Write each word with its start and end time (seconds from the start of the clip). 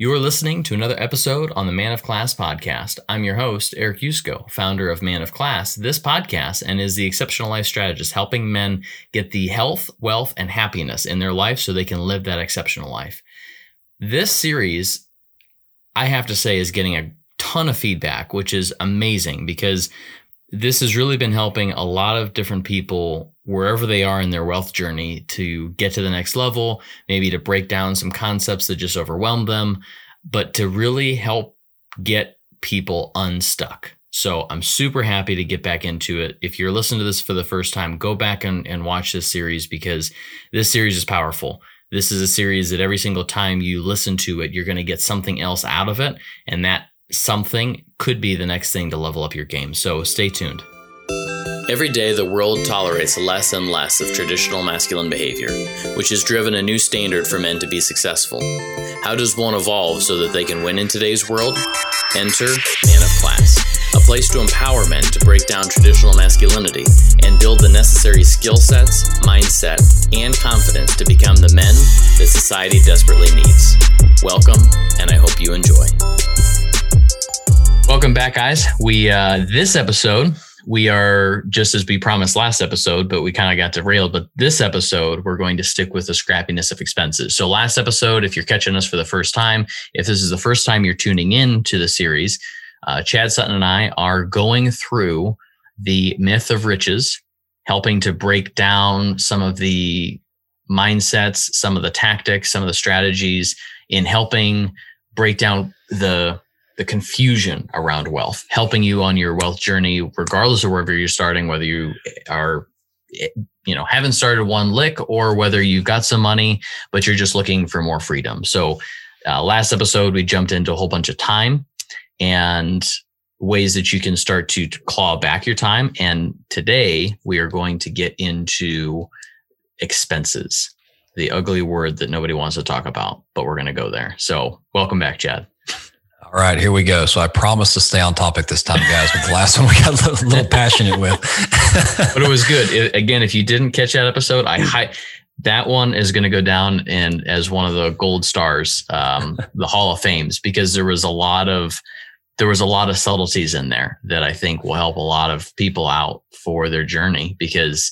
You 0.00 0.12
are 0.12 0.18
listening 0.20 0.62
to 0.62 0.74
another 0.74 0.94
episode 0.96 1.50
on 1.56 1.66
the 1.66 1.72
Man 1.72 1.90
of 1.90 2.04
Class 2.04 2.32
podcast. 2.32 3.00
I'm 3.08 3.24
your 3.24 3.34
host, 3.34 3.74
Eric 3.76 3.98
Yusko, 3.98 4.48
founder 4.48 4.90
of 4.90 5.02
Man 5.02 5.22
of 5.22 5.32
Class, 5.32 5.74
this 5.74 5.98
podcast, 5.98 6.62
and 6.64 6.80
is 6.80 6.94
the 6.94 7.04
exceptional 7.04 7.48
life 7.48 7.66
strategist 7.66 8.12
helping 8.12 8.52
men 8.52 8.84
get 9.12 9.32
the 9.32 9.48
health, 9.48 9.90
wealth, 9.98 10.34
and 10.36 10.52
happiness 10.52 11.04
in 11.04 11.18
their 11.18 11.32
life 11.32 11.58
so 11.58 11.72
they 11.72 11.84
can 11.84 11.98
live 11.98 12.22
that 12.22 12.38
exceptional 12.38 12.88
life. 12.88 13.24
This 13.98 14.30
series, 14.30 15.08
I 15.96 16.04
have 16.04 16.26
to 16.28 16.36
say, 16.36 16.58
is 16.58 16.70
getting 16.70 16.94
a 16.94 17.10
ton 17.38 17.68
of 17.68 17.76
feedback, 17.76 18.32
which 18.32 18.54
is 18.54 18.72
amazing 18.78 19.46
because 19.46 19.90
this 20.50 20.78
has 20.78 20.96
really 20.96 21.16
been 21.16 21.32
helping 21.32 21.72
a 21.72 21.82
lot 21.82 22.16
of 22.16 22.34
different 22.34 22.62
people 22.62 23.34
wherever 23.48 23.86
they 23.86 24.04
are 24.04 24.20
in 24.20 24.28
their 24.28 24.44
wealth 24.44 24.74
journey 24.74 25.20
to 25.20 25.70
get 25.70 25.90
to 25.90 26.02
the 26.02 26.10
next 26.10 26.36
level, 26.36 26.82
maybe 27.08 27.30
to 27.30 27.38
break 27.38 27.66
down 27.66 27.96
some 27.96 28.12
concepts 28.12 28.66
that 28.66 28.76
just 28.76 28.96
overwhelm 28.96 29.46
them, 29.46 29.78
but 30.22 30.52
to 30.52 30.68
really 30.68 31.14
help 31.14 31.56
get 32.02 32.38
people 32.60 33.10
unstuck. 33.14 33.94
So 34.10 34.46
I'm 34.50 34.60
super 34.62 35.02
happy 35.02 35.34
to 35.34 35.44
get 35.44 35.62
back 35.62 35.86
into 35.86 36.20
it. 36.20 36.36
If 36.42 36.58
you're 36.58 36.70
listening 36.70 36.98
to 36.98 37.04
this 37.04 37.22
for 37.22 37.32
the 37.32 37.42
first 37.42 37.72
time, 37.72 37.96
go 37.96 38.14
back 38.14 38.44
and, 38.44 38.66
and 38.66 38.84
watch 38.84 39.12
this 39.12 39.26
series 39.26 39.66
because 39.66 40.12
this 40.52 40.70
series 40.70 40.98
is 40.98 41.06
powerful. 41.06 41.62
This 41.90 42.12
is 42.12 42.20
a 42.20 42.28
series 42.28 42.68
that 42.68 42.80
every 42.80 42.98
single 42.98 43.24
time 43.24 43.62
you 43.62 43.82
listen 43.82 44.18
to 44.18 44.42
it, 44.42 44.52
you're 44.52 44.66
going 44.66 44.76
to 44.76 44.84
get 44.84 45.00
something 45.00 45.40
else 45.40 45.64
out 45.64 45.88
of 45.88 46.00
it. 46.00 46.16
And 46.46 46.66
that 46.66 46.88
something 47.10 47.82
could 47.98 48.20
be 48.20 48.36
the 48.36 48.44
next 48.44 48.72
thing 48.72 48.90
to 48.90 48.98
level 48.98 49.24
up 49.24 49.34
your 49.34 49.46
game. 49.46 49.72
So 49.72 50.04
stay 50.04 50.28
tuned. 50.28 50.62
Every 51.68 51.90
day, 51.90 52.14
the 52.14 52.24
world 52.24 52.64
tolerates 52.64 53.18
less 53.18 53.52
and 53.52 53.68
less 53.70 54.00
of 54.00 54.10
traditional 54.14 54.62
masculine 54.62 55.10
behavior, 55.10 55.50
which 55.96 56.08
has 56.08 56.24
driven 56.24 56.54
a 56.54 56.62
new 56.62 56.78
standard 56.78 57.28
for 57.28 57.38
men 57.38 57.58
to 57.58 57.66
be 57.66 57.78
successful. 57.78 58.40
How 59.02 59.14
does 59.14 59.36
one 59.36 59.52
evolve 59.52 60.02
so 60.02 60.16
that 60.16 60.32
they 60.32 60.44
can 60.44 60.62
win 60.62 60.78
in 60.78 60.88
today's 60.88 61.28
world? 61.28 61.58
Enter 62.16 62.46
Man 62.86 63.02
of 63.02 63.10
Class, 63.20 63.60
a 63.94 64.00
place 64.00 64.30
to 64.30 64.40
empower 64.40 64.88
men 64.88 65.02
to 65.02 65.20
break 65.20 65.46
down 65.46 65.64
traditional 65.64 66.14
masculinity 66.14 66.86
and 67.24 67.38
build 67.38 67.60
the 67.60 67.68
necessary 67.68 68.24
skill 68.24 68.56
sets, 68.56 69.20
mindset, 69.20 70.08
and 70.16 70.34
confidence 70.38 70.96
to 70.96 71.04
become 71.04 71.36
the 71.36 71.52
men 71.52 71.74
that 72.16 72.28
society 72.32 72.80
desperately 72.80 73.28
needs. 73.36 73.76
Welcome, 74.22 74.62
and 75.00 75.10
I 75.10 75.16
hope 75.16 75.38
you 75.38 75.52
enjoy. 75.52 75.84
Welcome 77.86 78.14
back, 78.14 78.36
guys. 78.36 78.64
We 78.80 79.10
uh, 79.10 79.44
this 79.52 79.76
episode 79.76 80.34
we 80.68 80.86
are 80.90 81.44
just 81.48 81.74
as 81.74 81.86
we 81.86 81.96
promised 81.96 82.36
last 82.36 82.60
episode, 82.60 83.08
but 83.08 83.22
we 83.22 83.32
kind 83.32 83.50
of 83.50 83.56
got 83.56 83.72
derailed. 83.72 84.12
But 84.12 84.28
this 84.36 84.60
episode, 84.60 85.24
we're 85.24 85.38
going 85.38 85.56
to 85.56 85.64
stick 85.64 85.94
with 85.94 86.06
the 86.06 86.12
scrappiness 86.12 86.70
of 86.70 86.82
expenses. 86.82 87.34
So 87.34 87.48
last 87.48 87.78
episode, 87.78 88.22
if 88.22 88.36
you're 88.36 88.44
catching 88.44 88.76
us 88.76 88.86
for 88.86 88.96
the 88.96 89.04
first 89.06 89.34
time, 89.34 89.66
if 89.94 90.06
this 90.06 90.20
is 90.20 90.28
the 90.28 90.36
first 90.36 90.66
time 90.66 90.84
you're 90.84 90.92
tuning 90.92 91.32
in 91.32 91.62
to 91.64 91.78
the 91.78 91.88
series, 91.88 92.38
uh, 92.86 93.02
Chad 93.02 93.32
Sutton 93.32 93.54
and 93.54 93.64
I 93.64 93.88
are 93.96 94.24
going 94.24 94.70
through 94.70 95.38
the 95.78 96.14
myth 96.18 96.50
of 96.50 96.66
riches, 96.66 97.18
helping 97.64 97.98
to 98.00 98.12
break 98.12 98.54
down 98.54 99.18
some 99.18 99.40
of 99.40 99.56
the 99.56 100.20
mindsets, 100.70 101.48
some 101.54 101.78
of 101.78 101.82
the 101.82 101.90
tactics, 101.90 102.52
some 102.52 102.62
of 102.62 102.68
the 102.68 102.74
strategies 102.74 103.56
in 103.88 104.04
helping 104.04 104.74
break 105.14 105.38
down 105.38 105.74
the 105.88 106.38
the 106.78 106.84
confusion 106.84 107.68
around 107.74 108.08
wealth, 108.08 108.46
helping 108.48 108.84
you 108.84 109.02
on 109.02 109.16
your 109.16 109.34
wealth 109.34 109.58
journey, 109.58 110.00
regardless 110.16 110.62
of 110.62 110.70
wherever 110.70 110.92
you're 110.92 111.08
starting, 111.08 111.48
whether 111.48 111.64
you 111.64 111.92
are, 112.30 112.68
you 113.66 113.74
know, 113.74 113.84
haven't 113.84 114.12
started 114.12 114.44
one 114.44 114.70
lick 114.70 114.98
or 115.10 115.34
whether 115.34 115.60
you've 115.60 115.84
got 115.84 116.04
some 116.04 116.20
money, 116.20 116.60
but 116.92 117.04
you're 117.04 117.16
just 117.16 117.34
looking 117.34 117.66
for 117.66 117.82
more 117.82 117.98
freedom. 117.98 118.44
So, 118.44 118.80
uh, 119.26 119.42
last 119.42 119.72
episode, 119.72 120.14
we 120.14 120.22
jumped 120.22 120.52
into 120.52 120.72
a 120.72 120.76
whole 120.76 120.88
bunch 120.88 121.08
of 121.08 121.16
time 121.16 121.66
and 122.20 122.88
ways 123.40 123.74
that 123.74 123.92
you 123.92 124.00
can 124.00 124.16
start 124.16 124.48
to 124.50 124.68
claw 124.86 125.16
back 125.16 125.46
your 125.46 125.56
time. 125.56 125.92
And 125.98 126.34
today 126.48 127.18
we 127.24 127.38
are 127.38 127.48
going 127.48 127.80
to 127.80 127.90
get 127.90 128.14
into 128.18 129.08
expenses, 129.80 130.72
the 131.16 131.32
ugly 131.32 131.62
word 131.62 131.98
that 131.98 132.10
nobody 132.10 132.34
wants 132.34 132.54
to 132.54 132.62
talk 132.62 132.86
about, 132.86 133.24
but 133.34 133.44
we're 133.44 133.56
going 133.56 133.66
to 133.66 133.72
go 133.72 133.90
there. 133.90 134.14
So, 134.16 134.60
welcome 134.74 135.00
back, 135.00 135.18
Chad. 135.18 135.48
All 136.30 136.40
right, 136.40 136.60
here 136.60 136.72
we 136.72 136.84
go. 136.84 137.06
So 137.06 137.22
I 137.22 137.26
promise 137.26 137.72
to 137.72 137.80
stay 137.80 138.00
on 138.00 138.14
topic 138.14 138.48
this 138.48 138.62
time, 138.62 138.80
guys. 138.80 139.10
With 139.14 139.26
the 139.26 139.32
last 139.32 139.58
one 139.58 139.66
we 139.66 139.74
got 139.76 139.98
a 139.98 140.10
little, 140.10 140.28
little 140.28 140.44
passionate 140.44 141.00
with, 141.00 141.18
but 142.12 142.22
it 142.22 142.28
was 142.28 142.44
good. 142.44 142.70
It, 142.70 142.94
again, 142.94 143.22
if 143.22 143.34
you 143.34 143.42
didn't 143.42 143.72
catch 143.72 143.94
that 143.94 144.06
episode, 144.06 144.44
I 144.44 144.60
hi- 144.60 144.92
that 145.38 145.68
one 145.68 145.94
is 145.94 146.12
going 146.12 146.24
to 146.24 146.28
go 146.28 146.42
down 146.42 146.84
and 146.86 147.26
as 147.26 147.50
one 147.50 147.64
of 147.64 147.74
the 147.74 147.90
gold 147.90 148.26
stars, 148.26 148.84
um, 148.90 149.38
the 149.54 149.66
Hall 149.66 149.90
of 149.94 150.00
Fames, 150.00 150.38
because 150.38 150.74
there 150.74 150.84
was 150.84 151.02
a 151.02 151.08
lot 151.08 151.48
of 151.48 151.80
there 152.36 152.46
was 152.46 152.60
a 152.60 152.66
lot 152.66 152.90
of 152.90 152.98
subtleties 152.98 153.54
in 153.54 153.70
there 153.70 153.98
that 154.04 154.22
I 154.22 154.34
think 154.34 154.62
will 154.62 154.74
help 154.74 154.96
a 154.96 155.00
lot 155.00 155.30
of 155.30 155.56
people 155.56 155.88
out 155.88 156.22
for 156.30 156.68
their 156.68 156.84
journey 156.84 157.36
because 157.38 157.90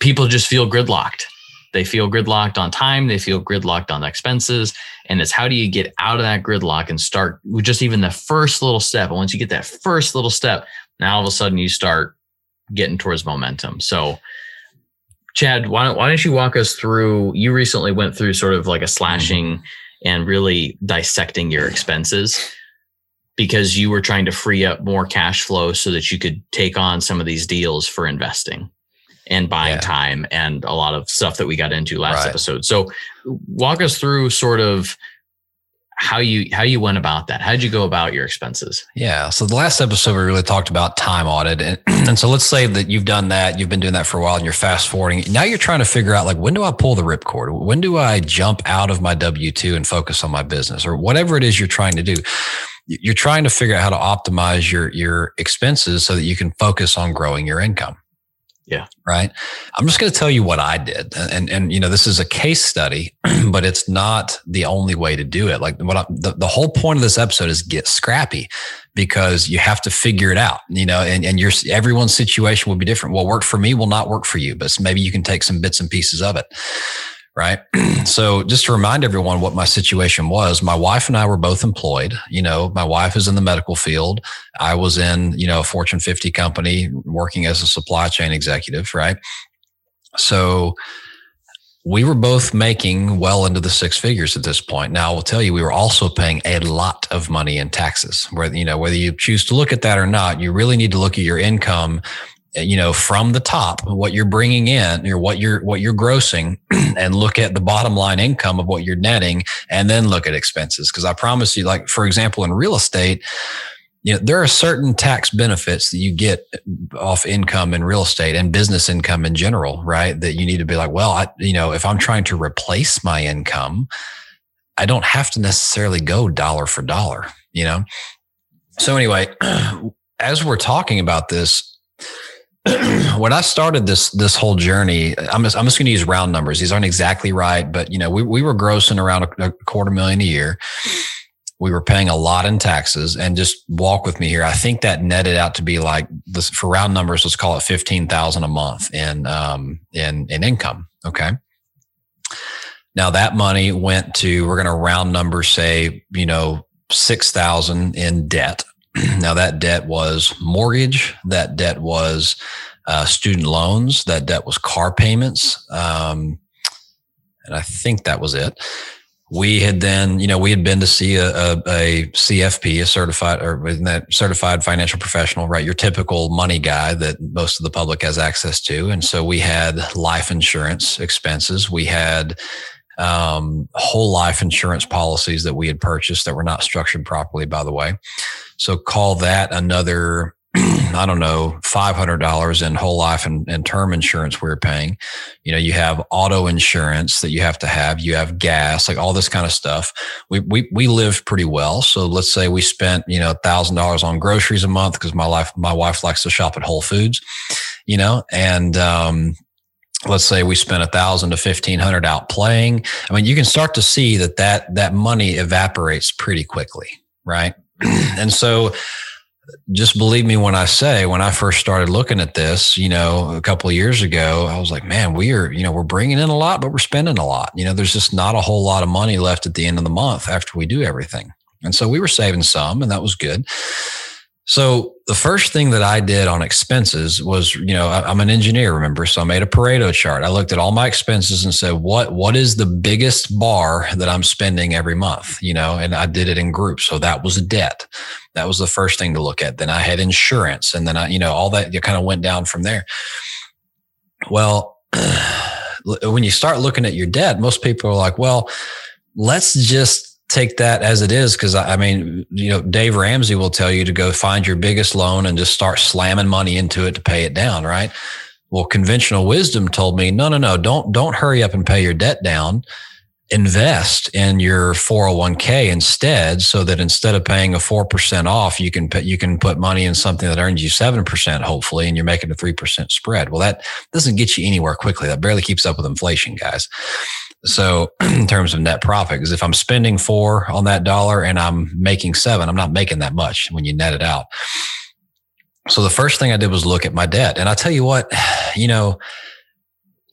people 0.00 0.26
just 0.26 0.46
feel 0.46 0.68
gridlocked 0.68 1.24
they 1.72 1.84
feel 1.84 2.10
gridlocked 2.10 2.58
on 2.58 2.70
time, 2.70 3.06
they 3.06 3.18
feel 3.18 3.42
gridlocked 3.42 3.90
on 3.90 4.02
expenses. 4.02 4.74
And 5.06 5.20
it's 5.20 5.32
how 5.32 5.48
do 5.48 5.54
you 5.54 5.70
get 5.70 5.92
out 5.98 6.16
of 6.16 6.22
that 6.22 6.42
gridlock 6.42 6.88
and 6.88 7.00
start 7.00 7.40
with 7.44 7.64
just 7.64 7.82
even 7.82 8.00
the 8.00 8.10
first 8.10 8.62
little 8.62 8.80
step? 8.80 9.10
And 9.10 9.16
once 9.16 9.32
you 9.32 9.38
get 9.38 9.50
that 9.50 9.64
first 9.64 10.14
little 10.14 10.30
step, 10.30 10.66
now 10.98 11.16
all 11.16 11.22
of 11.22 11.28
a 11.28 11.30
sudden 11.30 11.58
you 11.58 11.68
start 11.68 12.16
getting 12.74 12.98
towards 12.98 13.24
momentum. 13.24 13.80
So, 13.80 14.18
Chad, 15.34 15.68
why 15.68 15.84
don't, 15.84 15.96
why 15.96 16.08
don't 16.08 16.24
you 16.24 16.32
walk 16.32 16.56
us 16.56 16.74
through? 16.74 17.32
You 17.34 17.52
recently 17.52 17.92
went 17.92 18.16
through 18.16 18.34
sort 18.34 18.54
of 18.54 18.66
like 18.66 18.82
a 18.82 18.88
slashing 18.88 19.56
mm-hmm. 19.56 19.62
and 20.08 20.26
really 20.26 20.76
dissecting 20.84 21.50
your 21.50 21.68
expenses 21.68 22.52
because 23.36 23.78
you 23.78 23.90
were 23.90 24.00
trying 24.00 24.24
to 24.26 24.32
free 24.32 24.64
up 24.64 24.82
more 24.82 25.06
cash 25.06 25.44
flow 25.44 25.72
so 25.72 25.90
that 25.92 26.10
you 26.10 26.18
could 26.18 26.42
take 26.50 26.76
on 26.76 27.00
some 27.00 27.20
of 27.20 27.26
these 27.26 27.46
deals 27.46 27.86
for 27.86 28.06
investing 28.06 28.70
and 29.30 29.48
buying 29.48 29.74
yeah. 29.74 29.80
time 29.80 30.26
and 30.30 30.64
a 30.64 30.72
lot 30.72 30.94
of 30.94 31.08
stuff 31.08 31.36
that 31.38 31.46
we 31.46 31.56
got 31.56 31.72
into 31.72 31.98
last 31.98 32.24
right. 32.24 32.28
episode. 32.28 32.64
So 32.64 32.90
walk 33.24 33.80
us 33.80 33.98
through 33.98 34.30
sort 34.30 34.60
of 34.60 34.96
how 36.00 36.18
you 36.18 36.48
how 36.52 36.62
you 36.62 36.80
went 36.80 36.96
about 36.96 37.26
that. 37.26 37.42
How 37.42 37.52
did 37.52 37.62
you 37.62 37.68
go 37.68 37.84
about 37.84 38.14
your 38.14 38.24
expenses? 38.24 38.86
Yeah. 38.96 39.28
So 39.28 39.44
the 39.44 39.54
last 39.54 39.82
episode 39.82 40.16
we 40.16 40.22
really 40.22 40.42
talked 40.42 40.70
about 40.70 40.96
time 40.96 41.26
audit. 41.26 41.60
And, 41.60 41.78
and 42.08 42.18
so 42.18 42.28
let's 42.28 42.44
say 42.44 42.66
that 42.66 42.88
you've 42.88 43.04
done 43.04 43.28
that, 43.28 43.58
you've 43.58 43.68
been 43.68 43.80
doing 43.80 43.92
that 43.92 44.06
for 44.06 44.18
a 44.18 44.22
while 44.22 44.36
and 44.36 44.44
you're 44.44 44.54
fast 44.54 44.88
forwarding. 44.88 45.24
Now 45.30 45.44
you're 45.44 45.58
trying 45.58 45.80
to 45.80 45.84
figure 45.84 46.14
out 46.14 46.24
like 46.24 46.38
when 46.38 46.54
do 46.54 46.64
I 46.64 46.72
pull 46.72 46.94
the 46.94 47.02
ripcord? 47.02 47.64
When 47.64 47.82
do 47.82 47.98
I 47.98 48.20
jump 48.20 48.62
out 48.64 48.90
of 48.90 49.02
my 49.02 49.14
W2 49.14 49.76
and 49.76 49.86
focus 49.86 50.24
on 50.24 50.30
my 50.30 50.42
business 50.42 50.86
or 50.86 50.96
whatever 50.96 51.36
it 51.36 51.44
is 51.44 51.60
you're 51.60 51.68
trying 51.68 51.92
to 51.92 52.02
do? 52.02 52.16
You're 52.86 53.14
trying 53.14 53.44
to 53.44 53.50
figure 53.50 53.76
out 53.76 53.82
how 53.82 53.90
to 53.90 54.30
optimize 54.30 54.72
your 54.72 54.88
your 54.92 55.34
expenses 55.36 56.04
so 56.04 56.16
that 56.16 56.22
you 56.22 56.34
can 56.34 56.52
focus 56.58 56.96
on 56.96 57.12
growing 57.12 57.46
your 57.46 57.60
income. 57.60 57.98
Yeah. 58.70 58.86
Right. 59.04 59.32
I'm 59.76 59.86
just 59.86 59.98
going 59.98 60.12
to 60.12 60.18
tell 60.18 60.30
you 60.30 60.44
what 60.44 60.60
I 60.60 60.78
did. 60.78 61.12
Uh, 61.16 61.28
and, 61.32 61.50
and, 61.50 61.72
you 61.72 61.80
know, 61.80 61.88
this 61.88 62.06
is 62.06 62.20
a 62.20 62.24
case 62.24 62.64
study, 62.64 63.14
but 63.50 63.64
it's 63.64 63.88
not 63.88 64.38
the 64.46 64.64
only 64.64 64.94
way 64.94 65.16
to 65.16 65.24
do 65.24 65.48
it. 65.48 65.60
Like 65.60 65.82
what 65.82 65.96
I, 65.96 66.06
the, 66.08 66.34
the 66.36 66.46
whole 66.46 66.70
point 66.70 66.96
of 66.96 67.02
this 67.02 67.18
episode 67.18 67.50
is 67.50 67.62
get 67.62 67.88
scrappy 67.88 68.48
because 68.94 69.48
you 69.48 69.58
have 69.58 69.80
to 69.82 69.90
figure 69.90 70.30
it 70.30 70.38
out, 70.38 70.60
you 70.68 70.86
know, 70.86 71.00
and, 71.00 71.24
and 71.24 71.40
your, 71.40 71.50
everyone's 71.68 72.14
situation 72.14 72.70
will 72.70 72.76
be 72.76 72.86
different. 72.86 73.14
What 73.14 73.26
worked 73.26 73.44
for 73.44 73.58
me 73.58 73.74
will 73.74 73.88
not 73.88 74.08
work 74.08 74.24
for 74.24 74.38
you, 74.38 74.54
but 74.54 74.72
maybe 74.80 75.00
you 75.00 75.10
can 75.10 75.24
take 75.24 75.42
some 75.42 75.60
bits 75.60 75.80
and 75.80 75.90
pieces 75.90 76.22
of 76.22 76.36
it 76.36 76.46
right? 77.36 77.60
so 78.04 78.42
just 78.42 78.66
to 78.66 78.72
remind 78.72 79.04
everyone 79.04 79.40
what 79.40 79.54
my 79.54 79.64
situation 79.64 80.28
was, 80.28 80.62
my 80.62 80.74
wife 80.74 81.08
and 81.08 81.16
I 81.16 81.26
were 81.26 81.36
both 81.36 81.62
employed. 81.64 82.14
You 82.30 82.42
know, 82.42 82.70
my 82.74 82.84
wife 82.84 83.16
is 83.16 83.28
in 83.28 83.34
the 83.34 83.40
medical 83.40 83.76
field. 83.76 84.20
I 84.58 84.74
was 84.74 84.98
in, 84.98 85.38
you 85.38 85.46
know, 85.46 85.60
a 85.60 85.64
Fortune 85.64 86.00
50 86.00 86.30
company 86.30 86.90
working 87.04 87.46
as 87.46 87.62
a 87.62 87.66
supply 87.66 88.08
chain 88.08 88.32
executive, 88.32 88.94
right? 88.94 89.16
So 90.16 90.74
we 91.84 92.04
were 92.04 92.14
both 92.14 92.52
making 92.52 93.18
well 93.18 93.46
into 93.46 93.60
the 93.60 93.70
six 93.70 93.96
figures 93.96 94.36
at 94.36 94.44
this 94.44 94.60
point. 94.60 94.92
Now 94.92 95.12
I 95.12 95.14
will 95.14 95.22
tell 95.22 95.42
you, 95.42 95.54
we 95.54 95.62
were 95.62 95.72
also 95.72 96.08
paying 96.08 96.42
a 96.44 96.58
lot 96.60 97.06
of 97.10 97.30
money 97.30 97.56
in 97.56 97.70
taxes. 97.70 98.26
Whether 98.32 98.56
you 98.56 98.66
know 98.66 98.76
whether 98.76 98.96
you 98.96 99.12
choose 99.12 99.46
to 99.46 99.54
look 99.54 99.72
at 99.72 99.82
that 99.82 99.98
or 99.98 100.06
not, 100.06 100.40
you 100.40 100.52
really 100.52 100.76
need 100.76 100.92
to 100.92 100.98
look 100.98 101.14
at 101.14 101.24
your 101.24 101.38
income 101.38 102.02
Uh, 102.56 102.62
you 102.62 102.76
know 102.76 102.92
from 102.92 103.32
the 103.32 103.38
top 103.38 103.80
what 103.86 104.12
you're 104.12 104.24
bringing 104.24 104.66
in 104.66 105.06
or 105.06 105.16
what 105.16 105.38
you're 105.38 105.62
what 105.62 105.80
you're 105.80 105.94
grossing 105.94 106.58
and 106.96 107.14
look 107.14 107.38
at 107.38 107.54
the 107.54 107.60
bottom 107.60 107.94
line 107.94 108.18
income 108.18 108.58
of 108.58 108.66
what 108.66 108.82
you're 108.82 108.96
netting 108.96 109.44
and 109.68 109.88
then 109.88 110.08
look 110.08 110.26
at 110.26 110.34
expenses. 110.34 110.90
Because 110.90 111.04
i 111.04 111.12
promise 111.12 111.56
you 111.56 111.62
like 111.62 111.86
for 111.86 112.06
example 112.06 112.42
in 112.42 112.52
real 112.52 112.74
estate 112.74 113.22
you 114.02 114.12
know 114.12 114.18
there 114.20 114.42
are 114.42 114.48
certain 114.48 114.94
tax 114.94 115.30
benefits 115.30 115.90
that 115.90 115.98
you 115.98 116.12
get 116.12 116.44
uh, 116.54 116.98
off 116.98 117.24
income 117.24 117.72
in 117.72 117.84
real 117.84 118.02
estate 118.02 118.34
and 118.34 118.52
business 118.52 118.88
income 118.88 119.24
in 119.24 119.36
general 119.36 119.84
right? 119.84 120.18
That 120.20 120.32
you 120.34 120.44
need 120.44 120.58
to 120.58 120.64
be 120.64 120.74
like 120.74 120.90
well 120.90 121.12
i 121.12 121.28
you 121.38 121.52
know 121.52 121.72
if 121.72 121.86
i'm 121.86 121.98
trying 121.98 122.24
to 122.24 122.42
replace 122.42 123.04
my 123.04 123.24
income 123.24 123.86
i 124.76 124.86
don't 124.86 125.04
have 125.04 125.30
to 125.32 125.40
necessarily 125.40 126.00
go 126.00 126.28
dollar 126.28 126.66
for 126.66 126.82
dollar 126.82 127.26
you 127.52 127.62
know? 127.62 127.84
So 128.80 128.96
anyway 128.96 129.28
as 130.18 130.44
we're 130.44 130.56
talking 130.56 130.98
about 130.98 131.28
this 131.28 131.69
when 133.16 133.32
I 133.32 133.40
started 133.40 133.86
this 133.86 134.10
this 134.10 134.36
whole 134.36 134.54
journey, 134.54 135.18
I'm 135.18 135.42
just, 135.44 135.56
I'm 135.56 135.64
just 135.64 135.78
going 135.78 135.86
to 135.86 135.92
use 135.92 136.04
round 136.04 136.30
numbers. 136.30 136.60
These 136.60 136.72
aren't 136.72 136.84
exactly 136.84 137.32
right, 137.32 137.70
but 137.70 137.90
you 137.90 137.98
know, 137.98 138.10
we 138.10 138.22
we 138.22 138.42
were 138.42 138.54
grossing 138.54 138.98
around 138.98 139.22
a, 139.22 139.46
a 139.46 139.52
quarter 139.64 139.90
million 139.90 140.20
a 140.20 140.24
year. 140.24 140.58
We 141.58 141.70
were 141.70 141.80
paying 141.80 142.10
a 142.10 142.16
lot 142.16 142.44
in 142.44 142.58
taxes, 142.58 143.16
and 143.16 143.34
just 143.34 143.64
walk 143.68 144.04
with 144.04 144.20
me 144.20 144.28
here. 144.28 144.42
I 144.42 144.52
think 144.52 144.82
that 144.82 145.02
netted 145.02 145.36
out 145.36 145.54
to 145.54 145.62
be 145.62 145.78
like 145.78 146.06
this 146.26 146.50
for 146.50 146.68
round 146.68 146.92
numbers. 146.92 147.24
Let's 147.24 147.36
call 147.36 147.56
it 147.56 147.62
fifteen 147.62 148.06
thousand 148.06 148.44
a 148.44 148.48
month 148.48 148.92
in 148.92 149.26
um 149.26 149.80
in 149.94 150.26
in 150.28 150.44
income. 150.44 150.86
Okay. 151.06 151.32
Now 152.94 153.08
that 153.10 153.36
money 153.36 153.72
went 153.72 154.14
to 154.16 154.46
we're 154.46 154.56
going 154.56 154.66
to 154.66 154.74
round 154.74 155.14
numbers, 155.14 155.48
say 155.48 156.04
you 156.12 156.26
know 156.26 156.66
six 156.90 157.32
thousand 157.32 157.96
in 157.96 158.28
debt 158.28 158.64
now, 159.18 159.34
that 159.34 159.58
debt 159.58 159.86
was 159.86 160.34
mortgage, 160.40 161.14
that 161.24 161.56
debt 161.56 161.80
was 161.80 162.36
uh, 162.86 163.04
student 163.04 163.46
loans, 163.46 164.04
that 164.04 164.26
debt 164.26 164.46
was 164.46 164.58
car 164.58 164.92
payments. 164.92 165.64
Um, 165.70 166.38
and 167.44 167.54
I 167.54 167.62
think 167.62 168.04
that 168.04 168.20
was 168.20 168.34
it. 168.34 168.58
We 169.32 169.60
had 169.60 169.80
then, 169.80 170.18
you 170.18 170.26
know, 170.26 170.38
we 170.38 170.50
had 170.50 170.64
been 170.64 170.80
to 170.80 170.88
see 170.88 171.14
a, 171.14 171.30
a, 171.30 171.52
a 171.68 172.06
CFP, 172.08 172.82
a 172.82 172.86
certified 172.86 173.40
or 173.40 173.62
that 173.84 174.12
certified 174.12 174.64
financial 174.64 174.98
professional, 174.98 175.46
right? 175.46 175.64
Your 175.64 175.74
typical 175.74 176.30
money 176.30 176.58
guy 176.58 176.94
that 176.94 177.20
most 177.20 177.60
of 177.60 177.64
the 177.64 177.70
public 177.70 178.02
has 178.02 178.18
access 178.18 178.60
to. 178.62 178.90
And 178.90 179.04
so 179.04 179.22
we 179.22 179.38
had 179.38 179.94
life 179.94 180.32
insurance 180.32 180.98
expenses. 180.98 181.70
We 181.70 181.84
had 181.84 182.40
um, 183.00 183.68
whole 183.74 184.12
life 184.12 184.42
insurance 184.42 184.84
policies 184.84 185.42
that 185.44 185.54
we 185.54 185.66
had 185.66 185.80
purchased 185.80 186.26
that 186.26 186.34
were 186.34 186.44
not 186.44 186.62
structured 186.62 187.04
properly, 187.04 187.46
by 187.46 187.64
the 187.64 187.72
way. 187.72 187.94
So 188.58 188.76
call 188.76 189.14
that 189.16 189.52
another, 189.52 190.34
I 190.54 191.04
don't 191.06 191.18
know, 191.18 191.58
$500 191.62 192.66
in 192.66 192.74
whole 192.74 192.98
life 192.98 193.24
and, 193.24 193.48
and 193.48 193.64
term 193.64 193.94
insurance 193.94 194.42
we 194.42 194.50
are 194.50 194.56
paying. 194.56 194.98
You 195.44 195.52
know, 195.52 195.58
you 195.58 195.72
have 195.72 196.04
auto 196.10 196.46
insurance 196.46 197.22
that 197.22 197.30
you 197.30 197.40
have 197.40 197.58
to 197.60 197.66
have, 197.66 198.00
you 198.00 198.16
have 198.16 198.38
gas, 198.38 198.86
like 198.86 198.98
all 198.98 199.14
this 199.14 199.30
kind 199.30 199.46
of 199.46 199.52
stuff. 199.52 199.92
We, 200.28 200.40
we, 200.40 200.68
we 200.70 200.86
lived 200.86 201.24
pretty 201.24 201.46
well. 201.46 201.80
So 201.80 202.04
let's 202.04 202.32
say 202.32 202.48
we 202.48 202.60
spent, 202.60 203.04
you 203.08 203.18
know, 203.18 203.34
thousand 203.42 203.76
dollars 203.76 204.02
on 204.02 204.18
groceries 204.18 204.64
a 204.64 204.68
month 204.68 204.94
because 204.94 205.14
my 205.14 205.26
life, 205.26 205.52
my 205.56 205.72
wife 205.72 206.04
likes 206.04 206.22
to 206.24 206.30
shop 206.30 206.56
at 206.58 206.64
Whole 206.64 206.82
Foods, 206.82 207.22
you 207.86 207.96
know, 207.96 208.24
and, 208.30 208.76
um, 208.76 209.34
let's 210.06 210.24
say 210.24 210.42
we 210.42 210.54
spent 210.54 210.82
a 210.82 210.86
thousand 210.86 211.30
to 211.30 211.36
fifteen 211.36 211.78
hundred 211.78 212.04
out 212.06 212.28
playing. 212.28 212.84
I 213.08 213.14
mean, 213.14 213.24
you 213.24 213.34
can 213.34 213.44
start 213.44 213.74
to 213.74 213.82
see 213.82 214.16
that 214.18 214.36
that 214.36 214.74
that 214.74 214.94
money 214.94 215.32
evaporates 215.32 216.12
pretty 216.12 216.44
quickly, 216.44 216.88
right? 217.24 217.54
and 217.82 218.32
so 218.32 218.72
just 219.72 219.98
believe 219.98 220.24
me 220.24 220.36
when 220.36 220.54
I 220.54 220.64
say, 220.64 221.06
when 221.06 221.22
I 221.22 221.30
first 221.30 221.60
started 221.60 221.88
looking 221.88 222.20
at 222.20 222.34
this, 222.34 222.76
you 222.76 222.88
know, 222.88 223.34
a 223.34 223.40
couple 223.40 223.68
of 223.68 223.74
years 223.74 224.02
ago, 224.02 224.46
I 224.46 224.58
was 224.58 224.70
like, 224.70 224.84
man, 224.84 225.12
we 225.12 225.32
are, 225.32 225.50
you 225.52 225.62
know, 225.62 225.72
we're 225.72 225.82
bringing 225.82 226.18
in 226.18 226.28
a 226.28 226.36
lot, 226.36 226.60
but 226.60 226.72
we're 226.72 226.78
spending 226.78 227.18
a 227.18 227.26
lot. 227.26 227.50
You 227.54 227.64
know, 227.64 227.72
there's 227.72 227.92
just 227.92 228.14
not 228.14 228.34
a 228.34 228.40
whole 228.40 228.64
lot 228.64 228.82
of 228.82 228.88
money 228.88 229.18
left 229.18 229.46
at 229.46 229.54
the 229.54 229.66
end 229.66 229.78
of 229.78 229.84
the 229.84 229.90
month 229.90 230.28
after 230.28 230.58
we 230.58 230.66
do 230.66 230.82
everything. 230.82 231.32
And 231.62 231.74
so 231.74 231.88
we 231.88 232.00
were 232.00 232.08
saving 232.08 232.42
some, 232.42 232.82
and 232.82 232.90
that 232.90 233.02
was 233.02 233.14
good. 233.14 233.46
So 234.50 234.96
the 235.06 235.14
first 235.14 235.52
thing 235.52 235.70
that 235.70 235.84
I 235.84 236.00
did 236.00 236.26
on 236.26 236.42
expenses 236.42 237.22
was, 237.22 237.54
you 237.54 237.72
know, 237.72 237.86
I, 237.86 238.10
am 238.10 238.18
an 238.18 238.28
engineer, 238.28 238.74
remember? 238.74 239.06
So 239.06 239.20
I 239.20 239.24
made 239.24 239.44
a 239.44 239.46
Pareto 239.46 239.94
chart. 239.94 240.24
I 240.24 240.28
looked 240.28 240.50
at 240.50 240.58
all 240.58 240.72
my 240.72 240.88
expenses 240.88 241.44
and 241.44 241.54
said, 241.54 241.74
what, 241.74 242.14
what 242.14 242.34
is 242.34 242.56
the 242.56 242.66
biggest 242.66 243.38
bar 243.38 243.86
that 243.94 244.08
I'm 244.08 244.24
spending 244.24 244.74
every 244.74 244.96
month? 244.96 245.40
You 245.40 245.54
know, 245.54 245.78
and 245.78 245.94
I 245.94 246.06
did 246.06 246.28
it 246.28 246.36
in 246.36 246.50
groups. 246.50 246.82
So 246.82 246.98
that 246.98 247.22
was 247.22 247.40
debt. 247.40 247.86
That 248.34 248.48
was 248.48 248.58
the 248.58 248.66
first 248.66 248.98
thing 248.98 249.14
to 249.14 249.22
look 249.22 249.40
at. 249.40 249.58
Then 249.58 249.70
I 249.70 249.78
had 249.78 250.00
insurance 250.00 250.74
and 250.74 250.84
then 250.84 250.96
I, 250.96 251.06
you 251.06 251.20
know, 251.20 251.30
all 251.32 251.50
that 251.50 251.72
kind 251.82 251.96
of 251.96 252.02
went 252.02 252.22
down 252.22 252.44
from 252.44 252.64
there. 252.64 252.86
Well, 254.32 254.78
when 256.02 256.24
you 256.24 256.32
start 256.32 256.58
looking 256.58 256.84
at 256.84 256.94
your 256.94 257.06
debt, 257.06 257.38
most 257.38 257.62
people 257.62 257.88
are 257.90 257.94
like, 257.94 258.18
well, 258.18 258.50
let's 259.14 259.54
just 259.54 260.09
take 260.30 260.56
that 260.58 260.82
as 260.82 261.02
it 261.02 261.10
is 261.12 261.34
because 261.36 261.54
I 261.54 261.76
mean, 261.76 262.24
you 262.30 262.48
know, 262.50 262.62
Dave 262.62 262.96
Ramsey 262.96 263.34
will 263.34 263.50
tell 263.50 263.70
you 263.70 263.84
to 263.84 263.92
go 263.92 264.12
find 264.12 264.46
your 264.46 264.56
biggest 264.56 264.94
loan 264.94 265.26
and 265.26 265.36
just 265.36 265.52
start 265.52 265.78
slamming 265.78 266.28
money 266.28 266.56
into 266.56 266.86
it 266.86 266.94
to 266.94 267.02
pay 267.02 267.24
it 267.24 267.34
down, 267.34 267.64
right? 267.64 267.90
Well, 268.50 268.64
conventional 268.64 269.26
wisdom 269.26 269.68
told 269.68 269.96
me, 269.98 270.10
no, 270.10 270.28
no, 270.28 270.38
no, 270.38 270.56
don't 270.56 270.92
don't 270.92 271.16
hurry 271.16 271.42
up 271.42 271.52
and 271.52 271.66
pay 271.66 271.82
your 271.82 271.94
debt 271.94 272.22
down. 272.22 272.62
Invest 273.32 274.12
in 274.12 274.40
your 274.40 274.74
401k 274.74 275.70
instead, 275.70 276.42
so 276.42 276.64
that 276.64 276.80
instead 276.80 277.14
of 277.14 277.24
paying 277.24 277.54
a 277.54 277.60
four 277.60 277.84
percent 277.84 278.26
off, 278.26 278.58
you 278.58 278.72
can 278.72 278.88
put 278.88 279.04
you 279.04 279.18
can 279.18 279.38
put 279.38 279.58
money 279.58 279.84
in 279.84 279.94
something 279.94 280.28
that 280.28 280.38
earns 280.38 280.62
you 280.62 280.68
seven 280.68 281.04
percent, 281.04 281.44
hopefully, 281.44 281.86
and 281.86 281.96
you're 281.96 282.04
making 282.04 282.30
a 282.30 282.34
three 282.34 282.52
percent 282.52 282.90
spread. 282.90 283.30
Well, 283.30 283.40
that 283.40 283.64
doesn't 283.92 284.16
get 284.16 284.36
you 284.36 284.46
anywhere 284.46 284.74
quickly. 284.74 285.06
That 285.06 285.20
barely 285.20 285.42
keeps 285.42 285.64
up 285.64 285.76
with 285.76 285.86
inflation, 285.86 286.34
guys. 286.34 286.68
So 287.44 287.92
in 288.00 288.26
terms 288.26 288.54
of 288.54 288.60
net 288.60 288.80
profit, 288.80 289.18
because 289.18 289.32
if 289.32 289.42
I'm 289.42 289.54
spending 289.54 289.98
four 289.98 290.50
on 290.50 290.64
that 290.64 290.84
dollar 290.84 291.22
and 291.24 291.38
I'm 291.38 291.70
making 291.80 292.14
seven, 292.14 292.48
I'm 292.48 292.56
not 292.56 292.72
making 292.72 292.98
that 293.00 293.14
much 293.14 293.48
when 293.50 293.64
you 293.64 293.74
net 293.74 293.94
it 293.94 294.02
out. 294.02 294.26
So 295.68 295.82
the 295.82 295.90
first 295.90 296.18
thing 296.18 296.32
I 296.32 296.36
did 296.36 296.50
was 296.50 296.66
look 296.66 296.84
at 296.84 296.94
my 296.94 297.06
debt. 297.06 297.38
And 297.38 297.48
I 297.48 297.54
tell 297.54 297.72
you 297.72 297.84
what, 297.84 298.12
you 298.56 298.68
know, 298.68 298.98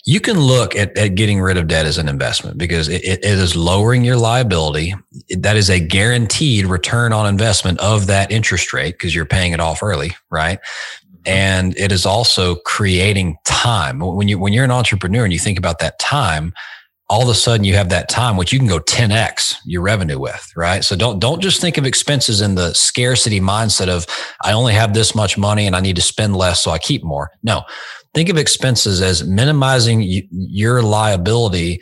you 0.05 0.21
can 0.21 0.39
look 0.39 0.73
at, 0.73 0.97
at 0.97 1.15
getting 1.15 1.41
rid 1.41 1.57
of 1.57 1.67
debt 1.67 1.85
as 1.85 1.97
an 1.97 2.07
investment 2.07 2.57
because 2.57 2.87
it, 2.87 3.03
it 3.03 3.25
is 3.25 3.57
lowering 3.57 4.05
your 4.05 4.15
liability. 4.15 4.95
That 5.37 5.57
is 5.57 5.69
a 5.69 5.81
guaranteed 5.81 6.65
return 6.65 7.11
on 7.11 7.27
investment 7.27 7.77
of 7.81 8.07
that 8.07 8.31
interest 8.31 8.71
rate 8.71 8.93
because 8.93 9.13
you're 9.13 9.25
paying 9.25 9.51
it 9.51 9.59
off 9.59 9.83
early, 9.83 10.15
right? 10.29 10.59
Mm-hmm. 10.59 11.29
And 11.29 11.77
it 11.77 11.91
is 11.91 12.05
also 12.05 12.55
creating 12.55 13.35
time. 13.43 13.99
When 13.99 14.29
you 14.29 14.39
when 14.39 14.53
you're 14.53 14.63
an 14.63 14.71
entrepreneur 14.71 15.25
and 15.25 15.33
you 15.33 15.39
think 15.39 15.57
about 15.57 15.79
that 15.79 15.99
time, 15.99 16.53
all 17.09 17.23
of 17.23 17.29
a 17.29 17.33
sudden 17.33 17.63
you 17.63 17.73
have 17.73 17.89
that 17.89 18.09
time 18.09 18.35
which 18.35 18.51
you 18.51 18.59
can 18.59 18.67
go 18.67 18.79
10x 18.79 19.55
your 19.65 19.81
revenue 19.81 20.19
with 20.19 20.51
right? 20.55 20.83
So 20.83 20.95
don't 20.95 21.19
don't 21.19 21.41
just 21.41 21.61
think 21.61 21.77
of 21.77 21.85
expenses 21.85 22.41
in 22.41 22.55
the 22.55 22.73
scarcity 22.73 23.39
mindset 23.39 23.87
of 23.87 24.05
i 24.43 24.51
only 24.53 24.73
have 24.73 24.93
this 24.93 25.15
much 25.15 25.37
money 25.37 25.65
and 25.67 25.75
i 25.75 25.79
need 25.79 25.95
to 25.95 26.01
spend 26.01 26.35
less 26.35 26.61
so 26.61 26.71
i 26.71 26.77
keep 26.77 27.03
more. 27.03 27.31
No 27.43 27.63
think 28.13 28.29
of 28.29 28.37
expenses 28.37 28.99
as 28.99 29.23
minimizing 29.23 30.03
your 30.31 30.81
liability 30.81 31.79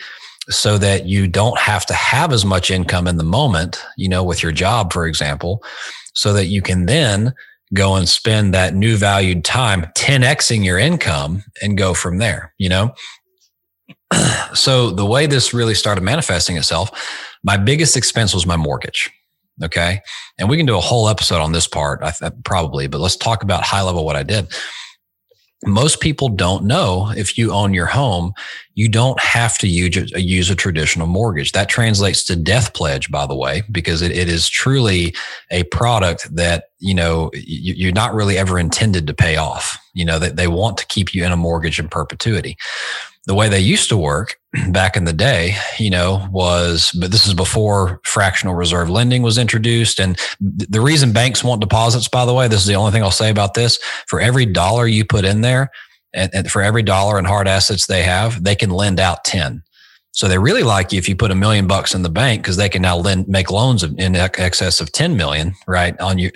so 0.50 0.78
that 0.78 1.06
you 1.06 1.28
don't 1.28 1.58
have 1.58 1.86
to 1.86 1.94
have 1.94 2.34
as 2.34 2.44
much 2.44 2.70
income 2.70 3.08
in 3.08 3.18
the 3.18 3.24
moment 3.24 3.82
you 3.98 4.10
know 4.10 4.24
with 4.24 4.44
your 4.44 4.52
job 4.52 4.92
for 4.92 5.08
example 5.08 5.64
so 6.14 6.34
that 6.34 6.48
you 6.48 6.62
can 6.62 6.86
then 6.86 7.34
go 7.74 7.96
and 7.96 8.08
spend 8.08 8.54
that 8.54 8.76
new 8.76 8.98
valued 8.98 9.44
time 9.46 9.86
10xing 9.98 10.64
your 10.64 10.78
income 10.78 11.42
and 11.62 11.78
go 11.78 11.94
from 11.94 12.18
there 12.18 12.54
you 12.58 12.70
know 12.70 12.94
so 14.54 14.92
the 14.92 15.06
way 15.06 15.26
this 15.26 15.54
really 15.54 15.76
started 15.76 16.02
manifesting 16.02 16.58
itself, 16.58 16.92
my 17.44 17.58
biggest 17.58 17.98
expense 17.98 18.34
was 18.34 18.46
my 18.46 18.58
mortgage. 18.58 19.12
Okay. 19.64 20.02
And 20.38 20.50
we 20.50 20.58
can 20.58 20.66
do 20.66 20.78
a 20.78 20.82
whole 20.82 21.08
episode 21.08 21.40
on 21.40 21.54
this 21.54 21.68
part, 21.68 22.02
I 22.04 22.12
th- 22.12 22.34
probably, 22.44 22.88
but 22.88 23.00
let's 23.00 23.16
talk 23.16 23.42
about 23.42 23.64
high 23.64 23.82
level 23.82 24.06
what 24.06 24.18
I 24.18 24.24
did. 24.24 24.54
Most 25.66 26.02
people 26.02 26.28
don't 26.28 26.66
know 26.66 27.12
if 27.16 27.38
you 27.38 27.52
own 27.52 27.74
your 27.74 27.86
home, 27.86 28.34
you 28.76 28.90
don't 28.90 29.20
have 29.20 29.58
to 29.60 29.68
use, 29.68 30.12
use 30.12 30.50
a 30.50 30.56
traditional 30.56 31.08
mortgage. 31.08 31.54
That 31.54 31.70
translates 31.70 32.24
to 32.26 32.36
death 32.36 32.74
pledge, 32.74 33.10
by 33.10 33.26
the 33.26 33.36
way, 33.36 33.64
because 33.72 34.02
it, 34.02 34.12
it 34.12 34.28
is 34.28 34.50
truly 34.50 35.16
a 35.50 35.64
product 35.64 36.36
that, 36.36 36.66
you 36.80 36.94
know, 36.94 37.32
you, 37.34 37.90
are 37.90 37.94
not 37.94 38.14
really 38.14 38.38
ever 38.38 38.60
intended 38.60 39.08
to 39.08 39.14
pay 39.14 39.38
off. 39.38 39.80
You 39.94 40.04
know, 40.04 40.20
that 40.20 40.36
they 40.36 40.48
want 40.48 40.78
to 40.80 40.86
keep 40.88 41.16
you 41.16 41.24
in 41.24 41.32
a 41.32 41.38
mortgage 41.38 41.80
in 41.80 41.88
perpetuity 41.88 42.58
the 43.28 43.36
way 43.36 43.50
they 43.50 43.60
used 43.60 43.90
to 43.90 43.98
work 43.98 44.38
back 44.70 44.96
in 44.96 45.06
the 45.06 45.14
day, 45.14 45.56
you 45.80 45.90
know, 45.90 46.28
was, 46.32 46.92
but 47.00 47.12
this 47.12 47.28
is 47.28 47.34
before 47.34 48.00
fractional 48.04 48.56
reserve 48.56 48.90
lending 48.90 49.22
was 49.22 49.38
introduced. 49.38 50.00
And 50.00 50.20
the 50.40 50.82
reason 50.82 51.12
banks 51.12 51.44
want 51.44 51.62
deposits, 51.62 52.08
by 52.08 52.26
the 52.26 52.34
way, 52.34 52.48
this 52.48 52.62
is 52.62 52.68
the 52.68 52.76
only 52.76 52.92
thing 52.92 53.04
I'll 53.04 53.12
say 53.12 53.30
about 53.30 53.54
this 53.54 53.80
for 54.08 54.20
every 54.20 54.46
dollar 54.46 54.88
you 54.88 55.06
put 55.06 55.26
in 55.26 55.42
there 55.42 55.72
and, 56.14 56.34
and 56.34 56.52
for 56.52 56.62
every 56.62 56.84
dollar 56.84 57.20
in 57.20 57.26
hard 57.26 57.48
assets 57.48 57.88
they 57.88 58.04
have, 58.04 58.44
they 58.44 58.56
can 58.56 58.70
lend 58.70 59.00
out 59.00 59.24
10. 59.26 59.64
So 60.12 60.30
they 60.30 60.38
really 60.38 60.64
like 60.64 60.94
you 60.94 60.98
if 60.98 61.10
you 61.10 61.16
put 61.16 61.32
a 61.32 61.36
million 61.36 61.68
bucks 61.68 61.94
in 61.94 62.02
the 62.02 62.10
bank 62.10 62.42
because 62.42 62.56
they 62.56 62.70
can 62.70 62.82
now 62.82 62.96
lend, 62.96 63.28
make 63.28 63.52
loans 63.52 63.84
in 63.84 64.16
excess 64.16 64.80
of 64.80 64.94
10 64.94 65.18
million, 65.18 65.54
right? 65.68 66.00
On 66.00 66.18
your, 66.18 66.32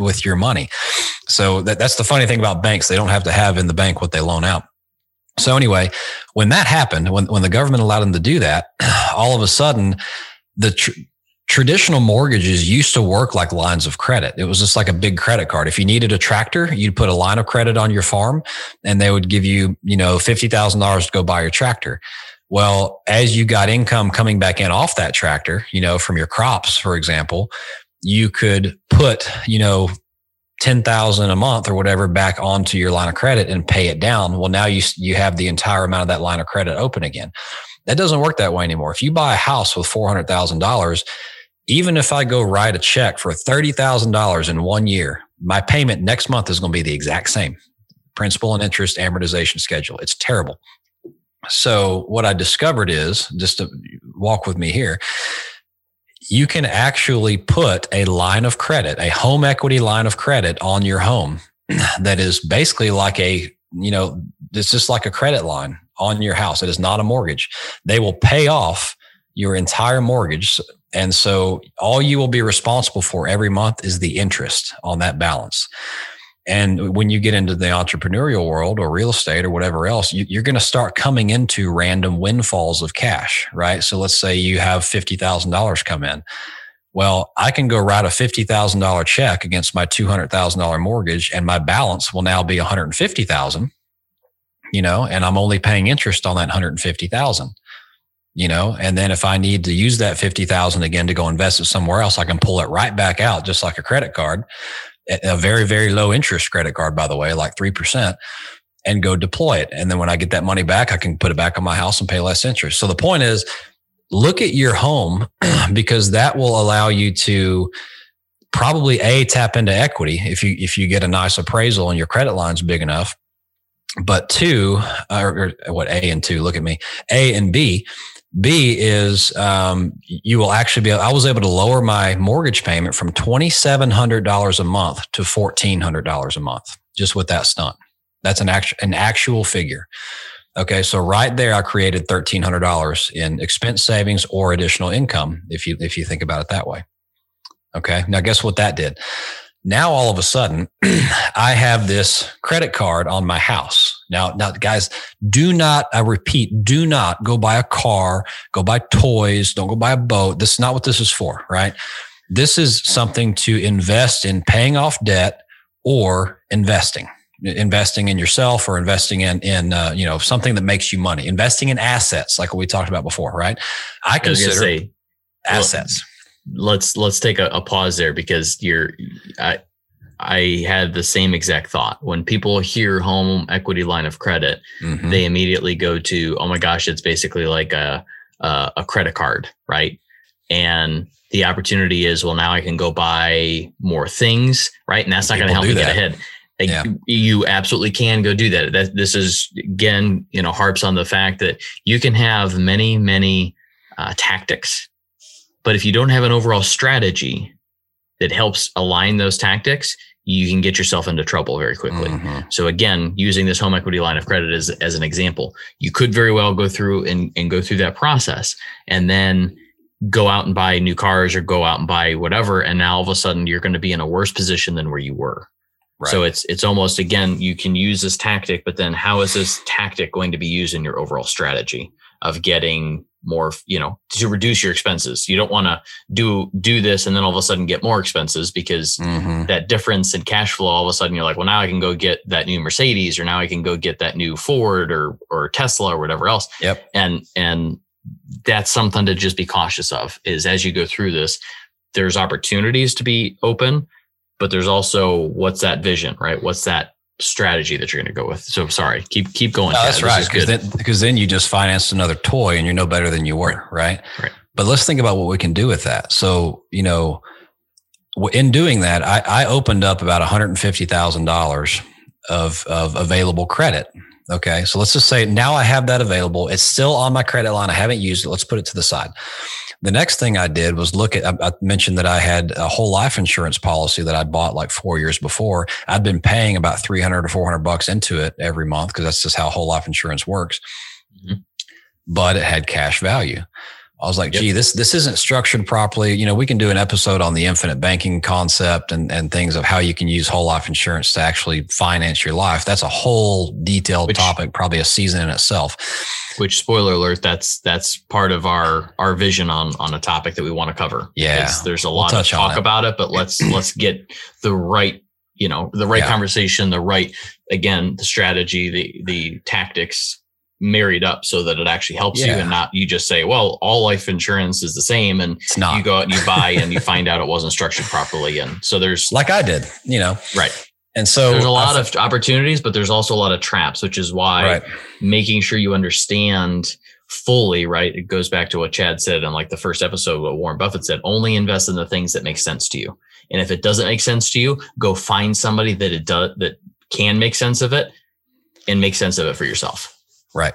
with 0.00 0.24
your 0.24 0.34
money. 0.34 0.68
So 1.28 1.62
that, 1.62 1.78
that's 1.78 1.94
the 1.94 2.02
funny 2.02 2.26
thing 2.26 2.40
about 2.40 2.60
banks. 2.60 2.88
They 2.88 2.96
don't 2.96 3.10
have 3.10 3.22
to 3.24 3.32
have 3.32 3.56
in 3.56 3.68
the 3.68 3.74
bank 3.74 4.00
what 4.00 4.10
they 4.10 4.20
loan 4.20 4.42
out. 4.42 4.64
So 5.38 5.56
anyway, 5.56 5.90
when 6.34 6.50
that 6.50 6.66
happened, 6.66 7.10
when, 7.10 7.26
when 7.26 7.42
the 7.42 7.48
government 7.48 7.82
allowed 7.82 8.00
them 8.00 8.12
to 8.12 8.20
do 8.20 8.38
that, 8.38 8.66
all 9.14 9.34
of 9.34 9.42
a 9.42 9.48
sudden 9.48 9.96
the 10.56 10.70
tr- 10.70 10.92
traditional 11.48 12.00
mortgages 12.00 12.68
used 12.68 12.94
to 12.94 13.02
work 13.02 13.34
like 13.34 13.52
lines 13.52 13.86
of 13.86 13.98
credit. 13.98 14.34
It 14.38 14.44
was 14.44 14.60
just 14.60 14.76
like 14.76 14.88
a 14.88 14.92
big 14.92 15.18
credit 15.18 15.48
card. 15.48 15.68
If 15.68 15.78
you 15.78 15.84
needed 15.84 16.12
a 16.12 16.18
tractor, 16.18 16.72
you'd 16.72 16.96
put 16.96 17.08
a 17.08 17.14
line 17.14 17.38
of 17.38 17.46
credit 17.46 17.76
on 17.76 17.90
your 17.90 18.02
farm 18.02 18.42
and 18.84 19.00
they 19.00 19.10
would 19.10 19.28
give 19.28 19.44
you, 19.44 19.76
you 19.82 19.96
know, 19.96 20.16
$50,000 20.16 21.04
to 21.04 21.10
go 21.12 21.22
buy 21.22 21.42
your 21.42 21.50
tractor. 21.50 22.00
Well, 22.48 23.02
as 23.08 23.36
you 23.36 23.44
got 23.44 23.68
income 23.68 24.10
coming 24.10 24.38
back 24.38 24.60
in 24.60 24.70
off 24.70 24.96
that 24.96 25.14
tractor, 25.14 25.66
you 25.72 25.80
know, 25.80 25.98
from 25.98 26.16
your 26.16 26.26
crops, 26.26 26.76
for 26.76 26.96
example, 26.96 27.50
you 28.02 28.30
could 28.30 28.78
put, 28.90 29.28
you 29.46 29.58
know, 29.58 29.90
10,000 30.64 31.28
a 31.28 31.36
month 31.36 31.68
or 31.68 31.74
whatever 31.74 32.08
back 32.08 32.40
onto 32.40 32.78
your 32.78 32.90
line 32.90 33.10
of 33.10 33.14
credit 33.14 33.50
and 33.50 33.68
pay 33.68 33.88
it 33.88 34.00
down. 34.00 34.38
Well, 34.38 34.48
now 34.48 34.64
you, 34.64 34.80
you 34.96 35.14
have 35.14 35.36
the 35.36 35.46
entire 35.46 35.84
amount 35.84 36.00
of 36.00 36.08
that 36.08 36.22
line 36.22 36.40
of 36.40 36.46
credit 36.46 36.78
open 36.78 37.02
again. 37.02 37.32
That 37.84 37.98
doesn't 37.98 38.20
work 38.20 38.38
that 38.38 38.54
way 38.54 38.64
anymore. 38.64 38.90
If 38.90 39.02
you 39.02 39.12
buy 39.12 39.34
a 39.34 39.36
house 39.36 39.76
with 39.76 39.86
$400,000, 39.86 41.04
even 41.66 41.98
if 41.98 42.14
I 42.14 42.24
go 42.24 42.40
write 42.40 42.74
a 42.74 42.78
check 42.78 43.18
for 43.18 43.30
$30,000 43.32 44.48
in 44.48 44.62
one 44.62 44.86
year, 44.86 45.20
my 45.38 45.60
payment 45.60 46.00
next 46.00 46.30
month 46.30 46.48
is 46.48 46.60
going 46.60 46.72
to 46.72 46.78
be 46.78 46.82
the 46.82 46.94
exact 46.94 47.28
same 47.28 47.58
principal 48.14 48.54
and 48.54 48.62
interest 48.62 48.96
amortization 48.96 49.60
schedule. 49.60 49.98
It's 49.98 50.14
terrible. 50.14 50.58
So 51.50 52.06
what 52.08 52.24
I 52.24 52.32
discovered 52.32 52.88
is 52.88 53.28
just 53.36 53.58
to 53.58 53.68
walk 54.16 54.46
with 54.46 54.56
me 54.56 54.72
here, 54.72 54.98
you 56.28 56.46
can 56.46 56.64
actually 56.64 57.36
put 57.36 57.86
a 57.92 58.04
line 58.04 58.44
of 58.44 58.58
credit, 58.58 58.98
a 58.98 59.08
home 59.08 59.44
equity 59.44 59.80
line 59.80 60.06
of 60.06 60.16
credit 60.16 60.58
on 60.60 60.84
your 60.84 60.98
home 60.98 61.40
that 62.00 62.18
is 62.18 62.40
basically 62.40 62.90
like 62.90 63.18
a, 63.20 63.50
you 63.72 63.90
know, 63.90 64.22
it's 64.52 64.70
just 64.70 64.88
like 64.88 65.06
a 65.06 65.10
credit 65.10 65.44
line 65.44 65.78
on 65.98 66.22
your 66.22 66.34
house. 66.34 66.62
It 66.62 66.68
is 66.68 66.78
not 66.78 67.00
a 67.00 67.04
mortgage. 67.04 67.48
They 67.84 67.98
will 67.98 68.14
pay 68.14 68.46
off 68.48 68.96
your 69.34 69.54
entire 69.54 70.00
mortgage. 70.00 70.60
And 70.92 71.14
so 71.14 71.60
all 71.78 72.00
you 72.00 72.18
will 72.18 72.28
be 72.28 72.42
responsible 72.42 73.02
for 73.02 73.26
every 73.26 73.48
month 73.48 73.84
is 73.84 73.98
the 73.98 74.18
interest 74.18 74.74
on 74.84 75.00
that 75.00 75.18
balance. 75.18 75.68
And 76.46 76.94
when 76.94 77.08
you 77.08 77.20
get 77.20 77.32
into 77.32 77.54
the 77.54 77.66
entrepreneurial 77.66 78.46
world 78.46 78.78
or 78.78 78.90
real 78.90 79.10
estate 79.10 79.44
or 79.44 79.50
whatever 79.50 79.86
else, 79.86 80.12
you, 80.12 80.38
are 80.38 80.42
going 80.42 80.54
to 80.54 80.60
start 80.60 80.94
coming 80.94 81.30
into 81.30 81.72
random 81.72 82.18
windfalls 82.20 82.82
of 82.82 82.94
cash, 82.94 83.46
right? 83.54 83.82
So 83.82 83.98
let's 83.98 84.18
say 84.18 84.34
you 84.34 84.58
have 84.58 84.82
$50,000 84.82 85.84
come 85.84 86.04
in. 86.04 86.22
Well, 86.92 87.32
I 87.36 87.50
can 87.50 87.66
go 87.66 87.78
write 87.78 88.04
a 88.04 88.08
$50,000 88.08 89.06
check 89.06 89.44
against 89.44 89.74
my 89.74 89.86
$200,000 89.86 90.80
mortgage 90.80 91.30
and 91.34 91.46
my 91.46 91.58
balance 91.58 92.12
will 92.12 92.22
now 92.22 92.42
be 92.42 92.58
150,000, 92.58 93.70
you 94.72 94.82
know, 94.82 95.06
and 95.06 95.24
I'm 95.24 95.38
only 95.38 95.58
paying 95.58 95.86
interest 95.86 96.26
on 96.26 96.36
that 96.36 96.48
150,000 96.48 97.54
you 98.36 98.48
know 98.48 98.76
and 98.80 98.98
then 98.98 99.12
if 99.12 99.24
i 99.24 99.38
need 99.38 99.64
to 99.64 99.72
use 99.72 99.98
that 99.98 100.18
50000 100.18 100.82
again 100.82 101.06
to 101.06 101.14
go 101.14 101.28
invest 101.28 101.60
it 101.60 101.66
somewhere 101.66 102.00
else 102.00 102.18
i 102.18 102.24
can 102.24 102.38
pull 102.38 102.60
it 102.60 102.68
right 102.68 102.96
back 102.96 103.20
out 103.20 103.44
just 103.44 103.62
like 103.62 103.78
a 103.78 103.82
credit 103.82 104.12
card 104.12 104.42
a 105.08 105.36
very, 105.36 105.64
very 105.64 105.90
low 105.90 106.12
interest 106.12 106.50
credit 106.50 106.74
card, 106.74 106.96
by 106.96 107.06
the 107.06 107.16
way, 107.16 107.34
like 107.34 107.54
3%, 107.56 108.14
and 108.86 109.02
go 109.02 109.16
deploy 109.16 109.58
it. 109.58 109.68
And 109.72 109.90
then 109.90 109.98
when 109.98 110.08
I 110.08 110.16
get 110.16 110.30
that 110.30 110.44
money 110.44 110.62
back, 110.62 110.92
I 110.92 110.96
can 110.96 111.18
put 111.18 111.30
it 111.30 111.36
back 111.36 111.58
on 111.58 111.64
my 111.64 111.74
house 111.74 112.00
and 112.00 112.08
pay 112.08 112.20
less 112.20 112.44
interest. 112.44 112.78
So 112.78 112.86
the 112.86 112.94
point 112.94 113.22
is, 113.22 113.44
look 114.10 114.40
at 114.40 114.54
your 114.54 114.74
home 114.74 115.26
because 115.72 116.10
that 116.12 116.36
will 116.36 116.60
allow 116.60 116.88
you 116.88 117.12
to 117.12 117.70
probably 118.52 119.00
a 119.00 119.24
tap 119.24 119.56
into 119.56 119.74
equity 119.74 120.20
if 120.24 120.42
you 120.42 120.54
if 120.58 120.78
you 120.78 120.86
get 120.86 121.02
a 121.02 121.08
nice 121.08 121.36
appraisal 121.38 121.90
and 121.90 121.98
your 121.98 122.06
credit 122.06 122.34
line's 122.34 122.62
big 122.62 122.82
enough 122.82 123.16
but 124.04 124.28
two 124.28 124.78
or, 125.10 125.52
or 125.66 125.72
what 125.74 125.88
a 125.88 126.10
and 126.10 126.22
two 126.22 126.40
look 126.40 126.56
at 126.56 126.62
me 126.62 126.78
a 127.10 127.34
and 127.34 127.52
b 127.52 127.84
B 128.40 128.76
is 128.78 129.34
um, 129.36 129.92
you 130.06 130.38
will 130.38 130.52
actually 130.52 130.82
be. 130.84 130.92
I 130.92 131.12
was 131.12 131.24
able 131.26 131.40
to 131.42 131.48
lower 131.48 131.80
my 131.80 132.16
mortgage 132.16 132.64
payment 132.64 132.94
from 132.94 133.12
twenty 133.12 133.48
seven 133.48 133.90
hundred 133.92 134.24
dollars 134.24 134.58
a 134.58 134.64
month 134.64 135.10
to 135.12 135.24
fourteen 135.24 135.80
hundred 135.80 136.04
dollars 136.04 136.36
a 136.36 136.40
month 136.40 136.76
just 136.96 137.14
with 137.14 137.28
that 137.28 137.46
stunt. 137.46 137.76
That's 138.22 138.40
an 138.40 138.48
actual 138.48 138.76
an 138.82 138.92
actual 138.94 139.44
figure. 139.44 139.86
Okay, 140.56 140.82
so 140.82 140.98
right 140.98 141.36
there, 141.36 141.54
I 141.54 141.62
created 141.62 142.08
thirteen 142.08 142.42
hundred 142.42 142.60
dollars 142.60 143.10
in 143.14 143.40
expense 143.40 143.84
savings 143.84 144.24
or 144.26 144.52
additional 144.52 144.90
income 144.90 145.42
if 145.48 145.66
you 145.66 145.76
if 145.78 145.96
you 145.96 146.04
think 146.04 146.22
about 146.22 146.40
it 146.40 146.48
that 146.48 146.66
way. 146.66 146.84
Okay, 147.76 148.04
now 148.08 148.20
guess 148.20 148.42
what 148.42 148.56
that 148.56 148.74
did? 148.74 148.98
Now 149.62 149.90
all 149.90 150.10
of 150.10 150.18
a 150.18 150.22
sudden, 150.22 150.68
I 150.82 151.54
have 151.56 151.86
this 151.86 152.30
credit 152.42 152.72
card 152.72 153.06
on 153.06 153.24
my 153.26 153.38
house 153.38 153.93
now, 154.10 154.30
now, 154.30 154.50
guys, 154.52 154.90
do 155.28 155.52
not, 155.52 155.86
I 155.92 156.00
repeat, 156.00 156.64
do 156.64 156.86
not 156.86 157.22
go 157.24 157.38
buy 157.38 157.56
a 157.56 157.62
car, 157.62 158.24
go 158.52 158.62
buy 158.62 158.80
toys, 158.92 159.54
don't 159.54 159.68
go 159.68 159.76
buy 159.76 159.92
a 159.92 159.96
boat. 159.96 160.38
This 160.38 160.54
is 160.54 160.60
not 160.60 160.74
what 160.74 160.84
this 160.84 161.00
is 161.00 161.10
for, 161.10 161.44
right? 161.50 161.74
This 162.30 162.58
is 162.58 162.82
something 162.82 163.34
to 163.36 163.56
invest 163.58 164.24
in 164.24 164.42
paying 164.42 164.76
off 164.76 165.02
debt 165.04 165.42
or 165.84 166.40
investing 166.50 167.08
investing 167.42 168.08
in 168.08 168.16
yourself 168.16 168.68
or 168.68 168.78
investing 168.78 169.20
in 169.20 169.38
in 169.40 169.72
uh, 169.72 169.92
you 169.94 170.06
know 170.06 170.18
something 170.18 170.54
that 170.54 170.62
makes 170.62 170.92
you 170.92 170.98
money 170.98 171.26
investing 171.26 171.68
in 171.68 171.78
assets 171.78 172.38
like 172.38 172.54
what 172.54 172.58
we 172.58 172.66
talked 172.66 172.88
about 172.88 173.02
before 173.02 173.32
right 173.32 173.58
i 174.04 174.18
consider 174.18 174.52
I 174.52 174.78
say, 174.78 174.90
assets 175.46 176.04
well, 176.46 176.66
let's 176.66 176.96
let's 176.96 177.20
take 177.20 177.38
a, 177.38 177.46
a, 177.48 177.60
pause 177.60 177.96
there 177.96 178.14
because 178.14 178.62
you're 178.62 178.92
I, 179.38 179.58
I 180.24 180.64
had 180.66 180.94
the 180.94 181.02
same 181.02 181.34
exact 181.34 181.70
thought. 181.70 182.02
When 182.02 182.24
people 182.24 182.58
hear 182.58 183.00
home 183.00 183.46
equity 183.48 183.84
line 183.84 184.06
of 184.06 184.18
credit, 184.18 184.60
mm-hmm. 184.82 185.10
they 185.10 185.24
immediately 185.24 185.74
go 185.74 185.98
to, 185.98 186.36
oh 186.38 186.48
my 186.48 186.58
gosh, 186.58 186.88
it's 186.88 187.00
basically 187.00 187.46
like 187.46 187.72
a, 187.72 188.04
a, 188.40 188.72
a 188.78 188.84
credit 188.84 189.14
card, 189.14 189.48
right? 189.68 189.98
And 190.50 191.06
the 191.30 191.44
opportunity 191.44 192.06
is, 192.06 192.24
well, 192.24 192.34
now 192.34 192.52
I 192.52 192.60
can 192.60 192.76
go 192.76 192.92
buy 192.92 193.72
more 193.80 194.08
things, 194.08 194.70
right? 194.86 195.04
And 195.04 195.12
that's 195.12 195.28
not 195.28 195.38
going 195.38 195.48
to 195.48 195.54
help 195.54 195.66
me 195.66 195.72
that. 195.72 195.86
get 195.86 195.90
ahead. 195.90 196.18
Yeah. 196.60 196.84
You 197.06 197.44
absolutely 197.46 197.90
can 197.90 198.22
go 198.22 198.32
do 198.32 198.48
that. 198.50 198.72
That 198.72 198.94
this 198.94 199.14
is 199.14 199.52
again, 199.58 200.24
you 200.30 200.40
know, 200.40 200.52
harps 200.52 200.84
on 200.84 200.94
the 200.94 201.04
fact 201.04 201.40
that 201.40 201.60
you 201.84 201.98
can 201.98 202.14
have 202.14 202.58
many, 202.58 202.96
many 202.96 203.56
uh, 203.98 204.14
tactics, 204.16 204.88
but 205.64 205.74
if 205.74 205.84
you 205.84 205.90
don't 205.90 206.10
have 206.10 206.22
an 206.22 206.30
overall 206.30 206.62
strategy 206.62 207.52
that 208.20 208.30
helps 208.30 208.70
align 208.76 209.16
those 209.16 209.36
tactics, 209.36 209.96
you 210.24 210.48
can 210.48 210.60
get 210.60 210.78
yourself 210.78 211.06
into 211.06 211.24
trouble 211.24 211.58
very 211.58 211.76
quickly. 211.76 212.08
Mm-hmm. 212.08 212.48
So 212.50 212.66
again, 212.66 213.12
using 213.14 213.46
this 213.46 213.60
home 213.60 213.74
equity 213.74 214.00
line 214.00 214.16
of 214.16 214.26
credit 214.26 214.52
as, 214.52 214.70
as 214.70 214.94
an 214.94 215.02
example, 215.02 215.54
you 215.78 215.90
could 215.90 216.14
very 216.14 216.32
well 216.32 216.54
go 216.54 216.68
through 216.68 217.04
and, 217.04 217.30
and 217.36 217.50
go 217.50 217.60
through 217.60 217.76
that 217.78 217.94
process 217.94 218.56
and 218.88 219.10
then 219.10 219.56
go 220.08 220.28
out 220.28 220.46
and 220.46 220.54
buy 220.54 220.78
new 220.78 220.94
cars 220.94 221.34
or 221.34 221.40
go 221.40 221.64
out 221.64 221.78
and 221.78 221.88
buy 221.88 222.14
whatever. 222.14 222.62
And 222.62 222.78
now 222.78 222.96
all 222.96 223.02
of 223.02 223.08
a 223.08 223.14
sudden 223.14 223.46
you're 223.46 223.60
going 223.60 223.74
to 223.74 223.78
be 223.78 223.92
in 223.92 224.00
a 224.00 224.06
worse 224.06 224.32
position 224.32 224.74
than 224.74 224.90
where 224.90 224.98
you 224.98 225.14
were. 225.14 225.48
Right. 226.00 226.10
So 226.10 226.22
it's 226.24 226.44
it's 226.46 226.64
almost 226.64 226.98
again 226.98 227.40
you 227.40 227.54
can 227.54 227.76
use 227.76 228.00
this 228.00 228.16
tactic, 228.16 228.64
but 228.64 228.76
then 228.76 228.92
how 228.92 229.20
is 229.20 229.34
this 229.34 229.60
tactic 229.64 230.12
going 230.12 230.32
to 230.32 230.38
be 230.38 230.46
used 230.46 230.74
in 230.74 230.82
your 230.82 230.98
overall 230.98 231.24
strategy 231.24 231.92
of 232.22 232.42
getting 232.42 233.04
more 233.24 233.52
you 233.66 233.78
know 233.78 233.98
to 234.10 234.28
reduce 234.28 234.62
your 234.62 234.72
expenses. 234.72 235.28
You 235.28 235.36
don't 235.36 235.50
want 235.50 235.66
to 235.66 235.82
do 236.12 236.50
do 236.60 236.80
this 236.80 237.06
and 237.06 237.16
then 237.16 237.24
all 237.24 237.30
of 237.30 237.36
a 237.36 237.42
sudden 237.42 237.66
get 237.66 237.82
more 237.82 238.00
expenses 238.00 238.50
because 238.50 238.96
mm-hmm. 238.96 239.46
that 239.46 239.68
difference 239.68 240.14
in 240.14 240.22
cash 240.22 240.52
flow 240.52 240.66
all 240.66 240.84
of 240.84 240.90
a 240.90 240.92
sudden 240.92 241.14
you're 241.14 241.24
like 241.24 241.36
well 241.36 241.46
now 241.46 241.60
i 241.60 241.66
can 241.66 241.80
go 241.80 241.94
get 241.94 242.20
that 242.28 242.46
new 242.46 242.60
mercedes 242.60 243.18
or 243.18 243.24
now 243.24 243.38
i 243.38 243.46
can 243.46 243.62
go 243.62 243.76
get 243.76 243.98
that 243.98 244.16
new 244.16 244.36
ford 244.36 244.92
or 244.92 245.18
or 245.30 245.48
tesla 245.48 245.94
or 245.94 245.98
whatever 245.98 246.28
else. 246.28 246.48
Yep. 246.60 246.88
And 246.94 247.26
and 247.36 247.78
that's 248.44 248.70
something 248.70 249.06
to 249.06 249.14
just 249.14 249.36
be 249.36 249.46
cautious 249.46 249.90
of 249.92 250.20
is 250.24 250.46
as 250.46 250.64
you 250.64 250.72
go 250.72 250.86
through 250.86 251.12
this 251.12 251.38
there's 251.94 252.16
opportunities 252.16 252.94
to 252.94 253.04
be 253.04 253.38
open 253.42 253.86
but 254.38 254.50
there's 254.50 254.66
also 254.66 255.28
what's 255.28 255.60
that 255.60 255.82
vision 255.82 256.16
right? 256.20 256.42
What's 256.42 256.64
that 256.64 256.93
strategy 257.20 257.76
that 257.76 257.92
you're 257.92 258.02
going 258.02 258.14
to 258.14 258.20
go 258.20 258.26
with. 258.26 258.42
So 258.42 258.68
sorry, 258.68 259.04
keep 259.10 259.32
keep 259.34 259.52
going. 259.52 259.74
No, 259.74 259.82
that's 259.82 260.02
right. 260.02 260.24
Because 260.24 260.46
then, 260.46 260.60
because 260.76 261.00
then 261.00 261.16
you 261.16 261.26
just 261.26 261.48
financed 261.48 261.92
another 261.92 262.14
toy 262.14 262.56
and 262.56 262.66
you're 262.66 262.74
no 262.74 262.86
better 262.86 263.10
than 263.10 263.24
you 263.24 263.36
were, 263.36 263.68
right? 263.70 264.00
Right. 264.20 264.32
But 264.54 264.66
let's 264.66 264.86
think 264.86 265.00
about 265.00 265.16
what 265.16 265.26
we 265.26 265.38
can 265.38 265.52
do 265.52 265.66
with 265.66 265.84
that. 265.84 266.12
So 266.12 266.64
you 266.70 266.82
know, 266.82 267.22
in 268.32 268.50
doing 268.50 268.80
that, 268.80 269.02
I, 269.02 269.22
I 269.26 269.44
opened 269.46 269.84
up 269.84 270.02
about 270.02 270.20
one 270.20 270.28
hundred 270.28 270.48
and 270.48 270.58
fifty 270.58 270.84
thousand 270.84 271.24
dollars 271.24 271.80
of 272.28 272.64
of 272.66 272.96
available 272.96 273.46
credit. 273.46 273.86
Okay, 274.30 274.64
so 274.64 274.78
let's 274.78 274.94
just 274.94 275.08
say 275.08 275.26
now 275.26 275.52
I 275.52 275.64
have 275.64 275.86
that 275.88 276.00
available. 276.00 276.48
It's 276.48 276.62
still 276.62 276.94
on 276.94 277.12
my 277.12 277.22
credit 277.22 277.52
line. 277.52 277.68
I 277.68 277.74
haven't 277.74 278.00
used 278.00 278.24
it. 278.24 278.30
Let's 278.30 278.44
put 278.44 278.58
it 278.58 278.64
to 278.66 278.74
the 278.74 278.82
side. 278.82 279.10
The 279.82 279.90
next 279.90 280.18
thing 280.18 280.38
I 280.38 280.48
did 280.48 280.76
was 280.76 280.94
look 280.94 281.14
at, 281.14 281.26
I, 281.42 281.52
mentioned 281.60 281.98
that 281.98 282.06
I 282.06 282.18
had 282.18 282.52
a 282.52 282.66
whole 282.66 282.90
life 282.90 283.18
insurance 283.18 283.58
policy 283.58 284.02
that 284.02 284.14
I 284.14 284.24
bought 284.24 284.54
like 284.54 284.70
four 284.70 284.98
years 284.98 285.18
before. 285.18 285.66
I'd 285.88 286.02
been 286.02 286.22
paying 286.22 286.56
about 286.56 286.82
300 286.82 287.22
or 287.22 287.28
400 287.28 287.58
bucks 287.58 287.86
into 287.86 288.18
it 288.18 288.34
every 288.40 288.64
month 288.64 288.88
because 288.88 289.04
that's 289.04 289.22
just 289.22 289.36
how 289.36 289.50
whole 289.50 289.68
life 289.68 289.86
insurance 289.86 290.26
works. 290.26 290.58
Mm-hmm. 291.18 291.40
But 292.06 292.36
it 292.36 292.44
had 292.44 292.66
cash 292.66 293.00
value. 293.00 293.42
I 294.04 294.06
was 294.06 294.18
like, 294.18 294.34
yep. 294.34 294.42
gee, 294.42 294.52
this 294.52 294.74
this 294.74 294.94
isn't 294.94 295.16
structured 295.16 295.66
properly. 295.66 296.14
You 296.14 296.26
know, 296.26 296.34
we 296.34 296.44
can 296.44 296.58
do 296.58 296.70
an 296.70 296.76
episode 296.76 297.22
on 297.22 297.32
the 297.32 297.46
infinite 297.46 297.80
banking 297.80 298.20
concept 298.20 298.92
and, 298.92 299.10
and 299.10 299.32
things 299.32 299.56
of 299.56 299.64
how 299.64 299.78
you 299.78 299.94
can 299.94 300.08
use 300.08 300.28
whole 300.28 300.44
life 300.44 300.68
insurance 300.68 301.14
to 301.14 301.20
actually 301.20 301.62
finance 301.70 302.22
your 302.22 302.34
life. 302.34 302.66
That's 302.66 302.82
a 302.82 302.88
whole 302.88 303.52
detailed 303.64 304.08
which, 304.08 304.18
topic, 304.18 304.52
probably 304.52 304.78
a 304.78 304.84
season 304.84 305.22
in 305.22 305.30
itself. 305.30 305.76
Which 306.36 306.58
spoiler 306.58 306.92
alert, 306.92 307.22
that's 307.22 307.60
that's 307.60 307.96
part 307.96 308.30
of 308.30 308.44
our 308.44 308.94
our 308.98 309.14
vision 309.14 309.48
on 309.48 309.74
on 309.76 309.94
a 309.94 310.00
topic 310.00 310.34
that 310.34 310.42
we 310.42 310.50
want 310.50 310.68
to 310.68 310.74
cover. 310.74 311.08
Yeah. 311.16 311.50
There's 311.64 311.84
a 311.84 311.90
lot 311.90 312.12
we'll 312.12 312.20
of 312.20 312.26
talk 312.26 312.56
it. 312.56 312.58
about 312.58 312.84
it, 312.84 312.96
but 312.98 313.10
let's 313.10 313.40
let's 313.52 313.74
get 313.74 314.12
the 314.42 314.54
right, 314.54 315.02
you 315.34 315.48
know, 315.48 315.70
the 315.72 315.86
right 315.86 316.02
yeah. 316.02 316.08
conversation, 316.08 316.68
the 316.68 316.80
right 316.80 317.14
again, 317.50 317.96
the 317.96 318.04
strategy, 318.04 318.68
the 318.68 319.02
the 319.06 319.38
tactics 319.46 320.20
married 320.60 321.04
up 321.04 321.24
so 321.24 321.42
that 321.42 321.58
it 321.58 321.66
actually 321.66 321.96
helps 321.96 322.24
you 322.24 322.32
and 322.32 322.48
not 322.48 322.70
you 322.72 322.86
just 322.86 323.08
say, 323.08 323.24
well, 323.24 323.58
all 323.60 323.82
life 323.82 324.08
insurance 324.08 324.62
is 324.62 324.74
the 324.74 324.82
same. 324.82 325.20
And 325.20 325.36
It's 325.36 325.58
not 325.58 325.76
you 325.76 325.82
go 325.82 325.96
out 325.98 326.04
and 326.04 326.12
you 326.12 326.24
buy 326.24 326.50
and 326.50 326.72
you 326.72 326.80
find 326.80 327.08
out 327.08 327.20
it 327.20 327.26
wasn't 327.26 327.52
structured 327.52 327.86
properly. 327.86 328.38
And 328.38 328.64
so 328.64 328.78
there's 328.78 329.12
like 329.12 329.30
I 329.30 329.42
did, 329.42 329.66
you 329.84 329.98
know. 329.98 330.16
right. 330.36 330.70
And 330.96 331.08
so 331.08 331.32
There's 331.32 331.44
a 331.44 331.50
lot 331.50 331.76
of 331.76 331.94
opportunities, 331.96 332.60
but 332.60 332.72
there's 332.72 332.90
also 332.90 333.14
a 333.14 333.16
lot 333.16 333.32
of 333.32 333.40
traps, 333.40 333.82
which 333.82 333.98
is 333.98 334.12
why 334.12 334.44
right. 334.44 334.62
making 335.00 335.40
sure 335.40 335.58
you 335.58 335.74
understand 335.74 336.76
fully, 337.08 337.66
right? 337.66 337.94
It 337.94 338.06
goes 338.06 338.28
back 338.28 338.48
to 338.50 338.58
what 338.58 338.72
Chad 338.72 339.00
said 339.00 339.24
in 339.24 339.32
like 339.32 339.48
the 339.48 339.56
first 339.56 339.82
episode, 339.82 340.22
what 340.22 340.36
Warren 340.36 340.56
Buffett 340.56 340.84
said, 340.84 341.00
only 341.02 341.34
invest 341.34 341.68
in 341.68 341.74
the 341.74 341.86
things 341.86 342.12
that 342.12 342.22
make 342.22 342.38
sense 342.38 342.68
to 342.68 342.78
you. 342.78 342.96
And 343.30 343.40
if 343.40 343.50
it 343.50 343.62
doesn't 343.62 343.86
make 343.86 344.00
sense 344.00 344.30
to 344.30 344.40
you, 344.40 344.60
go 344.78 344.94
find 344.94 345.36
somebody 345.36 345.74
that 345.74 345.92
it 345.92 346.04
does 346.04 346.30
that 346.36 346.60
can 346.90 347.18
make 347.18 347.34
sense 347.34 347.60
of 347.60 347.72
it 347.72 347.90
and 348.68 348.80
make 348.80 348.94
sense 348.94 349.18
of 349.18 349.26
it 349.26 349.36
for 349.36 349.44
yourself. 349.44 349.93
Right. 350.34 350.54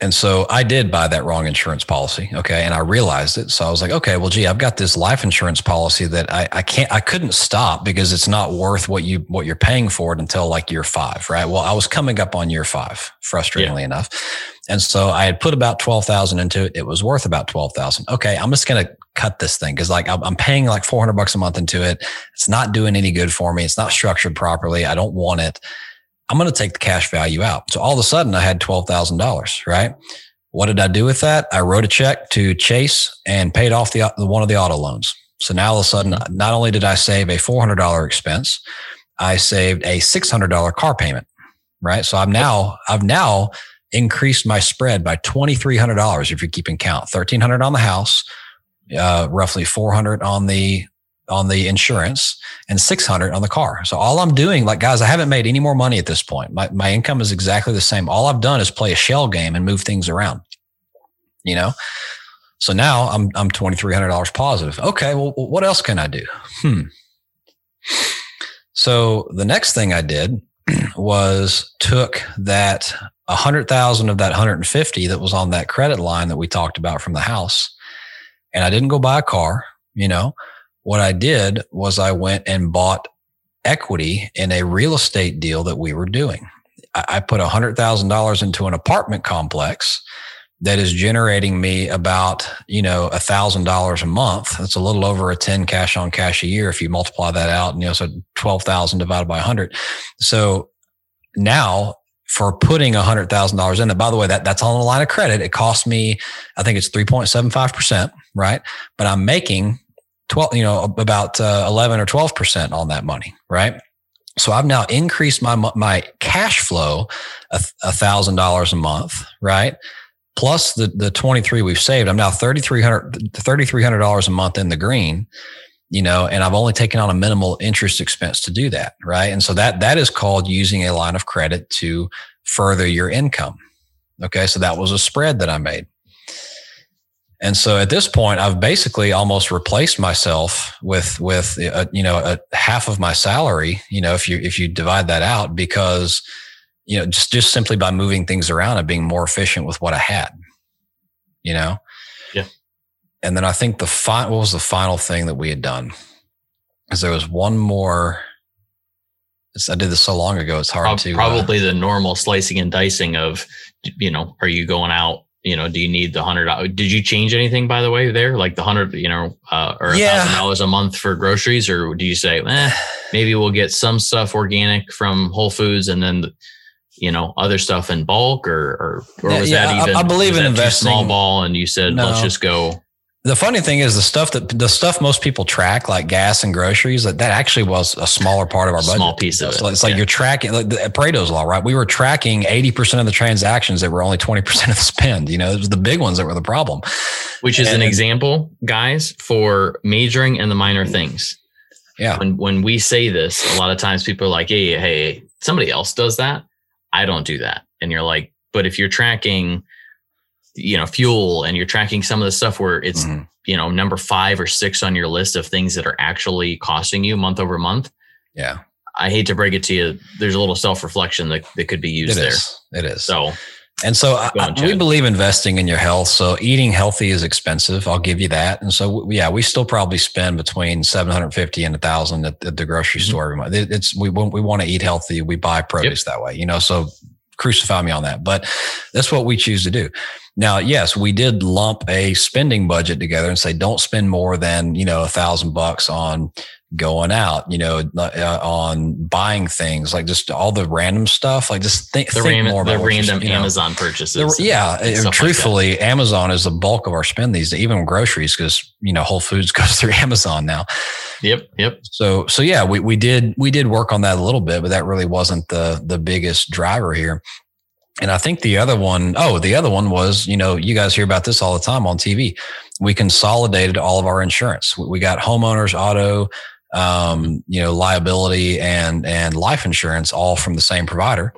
And 0.00 0.12
so 0.12 0.44
I 0.50 0.64
did 0.64 0.90
buy 0.90 1.06
that 1.08 1.24
wrong 1.24 1.46
insurance 1.46 1.84
policy. 1.84 2.28
Okay. 2.34 2.64
And 2.64 2.74
I 2.74 2.80
realized 2.80 3.38
it. 3.38 3.50
So 3.50 3.64
I 3.64 3.70
was 3.70 3.80
like, 3.80 3.92
okay, 3.92 4.16
well, 4.16 4.28
gee, 4.28 4.46
I've 4.46 4.58
got 4.58 4.76
this 4.76 4.96
life 4.96 5.22
insurance 5.22 5.60
policy 5.60 6.06
that 6.06 6.32
I, 6.32 6.48
I 6.50 6.62
can't, 6.62 6.92
I 6.92 6.98
couldn't 6.98 7.32
stop 7.32 7.84
because 7.84 8.12
it's 8.12 8.26
not 8.26 8.52
worth 8.52 8.88
what 8.88 9.04
you, 9.04 9.20
what 9.28 9.46
you're 9.46 9.54
paying 9.54 9.88
for 9.88 10.12
it 10.12 10.18
until 10.18 10.48
like 10.48 10.70
year 10.70 10.82
five. 10.82 11.30
Right. 11.30 11.44
Well, 11.44 11.58
I 11.58 11.72
was 11.72 11.86
coming 11.86 12.18
up 12.18 12.34
on 12.34 12.50
year 12.50 12.64
five, 12.64 13.12
frustratingly 13.22 13.84
enough. 13.84 14.10
And 14.68 14.82
so 14.82 15.10
I 15.10 15.26
had 15.26 15.38
put 15.38 15.54
about 15.54 15.78
12,000 15.78 16.40
into 16.40 16.64
it. 16.64 16.72
It 16.74 16.86
was 16.86 17.04
worth 17.04 17.24
about 17.24 17.46
12,000. 17.46 18.06
Okay. 18.10 18.36
I'm 18.36 18.50
just 18.50 18.66
going 18.66 18.84
to 18.84 18.96
cut 19.14 19.38
this 19.38 19.56
thing. 19.56 19.76
Cause 19.76 19.90
like 19.90 20.08
I'm 20.08 20.24
I'm 20.24 20.36
paying 20.36 20.66
like 20.66 20.84
400 20.84 21.12
bucks 21.12 21.36
a 21.36 21.38
month 21.38 21.56
into 21.56 21.82
it. 21.82 22.04
It's 22.34 22.48
not 22.48 22.72
doing 22.72 22.96
any 22.96 23.12
good 23.12 23.32
for 23.32 23.54
me. 23.54 23.64
It's 23.64 23.78
not 23.78 23.92
structured 23.92 24.34
properly. 24.34 24.84
I 24.84 24.96
don't 24.96 25.14
want 25.14 25.40
it. 25.40 25.60
I'm 26.28 26.38
going 26.38 26.50
to 26.50 26.56
take 26.56 26.72
the 26.72 26.78
cash 26.78 27.10
value 27.10 27.42
out. 27.42 27.70
So 27.70 27.80
all 27.80 27.92
of 27.92 27.98
a 27.98 28.02
sudden 28.02 28.34
I 28.34 28.40
had 28.40 28.60
$12,000, 28.60 29.66
right? 29.66 29.94
What 30.50 30.66
did 30.66 30.80
I 30.80 30.88
do 30.88 31.04
with 31.04 31.20
that? 31.20 31.48
I 31.52 31.60
wrote 31.60 31.84
a 31.84 31.88
check 31.88 32.30
to 32.30 32.54
Chase 32.54 33.14
and 33.26 33.52
paid 33.52 33.72
off 33.72 33.92
the, 33.92 34.12
one 34.18 34.42
of 34.42 34.48
the 34.48 34.56
auto 34.56 34.76
loans. 34.76 35.14
So 35.40 35.52
now 35.52 35.72
all 35.72 35.80
of 35.80 35.84
a 35.84 35.88
sudden, 35.88 36.14
not 36.30 36.54
only 36.54 36.70
did 36.70 36.84
I 36.84 36.94
save 36.94 37.28
a 37.28 37.36
$400 37.36 38.06
expense, 38.06 38.60
I 39.18 39.36
saved 39.36 39.82
a 39.84 39.98
$600 39.98 40.74
car 40.74 40.94
payment, 40.94 41.26
right? 41.82 42.04
So 42.04 42.16
I'm 42.16 42.32
now, 42.32 42.78
I've 42.88 43.02
now 43.02 43.50
increased 43.92 44.46
my 44.46 44.58
spread 44.60 45.04
by 45.04 45.16
$2,300 45.16 46.32
if 46.32 46.40
you're 46.40 46.50
keeping 46.50 46.78
count, 46.78 47.08
1300 47.12 47.62
on 47.62 47.72
the 47.72 47.78
house, 47.78 48.24
uh, 48.96 49.28
roughly 49.30 49.64
400 49.64 50.22
on 50.22 50.46
the 50.46 50.84
on 51.28 51.48
the 51.48 51.68
insurance 51.68 52.40
and 52.68 52.80
600 52.80 53.32
on 53.32 53.42
the 53.42 53.48
car. 53.48 53.84
So 53.84 53.96
all 53.96 54.18
I'm 54.18 54.34
doing, 54.34 54.64
like 54.64 54.80
guys, 54.80 55.00
I 55.00 55.06
haven't 55.06 55.28
made 55.28 55.46
any 55.46 55.60
more 55.60 55.74
money 55.74 55.98
at 55.98 56.06
this 56.06 56.22
point. 56.22 56.52
My, 56.52 56.68
my 56.70 56.92
income 56.92 57.20
is 57.20 57.32
exactly 57.32 57.72
the 57.72 57.80
same. 57.80 58.08
All 58.08 58.26
I've 58.26 58.40
done 58.40 58.60
is 58.60 58.70
play 58.70 58.92
a 58.92 58.96
shell 58.96 59.28
game 59.28 59.54
and 59.54 59.64
move 59.64 59.82
things 59.82 60.08
around, 60.08 60.42
you 61.44 61.54
know? 61.54 61.72
So 62.58 62.72
now 62.72 63.08
I'm, 63.08 63.30
I'm 63.34 63.50
$2,300 63.50 64.34
positive. 64.34 64.78
Okay. 64.78 65.14
Well, 65.14 65.32
what 65.36 65.64
else 65.64 65.82
can 65.82 65.98
I 65.98 66.06
do? 66.06 66.24
Hmm. 66.62 66.82
So 68.72 69.28
the 69.34 69.44
next 69.44 69.72
thing 69.72 69.92
I 69.92 70.02
did 70.02 70.40
was 70.96 71.74
took 71.78 72.22
that 72.38 72.92
a 73.28 73.34
hundred 73.34 73.68
thousand 73.68 74.08
of 74.08 74.18
that 74.18 74.30
150 74.30 75.06
that 75.06 75.20
was 75.20 75.32
on 75.32 75.50
that 75.50 75.68
credit 75.68 75.98
line 75.98 76.28
that 76.28 76.36
we 76.36 76.46
talked 76.46 76.78
about 76.78 77.00
from 77.00 77.12
the 77.12 77.20
house. 77.20 77.74
And 78.52 78.64
I 78.64 78.70
didn't 78.70 78.88
go 78.88 78.98
buy 78.98 79.18
a 79.18 79.22
car, 79.22 79.64
you 79.94 80.08
know, 80.08 80.34
what 80.84 81.00
I 81.00 81.12
did 81.12 81.62
was 81.70 81.98
I 81.98 82.12
went 82.12 82.44
and 82.46 82.72
bought 82.72 83.08
equity 83.64 84.30
in 84.34 84.52
a 84.52 84.62
real 84.62 84.94
estate 84.94 85.40
deal 85.40 85.64
that 85.64 85.78
we 85.78 85.92
were 85.92 86.06
doing. 86.06 86.48
I, 86.94 87.18
put 87.18 87.40
$100,000 87.40 88.42
into 88.42 88.66
an 88.68 88.74
apartment 88.74 89.24
complex 89.24 90.00
that 90.60 90.78
is 90.78 90.92
generating 90.92 91.60
me 91.60 91.88
about, 91.88 92.48
you 92.68 92.82
know, 92.82 93.08
a 93.08 93.18
thousand 93.18 93.64
dollars 93.64 94.02
a 94.02 94.06
month. 94.06 94.56
That's 94.58 94.76
a 94.76 94.80
little 94.80 95.04
over 95.04 95.30
a 95.30 95.36
10 95.36 95.66
cash 95.66 95.96
on 95.96 96.12
cash 96.12 96.44
a 96.44 96.46
year. 96.46 96.68
If 96.68 96.80
you 96.80 96.88
multiply 96.88 97.32
that 97.32 97.50
out, 97.50 97.74
and, 97.74 97.82
you 97.82 97.88
know, 97.88 97.94
so 97.94 98.08
12,000 98.36 98.98
divided 98.98 99.26
by 99.26 99.40
hundred. 99.40 99.74
So 100.20 100.70
now 101.36 101.96
for 102.28 102.56
putting 102.56 102.94
a 102.94 103.02
hundred 103.02 103.28
thousand 103.28 103.58
dollars 103.58 103.80
in 103.80 103.90
it, 103.90 103.98
by 103.98 104.10
the 104.10 104.16
way, 104.16 104.26
that 104.26 104.44
that's 104.44 104.62
on 104.62 104.78
the 104.78 104.84
line 104.84 105.02
of 105.02 105.08
credit. 105.08 105.40
It 105.40 105.52
cost 105.52 105.86
me, 105.86 106.18
I 106.56 106.62
think 106.62 106.78
it's 106.78 106.88
3.75%, 106.88 108.12
right? 108.34 108.62
But 108.96 109.06
I'm 109.08 109.24
making 109.24 109.80
12, 110.28 110.56
you 110.56 110.62
know, 110.62 110.94
about 110.98 111.40
uh, 111.40 111.66
11 111.68 112.00
or 112.00 112.06
12% 112.06 112.72
on 112.72 112.88
that 112.88 113.04
money, 113.04 113.34
right? 113.50 113.80
So 114.38 114.52
I've 114.52 114.66
now 114.66 114.84
increased 114.86 115.42
my 115.42 115.54
my 115.76 116.02
cash 116.18 116.60
flow 116.60 117.06
a 117.52 117.92
thousand 117.92 118.34
dollars 118.34 118.72
a 118.72 118.76
month, 118.76 119.24
right? 119.40 119.76
Plus 120.36 120.74
the 120.74 120.88
the 120.88 121.10
23 121.10 121.62
we've 121.62 121.78
saved. 121.78 122.08
I'm 122.08 122.16
now 122.16 122.30
3300 122.30 123.32
$3,300 123.32 124.28
a 124.28 124.30
month 124.30 124.58
in 124.58 124.70
the 124.70 124.76
green, 124.76 125.28
you 125.90 126.02
know, 126.02 126.26
and 126.26 126.42
I've 126.42 126.54
only 126.54 126.72
taken 126.72 126.98
on 126.98 127.10
a 127.10 127.14
minimal 127.14 127.56
interest 127.60 128.00
expense 128.00 128.40
to 128.42 128.50
do 128.50 128.68
that, 128.70 128.94
right? 129.04 129.26
And 129.26 129.42
so 129.42 129.54
that 129.54 129.78
that 129.80 129.98
is 129.98 130.10
called 130.10 130.48
using 130.48 130.84
a 130.84 130.92
line 130.92 131.14
of 131.14 131.26
credit 131.26 131.70
to 131.78 132.10
further 132.42 132.86
your 132.86 133.08
income. 133.08 133.56
Okay, 134.22 134.46
so 134.46 134.58
that 134.58 134.78
was 134.78 134.90
a 134.90 134.98
spread 134.98 135.38
that 135.38 135.48
I 135.48 135.58
made. 135.58 135.86
And 137.44 137.58
so 137.58 137.76
at 137.76 137.90
this 137.90 138.08
point, 138.08 138.40
I've 138.40 138.58
basically 138.58 139.12
almost 139.12 139.50
replaced 139.50 139.98
myself 139.98 140.74
with 140.82 141.20
with 141.20 141.58
a, 141.58 141.86
you 141.92 142.02
know 142.02 142.16
a 142.16 142.56
half 142.56 142.88
of 142.88 142.98
my 142.98 143.12
salary. 143.12 143.82
You 143.90 144.00
know, 144.00 144.14
if 144.14 144.26
you 144.30 144.38
if 144.38 144.58
you 144.58 144.66
divide 144.66 145.08
that 145.08 145.20
out, 145.20 145.54
because 145.54 146.22
you 146.86 146.98
know 146.98 147.04
just 147.04 147.30
just 147.30 147.52
simply 147.52 147.76
by 147.76 147.90
moving 147.90 148.24
things 148.24 148.48
around 148.48 148.78
and 148.78 148.88
being 148.88 149.04
more 149.04 149.22
efficient 149.22 149.66
with 149.66 149.78
what 149.82 149.92
I 149.92 149.98
had. 149.98 150.30
You 151.42 151.52
know. 151.52 151.76
Yeah. 152.32 152.46
And 153.22 153.36
then 153.36 153.44
I 153.44 153.52
think 153.52 153.76
the 153.76 153.86
fi- 153.86 154.26
what 154.26 154.38
was 154.38 154.52
the 154.52 154.58
final 154.58 154.96
thing 154.96 155.26
that 155.26 155.34
we 155.34 155.50
had 155.50 155.60
done? 155.60 155.92
Because 156.86 157.02
there 157.02 157.10
was 157.10 157.28
one 157.28 157.58
more. 157.58 158.20
I 159.68 159.74
did 159.74 159.90
this 159.90 160.00
so 160.00 160.16
long 160.16 160.38
ago; 160.38 160.60
it's 160.60 160.70
hard 160.70 160.86
Prob- 160.86 160.98
to 161.00 161.12
uh, 161.12 161.16
probably 161.16 161.58
the 161.58 161.74
normal 161.74 162.14
slicing 162.14 162.58
and 162.58 162.72
dicing 162.72 163.16
of, 163.16 163.46
you 163.98 164.10
know, 164.10 164.34
are 164.40 164.48
you 164.48 164.66
going 164.66 164.90
out? 164.90 165.23
You 165.44 165.56
know, 165.56 165.68
do 165.68 165.78
you 165.78 165.88
need 165.88 166.14
the 166.14 166.24
hundred? 166.24 166.74
Did 166.74 166.90
you 166.90 167.02
change 167.02 167.34
anything 167.34 167.68
by 167.68 167.82
the 167.82 167.90
way 167.90 168.10
there? 168.10 168.38
Like 168.38 168.56
the 168.56 168.62
hundred, 168.62 168.94
you 168.94 169.10
know, 169.10 169.36
uh, 169.50 169.76
or 169.78 169.94
Yeah. 169.94 170.20
thousand 170.24 170.38
dollars 170.38 170.60
a 170.62 170.66
month 170.66 170.96
for 170.96 171.14
groceries, 171.14 171.68
or 171.68 171.94
do 171.94 172.06
you 172.06 172.14
say, 172.14 172.40
eh, 172.40 172.70
maybe 173.12 173.34
we'll 173.34 173.50
get 173.50 173.70
some 173.70 173.98
stuff 173.98 174.34
organic 174.34 174.90
from 174.90 175.30
Whole 175.32 175.50
Foods 175.50 175.88
and 175.88 176.02
then, 176.02 176.32
you 176.96 177.12
know, 177.12 177.34
other 177.36 177.58
stuff 177.58 177.90
in 177.90 178.04
bulk, 178.04 178.48
or 178.48 178.70
or, 178.80 179.04
or 179.22 179.40
was 179.40 179.50
yeah, 179.50 179.66
that 179.66 179.74
I- 179.74 179.82
even? 179.82 179.96
I 179.96 180.02
believe 180.02 180.36
in 180.38 180.54
too 180.54 180.70
small 180.70 181.04
ball, 181.06 181.42
and 181.42 181.54
you 181.54 181.66
said 181.66 181.92
let's 181.94 182.22
just 182.22 182.40
go. 182.40 182.82
The 183.26 183.34
funny 183.34 183.60
thing 183.62 183.78
is 183.78 183.94
the 183.94 184.02
stuff 184.02 184.32
that 184.32 184.50
the 184.50 184.68
stuff 184.68 185.00
most 185.00 185.22
people 185.22 185.46
track, 185.46 185.88
like 185.88 186.08
gas 186.08 186.44
and 186.44 186.52
groceries, 186.52 187.04
that, 187.04 187.16
that 187.16 187.30
actually 187.30 187.62
was 187.62 187.96
a 187.96 188.06
smaller 188.06 188.44
part 188.44 188.68
of 188.68 188.74
our 188.74 188.82
budget. 188.82 188.96
Small 188.96 189.16
piece 189.16 189.40
of 189.40 189.54
So 189.54 189.66
it, 189.66 189.72
It's 189.72 189.82
like 189.82 189.92
yeah. 189.92 189.96
you're 189.96 190.04
tracking 190.06 190.52
like 190.52 190.68
the 190.68 190.76
Pareto's 190.94 191.30
law, 191.30 191.44
right? 191.44 191.64
We 191.64 191.74
were 191.74 191.86
tracking 191.86 192.42
80% 192.42 193.00
of 193.00 193.06
the 193.06 193.12
transactions 193.12 193.80
that 193.80 193.90
were 193.90 194.02
only 194.02 194.18
20% 194.18 194.68
of 194.68 194.74
the 194.76 194.80
spend. 194.82 195.30
You 195.30 195.38
know, 195.38 195.50
it 195.52 195.56
was 195.58 195.70
the 195.70 195.78
big 195.78 196.00
ones 196.00 196.18
that 196.18 196.26
were 196.26 196.34
the 196.34 196.42
problem. 196.42 196.82
Which 197.40 197.58
is 197.58 197.68
an 197.68 197.76
And- 197.76 197.82
example, 197.84 198.50
guys, 198.66 199.12
for 199.18 199.80
majoring 199.84 200.36
in 200.36 200.50
the 200.50 200.54
minor 200.54 200.84
things. 200.84 201.38
Yeah. 201.98 202.18
when 202.18 202.36
when 202.36 202.60
we 202.62 202.78
say 202.80 203.08
this, 203.08 203.56
a 203.56 203.58
lot 203.58 203.70
of 203.70 203.78
times 203.78 204.02
people 204.02 204.26
are 204.26 204.30
like, 204.30 204.48
"Hey, 204.48 204.76
hey, 204.76 205.22
somebody 205.40 205.70
else 205.70 205.94
does 205.94 206.16
that. 206.16 206.42
I 206.92 207.06
don't 207.06 207.24
do 207.24 207.38
that." 207.38 207.62
And 207.80 207.92
you're 207.92 208.02
like, 208.02 208.32
"But 208.52 208.66
if 208.66 208.80
you're 208.80 208.88
tracking, 208.88 209.62
you 210.54 210.76
know, 210.76 210.86
fuel 210.86 211.44
and 211.44 211.56
you're 211.56 211.66
tracking 211.66 212.02
some 212.02 212.20
of 212.20 212.26
the 212.26 212.32
stuff 212.32 212.60
where 212.60 212.82
it's 212.82 213.04
Mhm. 213.04 213.26
you 213.46 213.56
know 213.56 213.70
number 213.70 213.96
five 213.96 214.38
or 214.40 214.46
six 214.46 214.82
on 214.82 214.94
your 214.94 215.08
list 215.08 215.36
of 215.36 215.46
things 215.46 215.74
that 215.74 215.86
are 215.86 215.96
actually 215.98 216.56
costing 216.58 217.04
you 217.04 217.16
month 217.16 217.40
over 217.40 217.58
month." 217.58 217.90
Yeah. 218.34 218.58
I 218.96 219.10
hate 219.10 219.26
to 219.26 219.34
break 219.34 219.54
it 219.54 219.64
to 219.64 219.74
you. 219.74 219.98
There's 220.20 220.36
a 220.36 220.40
little 220.40 220.54
self 220.54 220.84
reflection 220.84 221.28
that, 221.30 221.44
that 221.56 221.66
could 221.68 221.80
be 221.80 221.90
It 221.90 222.06
used 222.06 222.16
there. 222.16 222.28
is. 222.28 222.58
It 222.72 222.84
is. 222.84 223.02
So 223.04 223.32
And 223.82 223.96
so 223.96 224.14
I, 224.14 224.30
on, 224.38 224.54
we 224.62 224.76
believe 224.76 225.04
investing 225.04 225.58
in 225.58 225.66
your 225.66 225.78
health. 225.78 226.06
So 226.06 226.36
eating 226.40 226.70
healthy 226.70 227.10
is 227.10 227.24
expensive. 227.24 227.88
I'll 227.88 227.98
give 227.98 228.20
you 228.20 228.28
that. 228.28 228.62
And 228.62 228.72
so 228.72 229.10
yeah, 229.10 229.28
we 229.28 229.42
still 229.42 229.64
probably 229.64 229.98
spend 229.98 230.36
between 230.36 230.84
750 230.84 231.64
and 231.64 231.74
a 231.74 231.78
thousand 231.78 232.24
at, 232.24 232.44
at 232.44 232.56
the 232.56 232.64
grocery 232.64 233.00
Mhm. 233.00 233.08
store 233.08 233.24
every 233.24 233.36
month. 233.36 233.52
It's, 233.54 233.96
we, 233.96 234.10
we 234.10 234.40
want 234.40 234.62
to 234.62 234.68
eat 234.68 234.80
healthy. 234.82 235.20
We 235.22 235.34
buy 235.34 235.62
produce 235.62 236.04
that 236.04 236.22
way, 236.22 236.34
you 236.36 236.46
know, 236.46 236.60
so 236.60 236.88
crucify 237.36 237.82
me 237.82 237.90
on 237.90 238.02
that, 238.02 238.24
but 238.24 238.48
that's 238.92 239.12
what 239.12 239.24
we 239.24 239.36
choose 239.36 239.64
to 239.64 239.70
do. 239.70 239.90
Now, 240.36 240.58
yes, 240.58 240.96
we 240.96 241.12
did 241.12 241.44
lump 241.44 241.88
a 241.88 242.14
spending 242.14 242.66
budget 242.66 242.98
together 242.98 243.28
and 243.28 243.38
say, 243.38 243.52
don't 243.52 243.78
spend 243.78 244.10
more 244.10 244.36
than, 244.36 244.74
you 244.74 244.84
know, 244.84 245.04
a 245.04 245.08
thousand 245.08 245.52
bucks 245.52 245.88
on 245.88 246.32
going 246.76 247.12
out, 247.12 247.50
you 247.50 247.58
know, 247.58 247.82
uh, 247.96 248.38
on 248.42 248.94
buying 249.06 249.46
things 249.46 249.94
like 249.94 250.06
just 250.06 250.30
all 250.30 250.52
the 250.52 250.66
random 250.66 251.06
stuff. 251.06 251.50
Like 251.50 251.62
just 251.62 251.92
think, 251.92 252.12
the, 252.12 252.20
think 252.22 252.44
ram- 252.44 252.52
more 252.52 252.64
the 252.64 252.74
about 252.74 252.82
you're- 252.84 252.96
random 252.96 253.22
you 253.22 253.28
know. 253.28 253.36
Amazon 253.36 253.74
purchases. 253.74 254.36
The- 254.36 254.42
yeah, 254.42 254.78
and 254.80 254.94
stuff 254.96 255.04
like 255.06 255.14
truthfully, 255.14 255.78
Amazon 255.80 256.30
is 256.30 256.44
the 256.44 256.50
bulk 256.50 256.86
of 256.86 256.92
our 256.92 257.04
spend 257.04 257.34
these 257.34 257.50
days, 257.50 257.60
even 257.60 257.84
groceries, 257.84 258.36
because 258.36 258.72
you 258.80 258.92
know 258.92 259.02
Whole 259.02 259.20
Foods 259.20 259.52
goes 259.52 259.76
through 259.80 259.92
Amazon 259.92 260.46
now. 260.46 260.64
Yep. 261.22 261.48
Yep. 261.58 261.78
So, 261.84 262.26
so 262.26 262.42
yeah, 262.42 262.64
we 262.64 262.80
we 262.80 262.96
did 262.96 263.34
we 263.36 263.50
did 263.50 263.66
work 263.68 263.92
on 263.92 264.00
that 264.02 264.18
a 264.18 264.22
little 264.22 264.40
bit, 264.40 264.62
but 264.62 264.68
that 264.68 264.84
really 264.84 265.06
wasn't 265.06 265.48
the 265.48 265.82
the 265.84 265.98
biggest 265.98 266.50
driver 266.50 266.92
here. 266.92 267.22
And 268.00 268.10
I 268.10 268.18
think 268.18 268.40
the 268.40 268.58
other 268.58 268.76
one, 268.76 269.14
oh, 269.16 269.38
the 269.38 269.54
other 269.54 269.70
one 269.70 269.88
was, 269.88 270.26
you 270.26 270.36
know, 270.36 270.56
you 270.56 270.74
guys 270.74 270.96
hear 270.96 271.04
about 271.04 271.22
this 271.22 271.40
all 271.40 271.54
the 271.54 271.60
time 271.64 271.86
on 271.86 271.96
TV. 271.96 272.36
We 272.80 272.92
consolidated 272.92 273.78
all 273.78 274.00
of 274.00 274.06
our 274.06 274.20
insurance. 274.20 274.76
We 274.76 274.98
got 274.98 275.20
homeowners, 275.20 275.78
auto, 275.78 276.28
um, 276.74 277.42
you 277.46 277.60
know, 277.60 277.72
liability 277.72 278.60
and 278.60 279.06
and 279.06 279.34
life 279.34 279.64
insurance 279.64 280.12
all 280.12 280.36
from 280.36 280.54
the 280.54 280.60
same 280.60 280.86
provider, 280.86 281.32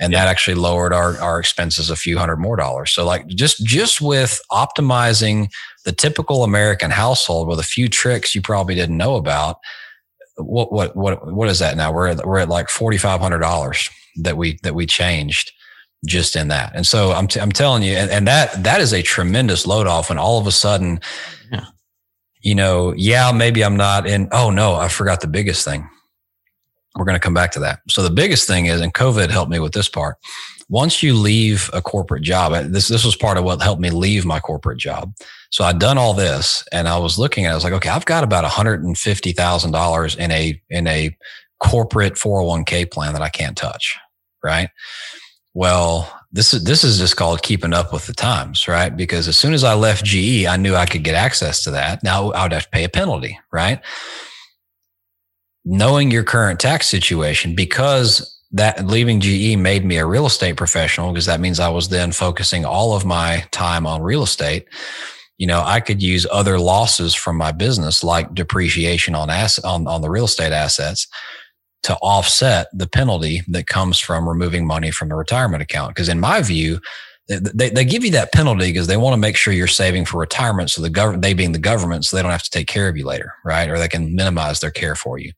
and 0.00 0.12
yeah. 0.12 0.20
that 0.24 0.30
actually 0.30 0.54
lowered 0.54 0.92
our 0.92 1.18
our 1.20 1.38
expenses 1.38 1.90
a 1.90 1.96
few 1.96 2.18
hundred 2.18 2.38
more 2.38 2.56
dollars. 2.56 2.90
So 2.90 3.04
like 3.04 3.26
just 3.28 3.64
just 3.64 4.00
with 4.00 4.40
optimizing 4.50 5.50
the 5.84 5.92
typical 5.92 6.42
American 6.42 6.90
household 6.90 7.48
with 7.48 7.60
a 7.60 7.64
few 7.64 7.88
tricks 7.88 8.34
you 8.34 8.42
probably 8.42 8.74
didn't 8.74 8.96
know 8.96 9.16
about. 9.16 9.58
What 10.38 10.72
what 10.72 10.96
what 10.96 11.32
what 11.32 11.48
is 11.48 11.58
that 11.58 11.76
now? 11.76 11.92
We're 11.92 12.08
at, 12.08 12.26
we're 12.26 12.38
at 12.38 12.48
like 12.48 12.68
forty 12.68 12.96
five 12.96 13.20
hundred 13.20 13.40
dollars 13.40 13.90
that 14.22 14.36
we 14.36 14.58
that 14.62 14.74
we 14.74 14.86
changed 14.86 15.52
just 16.06 16.36
in 16.36 16.48
that. 16.48 16.72
And 16.74 16.86
so 16.86 17.12
I'm, 17.12 17.26
t- 17.26 17.40
I'm 17.40 17.50
telling 17.50 17.82
you, 17.82 17.94
and, 17.94 18.10
and, 18.10 18.26
that, 18.28 18.62
that 18.62 18.80
is 18.80 18.92
a 18.92 19.02
tremendous 19.02 19.66
load 19.66 19.86
off 19.86 20.10
when 20.10 20.18
all 20.18 20.38
of 20.38 20.46
a 20.46 20.52
sudden, 20.52 21.00
yeah. 21.50 21.64
You 22.40 22.54
know, 22.54 22.94
yeah, 22.96 23.32
maybe 23.32 23.64
I'm 23.64 23.76
not 23.76 24.06
in, 24.06 24.28
oh 24.32 24.50
no, 24.50 24.74
I 24.74 24.88
forgot 24.88 25.20
the 25.20 25.26
biggest 25.26 25.64
thing. 25.64 25.88
We're 26.96 27.04
going 27.04 27.16
to 27.16 27.20
come 27.20 27.34
back 27.34 27.52
to 27.52 27.60
that. 27.60 27.80
So 27.88 28.02
the 28.02 28.10
biggest 28.10 28.46
thing 28.46 28.66
is, 28.66 28.80
and 28.80 28.92
COVID 28.92 29.30
helped 29.30 29.50
me 29.50 29.58
with 29.58 29.72
this 29.72 29.88
part. 29.88 30.16
Once 30.68 31.02
you 31.02 31.14
leave 31.14 31.70
a 31.72 31.80
corporate 31.80 32.22
job, 32.22 32.52
this, 32.72 32.88
this 32.88 33.04
was 33.04 33.16
part 33.16 33.38
of 33.38 33.44
what 33.44 33.62
helped 33.62 33.80
me 33.80 33.90
leave 33.90 34.24
my 34.24 34.40
corporate 34.40 34.78
job. 34.78 35.12
So 35.50 35.64
I'd 35.64 35.78
done 35.78 35.96
all 35.96 36.12
this 36.12 36.62
and 36.72 36.88
I 36.88 36.98
was 36.98 37.18
looking 37.18 37.46
at, 37.46 37.50
it, 37.50 37.52
I 37.52 37.54
was 37.54 37.64
like, 37.64 37.72
okay, 37.74 37.88
I've 37.88 38.04
got 38.04 38.24
about 38.24 38.44
$150,000 38.44 40.16
in 40.16 40.30
a, 40.30 40.62
in 40.68 40.86
a 40.86 41.16
corporate 41.60 42.14
401k 42.14 42.90
plan 42.90 43.12
that 43.14 43.22
I 43.22 43.30
can't 43.30 43.56
touch. 43.56 43.96
Right 44.42 44.68
well, 45.58 46.17
this 46.30 46.52
is 46.52 46.64
this 46.64 46.84
is 46.84 46.98
just 46.98 47.16
called 47.16 47.42
keeping 47.42 47.72
up 47.72 47.92
with 47.92 48.06
the 48.06 48.12
times, 48.12 48.68
right? 48.68 48.94
Because 48.94 49.28
as 49.28 49.38
soon 49.38 49.54
as 49.54 49.64
I 49.64 49.74
left 49.74 50.04
GE, 50.04 50.44
I 50.46 50.56
knew 50.56 50.74
I 50.74 50.86
could 50.86 51.02
get 51.02 51.14
access 51.14 51.62
to 51.64 51.70
that. 51.70 52.02
Now 52.02 52.30
I 52.32 52.42
would 52.42 52.52
have 52.52 52.64
to 52.64 52.70
pay 52.70 52.84
a 52.84 52.88
penalty, 52.88 53.38
right? 53.50 53.80
Knowing 55.64 56.10
your 56.10 56.24
current 56.24 56.60
tax 56.60 56.88
situation, 56.88 57.54
because 57.54 58.34
that 58.52 58.86
leaving 58.86 59.20
GE 59.20 59.56
made 59.56 59.84
me 59.84 59.96
a 59.96 60.06
real 60.06 60.26
estate 60.26 60.56
professional, 60.56 61.12
because 61.12 61.26
that 61.26 61.40
means 61.40 61.60
I 61.60 61.68
was 61.68 61.88
then 61.88 62.12
focusing 62.12 62.64
all 62.64 62.94
of 62.94 63.04
my 63.04 63.46
time 63.50 63.86
on 63.86 64.02
real 64.02 64.22
estate. 64.22 64.66
You 65.38 65.46
know, 65.46 65.62
I 65.64 65.80
could 65.80 66.02
use 66.02 66.26
other 66.30 66.58
losses 66.58 67.14
from 67.14 67.36
my 67.36 67.52
business, 67.52 68.02
like 68.02 68.34
depreciation 68.34 69.14
on 69.14 69.30
asset 69.30 69.64
on, 69.64 69.86
on 69.86 70.02
the 70.02 70.10
real 70.10 70.24
estate 70.24 70.52
assets, 70.52 71.06
to 71.88 71.96
offset 71.96 72.68
the 72.74 72.86
penalty 72.86 73.40
that 73.48 73.66
comes 73.66 73.98
from 73.98 74.28
removing 74.28 74.66
money 74.66 74.90
from 74.90 75.08
the 75.08 75.14
retirement 75.14 75.62
account. 75.62 75.94
Because 75.94 76.10
in 76.10 76.20
my 76.20 76.42
view, 76.42 76.80
they, 77.28 77.70
they 77.70 77.82
give 77.82 78.04
you 78.04 78.10
that 78.10 78.30
penalty 78.30 78.66
because 78.66 78.88
they 78.88 78.98
want 78.98 79.14
to 79.14 79.18
make 79.18 79.36
sure 79.36 79.54
you're 79.54 79.66
saving 79.66 80.04
for 80.04 80.20
retirement. 80.20 80.68
So 80.68 80.82
the 80.82 80.90
government, 80.90 81.22
they 81.22 81.32
being 81.32 81.52
the 81.52 81.58
government, 81.58 82.04
so 82.04 82.14
they 82.14 82.22
don't 82.22 82.30
have 82.30 82.42
to 82.42 82.50
take 82.50 82.66
care 82.66 82.90
of 82.90 82.96
you 82.98 83.06
later, 83.06 83.32
right? 83.42 83.70
Or 83.70 83.78
they 83.78 83.88
can 83.88 84.14
minimize 84.14 84.60
their 84.60 84.70
care 84.70 84.94
for 84.94 85.16
you. 85.16 85.32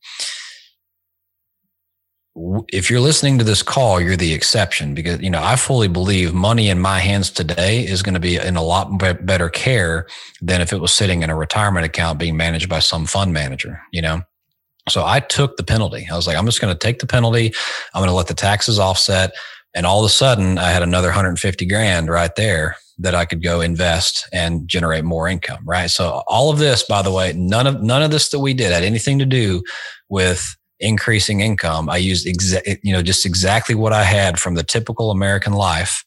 If 2.73 2.89
you're 2.89 2.99
listening 2.99 3.37
to 3.37 3.45
this 3.45 3.63
call, 3.63 4.01
you're 4.01 4.17
the 4.17 4.33
exception 4.33 4.93
because, 4.93 5.21
you 5.21 5.29
know, 5.29 5.41
I 5.41 5.55
fully 5.55 5.87
believe 5.87 6.33
money 6.33 6.69
in 6.69 6.79
my 6.79 6.99
hands 6.99 7.29
today 7.29 7.85
is 7.85 8.03
going 8.03 8.15
to 8.15 8.19
be 8.19 8.35
in 8.35 8.57
a 8.57 8.61
lot 8.61 8.97
better 9.25 9.49
care 9.49 10.05
than 10.41 10.59
if 10.59 10.73
it 10.73 10.81
was 10.81 10.93
sitting 10.93 11.23
in 11.23 11.29
a 11.29 11.35
retirement 11.35 11.85
account 11.85 12.19
being 12.19 12.35
managed 12.35 12.67
by 12.67 12.79
some 12.79 13.05
fund 13.05 13.31
manager, 13.31 13.81
you 13.93 14.01
know? 14.01 14.21
So 14.89 15.05
I 15.05 15.19
took 15.19 15.57
the 15.57 15.63
penalty. 15.63 16.07
I 16.11 16.15
was 16.15 16.27
like, 16.27 16.37
I'm 16.37 16.45
just 16.45 16.61
going 16.61 16.73
to 16.73 16.79
take 16.79 16.99
the 16.99 17.07
penalty. 17.07 17.53
I'm 17.93 17.99
going 17.99 18.09
to 18.09 18.15
let 18.15 18.27
the 18.27 18.33
taxes 18.33 18.79
offset. 18.79 19.31
And 19.73 19.85
all 19.85 19.99
of 19.99 20.05
a 20.05 20.09
sudden, 20.09 20.57
I 20.57 20.71
had 20.71 20.83
another 20.83 21.07
150 21.09 21.65
grand 21.65 22.09
right 22.09 22.35
there 22.35 22.75
that 22.97 23.15
I 23.15 23.25
could 23.25 23.41
go 23.41 23.61
invest 23.61 24.27
and 24.31 24.67
generate 24.67 25.03
more 25.03 25.27
income. 25.27 25.63
Right. 25.65 25.89
So 25.89 26.23
all 26.27 26.51
of 26.51 26.59
this, 26.59 26.83
by 26.83 27.01
the 27.01 27.11
way, 27.11 27.33
none 27.33 27.67
of 27.67 27.81
none 27.81 28.03
of 28.03 28.11
this 28.11 28.29
that 28.29 28.39
we 28.39 28.53
did 28.53 28.71
had 28.71 28.83
anything 28.83 29.17
to 29.19 29.25
do 29.25 29.63
with 30.09 30.55
increasing 30.79 31.41
income. 31.41 31.89
I 31.89 31.97
used 31.97 32.27
exa- 32.27 32.79
you 32.83 32.93
know 32.93 33.01
just 33.01 33.25
exactly 33.25 33.75
what 33.75 33.93
I 33.93 34.03
had 34.03 34.39
from 34.39 34.55
the 34.55 34.63
typical 34.63 35.09
American 35.09 35.53
life 35.53 36.03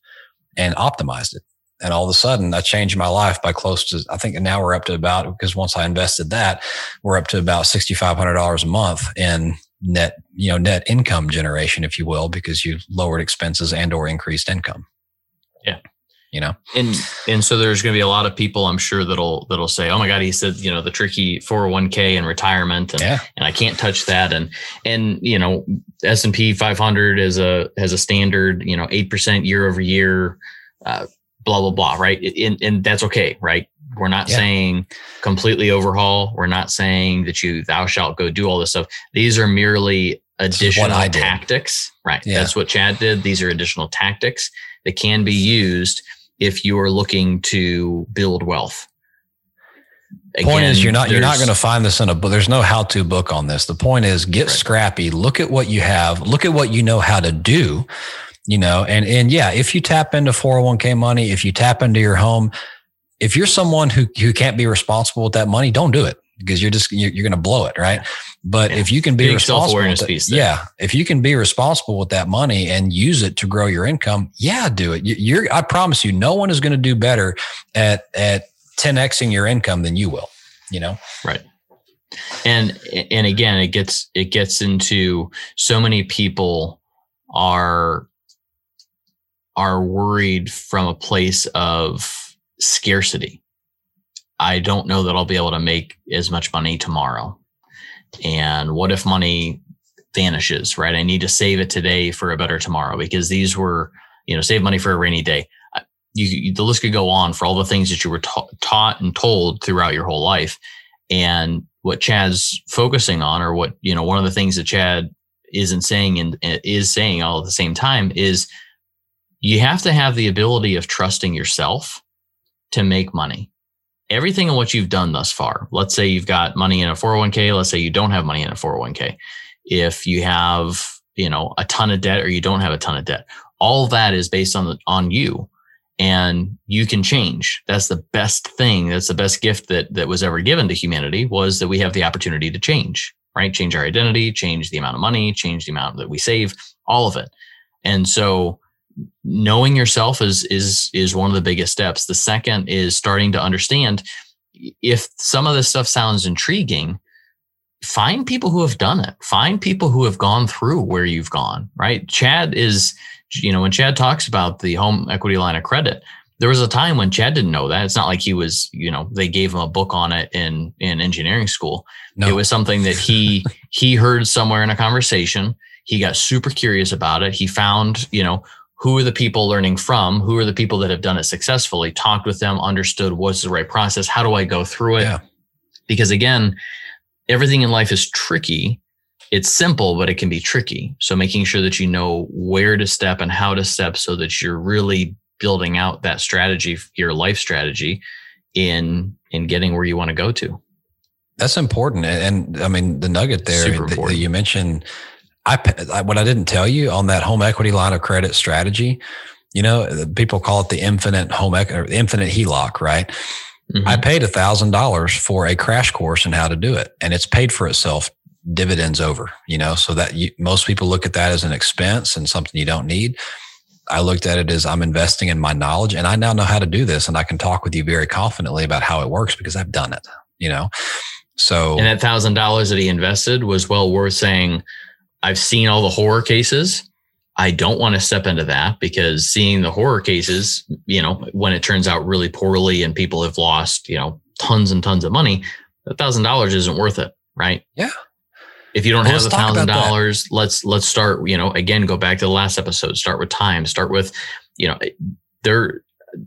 and 0.56 0.74
optimized 0.76 1.34
it. 1.34 1.42
And 1.82 1.92
all 1.92 2.04
of 2.04 2.10
a 2.10 2.14
sudden, 2.14 2.54
I 2.54 2.60
changed 2.60 2.96
my 2.96 3.08
life 3.08 3.42
by 3.42 3.52
close 3.52 3.84
to, 3.88 4.04
I 4.08 4.16
think 4.16 4.40
now 4.40 4.62
we're 4.62 4.74
up 4.74 4.84
to 4.87 4.94
about, 4.94 5.26
because 5.26 5.56
once 5.56 5.76
I 5.76 5.84
invested 5.84 6.30
that, 6.30 6.62
we're 7.02 7.16
up 7.16 7.26
to 7.28 7.38
about 7.38 7.64
$6,500 7.64 8.62
a 8.62 8.66
month 8.66 9.06
in 9.16 9.56
net, 9.82 10.16
you 10.34 10.50
know, 10.50 10.58
net 10.58 10.84
income 10.88 11.28
generation, 11.30 11.84
if 11.84 11.98
you 11.98 12.06
will, 12.06 12.28
because 12.28 12.64
you 12.64 12.78
lowered 12.88 13.20
expenses 13.20 13.72
and 13.72 13.92
or 13.92 14.06
increased 14.08 14.48
income. 14.48 14.87
Yeah. 15.64 15.78
You 16.34 16.40
know, 16.40 16.56
and 16.74 16.96
and 17.28 17.44
so 17.44 17.56
there's 17.56 17.80
going 17.80 17.92
to 17.92 17.96
be 17.96 18.00
a 18.00 18.08
lot 18.08 18.26
of 18.26 18.34
people 18.34 18.66
I'm 18.66 18.76
sure 18.76 19.04
that'll 19.04 19.46
that'll 19.48 19.68
say, 19.68 19.88
oh 19.88 20.00
my 20.00 20.08
god, 20.08 20.20
he 20.20 20.32
said 20.32 20.56
you 20.56 20.68
know 20.68 20.82
the 20.82 20.90
tricky 20.90 21.38
401k 21.38 22.18
and 22.18 22.26
retirement, 22.26 22.92
and 22.92 23.00
yeah. 23.00 23.20
and 23.37 23.46
I 23.46 23.52
can't 23.52 23.78
touch 23.78 24.06
that, 24.06 24.32
and 24.32 24.50
and 24.84 25.20
you 25.22 25.38
know 25.38 25.64
S 26.02 26.24
and 26.24 26.34
P 26.34 26.52
500 26.52 27.20
is 27.20 27.38
a 27.38 27.70
has 27.78 27.92
a 27.92 27.98
standard 27.98 28.64
you 28.66 28.76
know 28.76 28.88
eight 28.90 29.10
percent 29.10 29.44
year 29.44 29.68
over 29.68 29.80
year 29.80 30.37
uh, 30.84 31.06
blah 31.44 31.61
blah 31.61 31.70
blah 31.70 31.94
right? 31.94 32.22
And, 32.37 32.59
and 32.62 32.85
that's 32.85 33.02
okay 33.02 33.37
right? 33.40 33.68
We're 33.96 34.09
not 34.09 34.28
yeah. 34.28 34.37
saying 34.37 34.87
completely 35.22 35.70
overhaul. 35.70 36.33
We're 36.35 36.48
not 36.48 36.70
saying 36.70 37.26
that 37.26 37.42
you 37.42 37.64
thou 37.64 37.87
shalt 37.87 38.16
go 38.16 38.30
do 38.30 38.46
all 38.46 38.59
this 38.59 38.70
stuff. 38.70 38.87
These 39.12 39.38
are 39.38 39.46
merely 39.46 40.22
additional 40.40 40.88
tactics 41.11 41.92
right? 42.04 42.24
Yeah. 42.24 42.38
that's 42.38 42.54
what 42.54 42.68
chad 42.68 42.98
did. 42.98 43.22
These 43.22 43.42
are 43.42 43.48
additional 43.48 43.88
tactics 43.88 44.50
that 44.85 44.96
can 44.96 45.24
be 45.24 45.33
used 45.33 46.02
if 46.38 46.64
you 46.64 46.78
are 46.78 46.90
looking 46.90 47.40
to 47.42 48.07
build 48.12 48.42
wealth. 48.42 48.87
Again, 50.37 50.50
point 50.50 50.64
is 50.64 50.83
you're 50.83 50.92
not 50.92 51.11
you're 51.11 51.20
not 51.20 51.37
going 51.37 51.48
to 51.48 51.54
find 51.54 51.85
this 51.85 52.00
in 52.00 52.09
a 52.09 52.14
book. 52.14 52.30
There's 52.30 52.48
no 52.48 52.61
how 52.61 52.83
to 52.85 53.04
book 53.04 53.33
on 53.33 53.46
this. 53.46 53.66
The 53.66 53.74
point 53.74 54.04
is 54.04 54.24
get 54.24 54.48
right. 54.48 54.50
scrappy. 54.50 55.11
Look 55.11 55.38
at 55.38 55.48
what 55.48 55.68
you 55.68 55.80
have. 55.80 56.22
Look 56.22 56.44
at 56.44 56.52
what 56.52 56.72
you 56.72 56.83
know 56.83 56.98
how 56.98 57.20
to 57.20 57.30
do 57.30 57.87
you 58.46 58.59
know 58.59 58.85
and 58.85 59.04
and 59.07 59.30
yeah 59.30 59.50
if 59.50 59.74
you 59.74 59.80
tap 59.80 60.14
into 60.14 60.30
401k 60.30 60.96
money 60.96 61.30
if 61.30 61.44
you 61.44 61.52
tap 61.52 61.83
into 61.83 62.00
your 62.00 62.16
home 62.16 62.50
if 63.20 63.37
you're 63.37 63.46
someone 63.46 63.90
who 63.90 64.07
who 64.20 64.33
can't 64.33 64.57
be 64.57 64.66
responsible 64.66 65.24
with 65.24 65.33
that 65.33 65.48
money 65.48 65.70
don't 65.70 65.92
do 65.92 66.04
it 66.04 66.18
because 66.38 66.61
you're 66.61 66.70
just 66.70 66.90
you're, 66.92 67.11
you're 67.11 67.22
going 67.22 67.30
to 67.30 67.37
blow 67.37 67.66
it 67.66 67.78
right? 67.78 68.00
But 68.46 68.70
yeah. 68.70 68.76
if 68.76 68.92
you 68.92 69.00
can 69.00 69.16
be 69.16 69.26
Big 69.28 69.35
responsible 69.35 69.88
with 69.88 70.00
that, 70.00 70.28
yeah. 70.28 70.66
If 70.78 70.94
you 70.94 71.04
can 71.07 71.22
be 71.22 71.35
responsible 71.35 71.98
with 71.98 72.11
that 72.11 72.28
money 72.28 72.68
and 72.68 72.92
use 72.92 73.22
it 73.22 73.37
to 73.38 73.46
grow 73.46 73.66
your 73.66 73.87
income 73.87 74.30
yeah 74.38 74.68
do 74.68 74.92
it. 74.92 75.02
You're 75.04 75.50
i 75.52 75.62
promise 75.62 76.04
you 76.04 76.12
no 76.12 76.35
one 76.35 76.50
is 76.50 76.61
going 76.61 76.72
to 76.72 76.76
do 76.76 76.94
better 76.94 77.37
at 77.74 78.04
at 78.14 78.44
10xing 78.78 79.33
your 79.33 79.46
income 79.46 79.83
than 79.83 79.96
you 79.96 80.11
will 80.11 80.28
you 80.70 80.80
know? 80.80 80.98
Right. 81.24 81.42
And 82.44 82.78
and 83.11 83.26
again 83.26 83.59
it 83.59 83.68
gets 83.68 84.11
it 84.14 84.26
gets 84.26 84.61
into 84.61 85.30
so 85.57 85.80
many 85.80 86.04
people 86.04 86.80
are 87.35 88.07
are 89.56 89.82
worried 89.82 90.50
from 90.50 90.86
a 90.86 90.94
place 90.94 91.46
of 91.54 92.36
scarcity. 92.60 93.42
I 94.40 94.58
don't 94.58 94.86
know 94.86 95.04
that 95.04 95.14
I'll 95.14 95.24
be 95.24 95.36
able 95.36 95.52
to 95.52 95.60
make 95.60 95.96
as 96.12 96.30
much 96.30 96.52
money 96.52 96.76
tomorrow. 96.76 97.38
And 98.24 98.74
what 98.74 98.92
if 98.92 99.06
money 99.06 99.60
vanishes, 100.14 100.78
right? 100.78 100.94
I 100.94 101.02
need 101.02 101.20
to 101.20 101.28
save 101.28 101.60
it 101.60 101.70
today 101.70 102.10
for 102.10 102.30
a 102.30 102.36
better 102.36 102.58
tomorrow 102.58 102.96
because 102.96 103.28
these 103.28 103.56
were, 103.56 103.92
you 104.26 104.34
know, 104.34 104.42
save 104.42 104.62
money 104.62 104.78
for 104.78 104.92
a 104.92 104.96
rainy 104.96 105.22
day. 105.22 105.48
You, 106.14 106.26
you 106.26 106.54
the 106.54 106.62
list 106.62 106.82
could 106.82 106.92
go 106.92 107.08
on 107.08 107.32
for 107.32 107.44
all 107.44 107.56
the 107.56 107.64
things 107.64 107.90
that 107.90 108.04
you 108.04 108.10
were 108.10 108.20
ta- 108.20 108.46
taught 108.60 109.00
and 109.00 109.14
told 109.14 109.62
throughout 109.62 109.94
your 109.94 110.04
whole 110.04 110.22
life. 110.22 110.58
And 111.10 111.64
what 111.82 112.00
Chad's 112.00 112.62
focusing 112.68 113.20
on, 113.20 113.42
or 113.42 113.54
what, 113.54 113.74
you 113.82 113.94
know, 113.94 114.04
one 114.04 114.18
of 114.18 114.24
the 114.24 114.30
things 114.30 114.56
that 114.56 114.64
Chad 114.64 115.10
isn't 115.52 115.82
saying 115.82 116.18
and 116.18 116.34
uh, 116.44 116.58
is 116.64 116.92
saying 116.92 117.22
all 117.22 117.40
at 117.40 117.44
the 117.44 117.50
same 117.50 117.74
time 117.74 118.12
is 118.14 118.48
you 119.44 119.61
have 119.61 119.83
to 119.83 119.92
have 119.92 120.14
the 120.14 120.26
ability 120.26 120.74
of 120.74 120.87
trusting 120.87 121.35
yourself 121.35 122.00
to 122.70 122.83
make 122.83 123.12
money. 123.12 123.50
Everything 124.09 124.48
in 124.48 124.54
what 124.54 124.72
you've 124.72 124.88
done 124.88 125.12
thus 125.12 125.30
far, 125.30 125.68
let's 125.70 125.94
say 125.94 126.07
you've 126.07 126.24
got 126.24 126.57
money 126.57 126.80
in 126.80 126.88
a 126.88 126.94
401k, 126.94 127.54
let's 127.54 127.68
say 127.68 127.76
you 127.76 127.90
don't 127.90 128.11
have 128.11 128.24
money 128.24 128.40
in 128.40 128.48
a 128.48 128.54
401k. 128.54 129.18
If 129.66 130.07
you 130.07 130.22
have, 130.22 130.83
you 131.16 131.28
know, 131.28 131.52
a 131.59 131.66
ton 131.66 131.90
of 131.90 132.00
debt 132.00 132.22
or 132.22 132.28
you 132.30 132.40
don't 132.40 132.62
have 132.62 132.72
a 132.72 132.78
ton 132.78 132.96
of 132.96 133.04
debt, 133.04 133.26
all 133.61 133.87
that 133.88 134.14
is 134.14 134.30
based 134.30 134.57
on 134.57 134.64
the, 134.64 134.78
on 134.87 135.11
you 135.11 135.46
and 135.98 136.57
you 136.66 136.87
can 136.87 137.02
change. 137.02 137.62
That's 137.66 137.88
the 137.88 138.02
best 138.12 138.48
thing. 138.48 138.88
That's 138.88 139.09
the 139.09 139.14
best 139.14 139.42
gift 139.42 139.68
that 139.68 139.92
that 139.92 140.09
was 140.09 140.22
ever 140.22 140.40
given 140.40 140.68
to 140.68 140.74
humanity 140.74 141.26
was 141.26 141.59
that 141.59 141.68
we 141.68 141.78
have 141.80 141.92
the 141.92 142.04
opportunity 142.04 142.50
to 142.50 142.59
change, 142.59 143.14
right? 143.37 143.52
Change 143.52 143.76
our 143.76 143.85
identity, 143.85 144.33
change 144.33 144.70
the 144.70 144.78
amount 144.78 144.94
of 144.94 145.02
money, 145.02 145.35
change 145.35 145.66
the 145.66 145.72
amount 145.72 145.98
that 145.98 146.09
we 146.09 146.16
save, 146.16 146.54
all 146.87 147.07
of 147.07 147.16
it. 147.18 147.28
And 147.85 148.09
so 148.09 148.59
knowing 149.24 149.76
yourself 149.76 150.20
is 150.20 150.44
is 150.44 150.90
is 150.94 151.14
one 151.14 151.30
of 151.30 151.35
the 151.35 151.40
biggest 151.40 151.72
steps 151.72 152.07
the 152.07 152.14
second 152.14 152.68
is 152.68 152.96
starting 152.96 153.33
to 153.33 153.42
understand 153.42 154.02
if 154.83 155.09
some 155.16 155.46
of 155.46 155.54
this 155.54 155.68
stuff 155.68 155.87
sounds 155.87 156.26
intriguing 156.26 156.98
find 157.83 158.26
people 158.26 158.50
who 158.50 158.62
have 158.62 158.78
done 158.78 159.00
it 159.00 159.14
find 159.20 159.61
people 159.61 159.88
who 159.88 160.04
have 160.04 160.18
gone 160.18 160.46
through 160.46 160.80
where 160.80 161.04
you've 161.04 161.30
gone 161.30 161.68
right 161.76 162.09
chad 162.09 162.54
is 162.54 162.94
you 163.42 163.52
know, 163.52 163.62
when 163.62 163.70
Chad 163.70 163.96
talks 163.96 164.28
about 164.28 164.61
the 164.61 164.74
home 164.74 165.09
equity 165.11 165.37
line 165.38 165.57
of 165.57 165.62
credit, 165.62 166.02
there 166.38 166.48
was 166.48 166.61
a 166.61 166.68
time 166.68 166.96
when 166.96 167.11
Chad 167.11 167.35
didn't 167.35 167.50
know 167.50 167.68
that. 167.68 167.85
It's 167.85 167.96
not 167.96 168.07
like 168.07 168.20
he 168.20 168.35
was, 168.35 168.68
you 168.72 168.90
know, 168.90 169.09
they 169.12 169.28
gave 169.28 169.52
him 169.52 169.61
a 169.61 169.68
book 169.68 169.94
on 169.94 170.12
it 170.12 170.28
in 170.33 170.72
in 170.80 171.00
engineering 171.00 171.46
school. 171.46 171.87
No. 172.16 172.28
It 172.28 172.33
was 172.33 172.48
something 172.48 172.83
that 172.83 172.96
he 172.96 173.44
he 173.70 173.94
heard 173.94 174.26
somewhere 174.26 174.62
in 174.62 174.70
a 174.70 174.76
conversation. 174.76 175.54
He 175.85 176.00
got 176.00 176.16
super 176.16 176.50
curious 176.50 176.92
about 176.92 177.22
it. 177.22 177.35
He 177.35 177.46
found, 177.46 178.09
you 178.11 178.22
know, 178.22 178.42
who 178.78 178.98
are 178.98 179.02
the 179.02 179.12
people 179.12 179.48
learning 179.48 179.76
from? 179.76 180.20
Who 180.20 180.37
are 180.37 180.44
the 180.44 180.52
people 180.52 180.78
that 180.78 180.90
have 180.90 181.00
done 181.00 181.16
it 181.16 181.24
successfully? 181.24 181.92
Talked 181.92 182.26
with 182.26 182.40
them, 182.40 182.58
understood 182.58 183.14
what's 183.14 183.42
the 183.42 183.48
right 183.48 183.68
process. 183.68 184.08
How 184.08 184.22
do 184.22 184.34
I 184.34 184.44
go 184.44 184.64
through 184.64 184.98
it? 184.98 185.02
Yeah. 185.02 185.20
Because 185.87 186.10
again, 186.10 186.56
everything 187.28 187.62
in 187.62 187.70
life 187.70 187.92
is 187.92 188.10
tricky. 188.10 188.80
It's 189.30 189.48
simple, 189.48 189.96
but 189.96 190.10
it 190.10 190.18
can 190.18 190.28
be 190.28 190.40
tricky. 190.40 190.94
So 191.00 191.16
making 191.16 191.44
sure 191.44 191.62
that 191.62 191.80
you 191.80 191.87
know 191.87 192.26
where 192.30 192.76
to 192.76 192.87
step 192.87 193.20
and 193.20 193.32
how 193.32 193.54
to 193.54 193.64
step 193.64 193.96
so 193.96 194.16
that 194.16 194.42
you're 194.42 194.58
really 194.58 195.16
building 195.38 195.76
out 195.78 196.02
that 196.02 196.20
strategy, 196.20 196.78
your 196.96 197.12
life 197.12 197.38
strategy 197.38 198.02
in 198.54 199.16
in 199.30 199.46
getting 199.46 199.74
where 199.74 199.84
you 199.84 199.96
want 199.96 200.08
to 200.08 200.14
go 200.14 200.30
to. 200.30 200.60
That's 201.37 201.56
important. 201.56 202.04
And, 202.04 202.54
and 202.54 202.62
I 202.62 202.68
mean, 202.68 203.00
the 203.00 203.08
nugget 203.08 203.44
there 203.44 203.68
that, 203.68 203.96
that, 203.96 204.14
you 204.14 204.30
mentioned, 204.30 204.84
I, 205.46 205.59
I, 205.92 206.02
what 206.02 206.18
I 206.18 206.24
didn't 206.24 206.46
tell 206.46 206.66
you 206.66 206.90
on 206.90 207.07
that 207.09 207.22
home 207.22 207.42
equity 207.42 207.70
line 207.70 207.92
of 207.92 208.00
credit 208.00 208.35
strategy, 208.35 209.00
you 209.52 209.62
know, 209.62 210.07
people 210.16 210.40
call 210.40 210.62
it 210.62 210.68
the 210.68 210.80
infinite 210.80 211.30
home 211.30 211.54
equity, 211.54 211.90
the 211.90 211.98
infinite 211.98 212.30
HELOC, 212.30 212.80
right? 212.80 213.09
Mm-hmm. 213.72 213.87
I 213.88 213.96
paid 213.96 214.22
a 214.22 214.28
thousand 214.28 214.72
dollars 214.72 215.14
for 215.16 215.46
a 215.46 215.57
crash 215.57 215.90
course 215.90 216.26
in 216.26 216.33
how 216.33 216.48
to 216.48 216.57
do 216.57 216.74
it, 216.74 216.94
and 217.00 217.14
it's 217.14 217.26
paid 217.26 217.52
for 217.52 217.66
itself 217.66 218.11
dividends 218.52 219.00
over. 219.00 219.30
You 219.48 219.59
know, 219.59 219.74
so 219.74 219.94
that 219.94 220.14
you, 220.14 220.30
most 220.38 220.66
people 220.66 220.88
look 220.88 221.07
at 221.07 221.14
that 221.14 221.33
as 221.33 221.44
an 221.44 221.52
expense 221.52 222.16
and 222.16 222.28
something 222.28 222.59
you 222.59 222.66
don't 222.66 222.87
need. 222.87 223.16
I 223.88 224.00
looked 224.00 224.26
at 224.26 224.38
it 224.38 224.50
as 224.50 224.64
I'm 224.64 224.83
investing 224.83 225.28
in 225.28 225.38
my 225.38 225.52
knowledge 225.52 225.94
and 225.94 226.07
I 226.07 226.16
now 226.16 226.33
know 226.33 226.44
how 226.44 226.59
to 226.59 226.66
do 226.66 226.87
this 226.87 227.07
and 227.07 227.18
I 227.18 227.22
can 227.22 227.37
talk 227.37 227.64
with 227.64 227.74
you 227.74 227.85
very 227.85 228.07
confidently 228.07 228.64
about 228.64 228.83
how 228.83 229.02
it 229.02 229.11
works 229.11 229.37
because 229.37 229.57
I've 229.57 229.70
done 229.70 229.92
it, 229.92 230.07
you 230.38 230.48
know? 230.48 230.70
So, 231.37 231.76
and 231.76 231.87
that 231.87 232.00
thousand 232.00 232.35
dollars 232.35 232.70
that 232.70 232.78
he 232.78 232.88
invested 232.88 233.44
was 233.44 233.68
well 233.68 233.92
worth 233.92 234.14
saying, 234.14 234.62
I've 235.24 235.38
seen 235.38 235.68
all 235.68 235.82
the 235.82 235.88
horror 235.88 236.22
cases. 236.22 236.88
I 237.37 237.50
don't 237.50 237.80
want 237.80 237.96
to 237.96 238.00
step 238.00 238.26
into 238.26 238.44
that 238.44 238.78
because 238.78 239.28
seeing 239.28 239.62
the 239.62 239.70
horror 239.72 240.00
cases, 240.00 240.64
you 240.87 241.02
know, 241.02 241.26
when 241.32 241.52
it 241.52 241.64
turns 241.64 241.88
out 241.88 242.06
really 242.06 242.28
poorly 242.28 242.84
and 242.84 242.94
people 242.94 243.24
have 243.24 243.38
lost, 243.38 243.88
you 243.88 243.96
know, 243.96 244.20
tons 244.38 244.70
and 244.70 244.84
tons 244.84 245.02
of 245.02 245.10
money, 245.10 245.42
a 245.87 245.94
thousand 245.94 246.22
dollars 246.22 246.54
isn't 246.54 246.76
worth 246.76 247.00
it. 247.00 247.12
Right. 247.34 247.64
Yeah 247.74 247.90
if 248.74 248.84
you 248.84 248.92
don't 248.92 249.04
well, 249.04 249.14
have 249.14 249.26
a 249.26 249.30
thousand 249.30 249.68
dollars 249.68 250.26
let's 250.30 250.64
let's 250.64 250.87
start 250.87 251.26
you 251.28 251.37
know 251.37 251.50
again 251.52 251.87
go 251.87 251.96
back 251.96 252.18
to 252.18 252.24
the 252.24 252.30
last 252.30 252.58
episode 252.58 252.96
start 252.96 253.18
with 253.18 253.28
time 253.28 253.64
start 253.64 253.90
with 253.90 254.12
you 254.56 254.68
know 254.68 254.78
there 255.42 255.82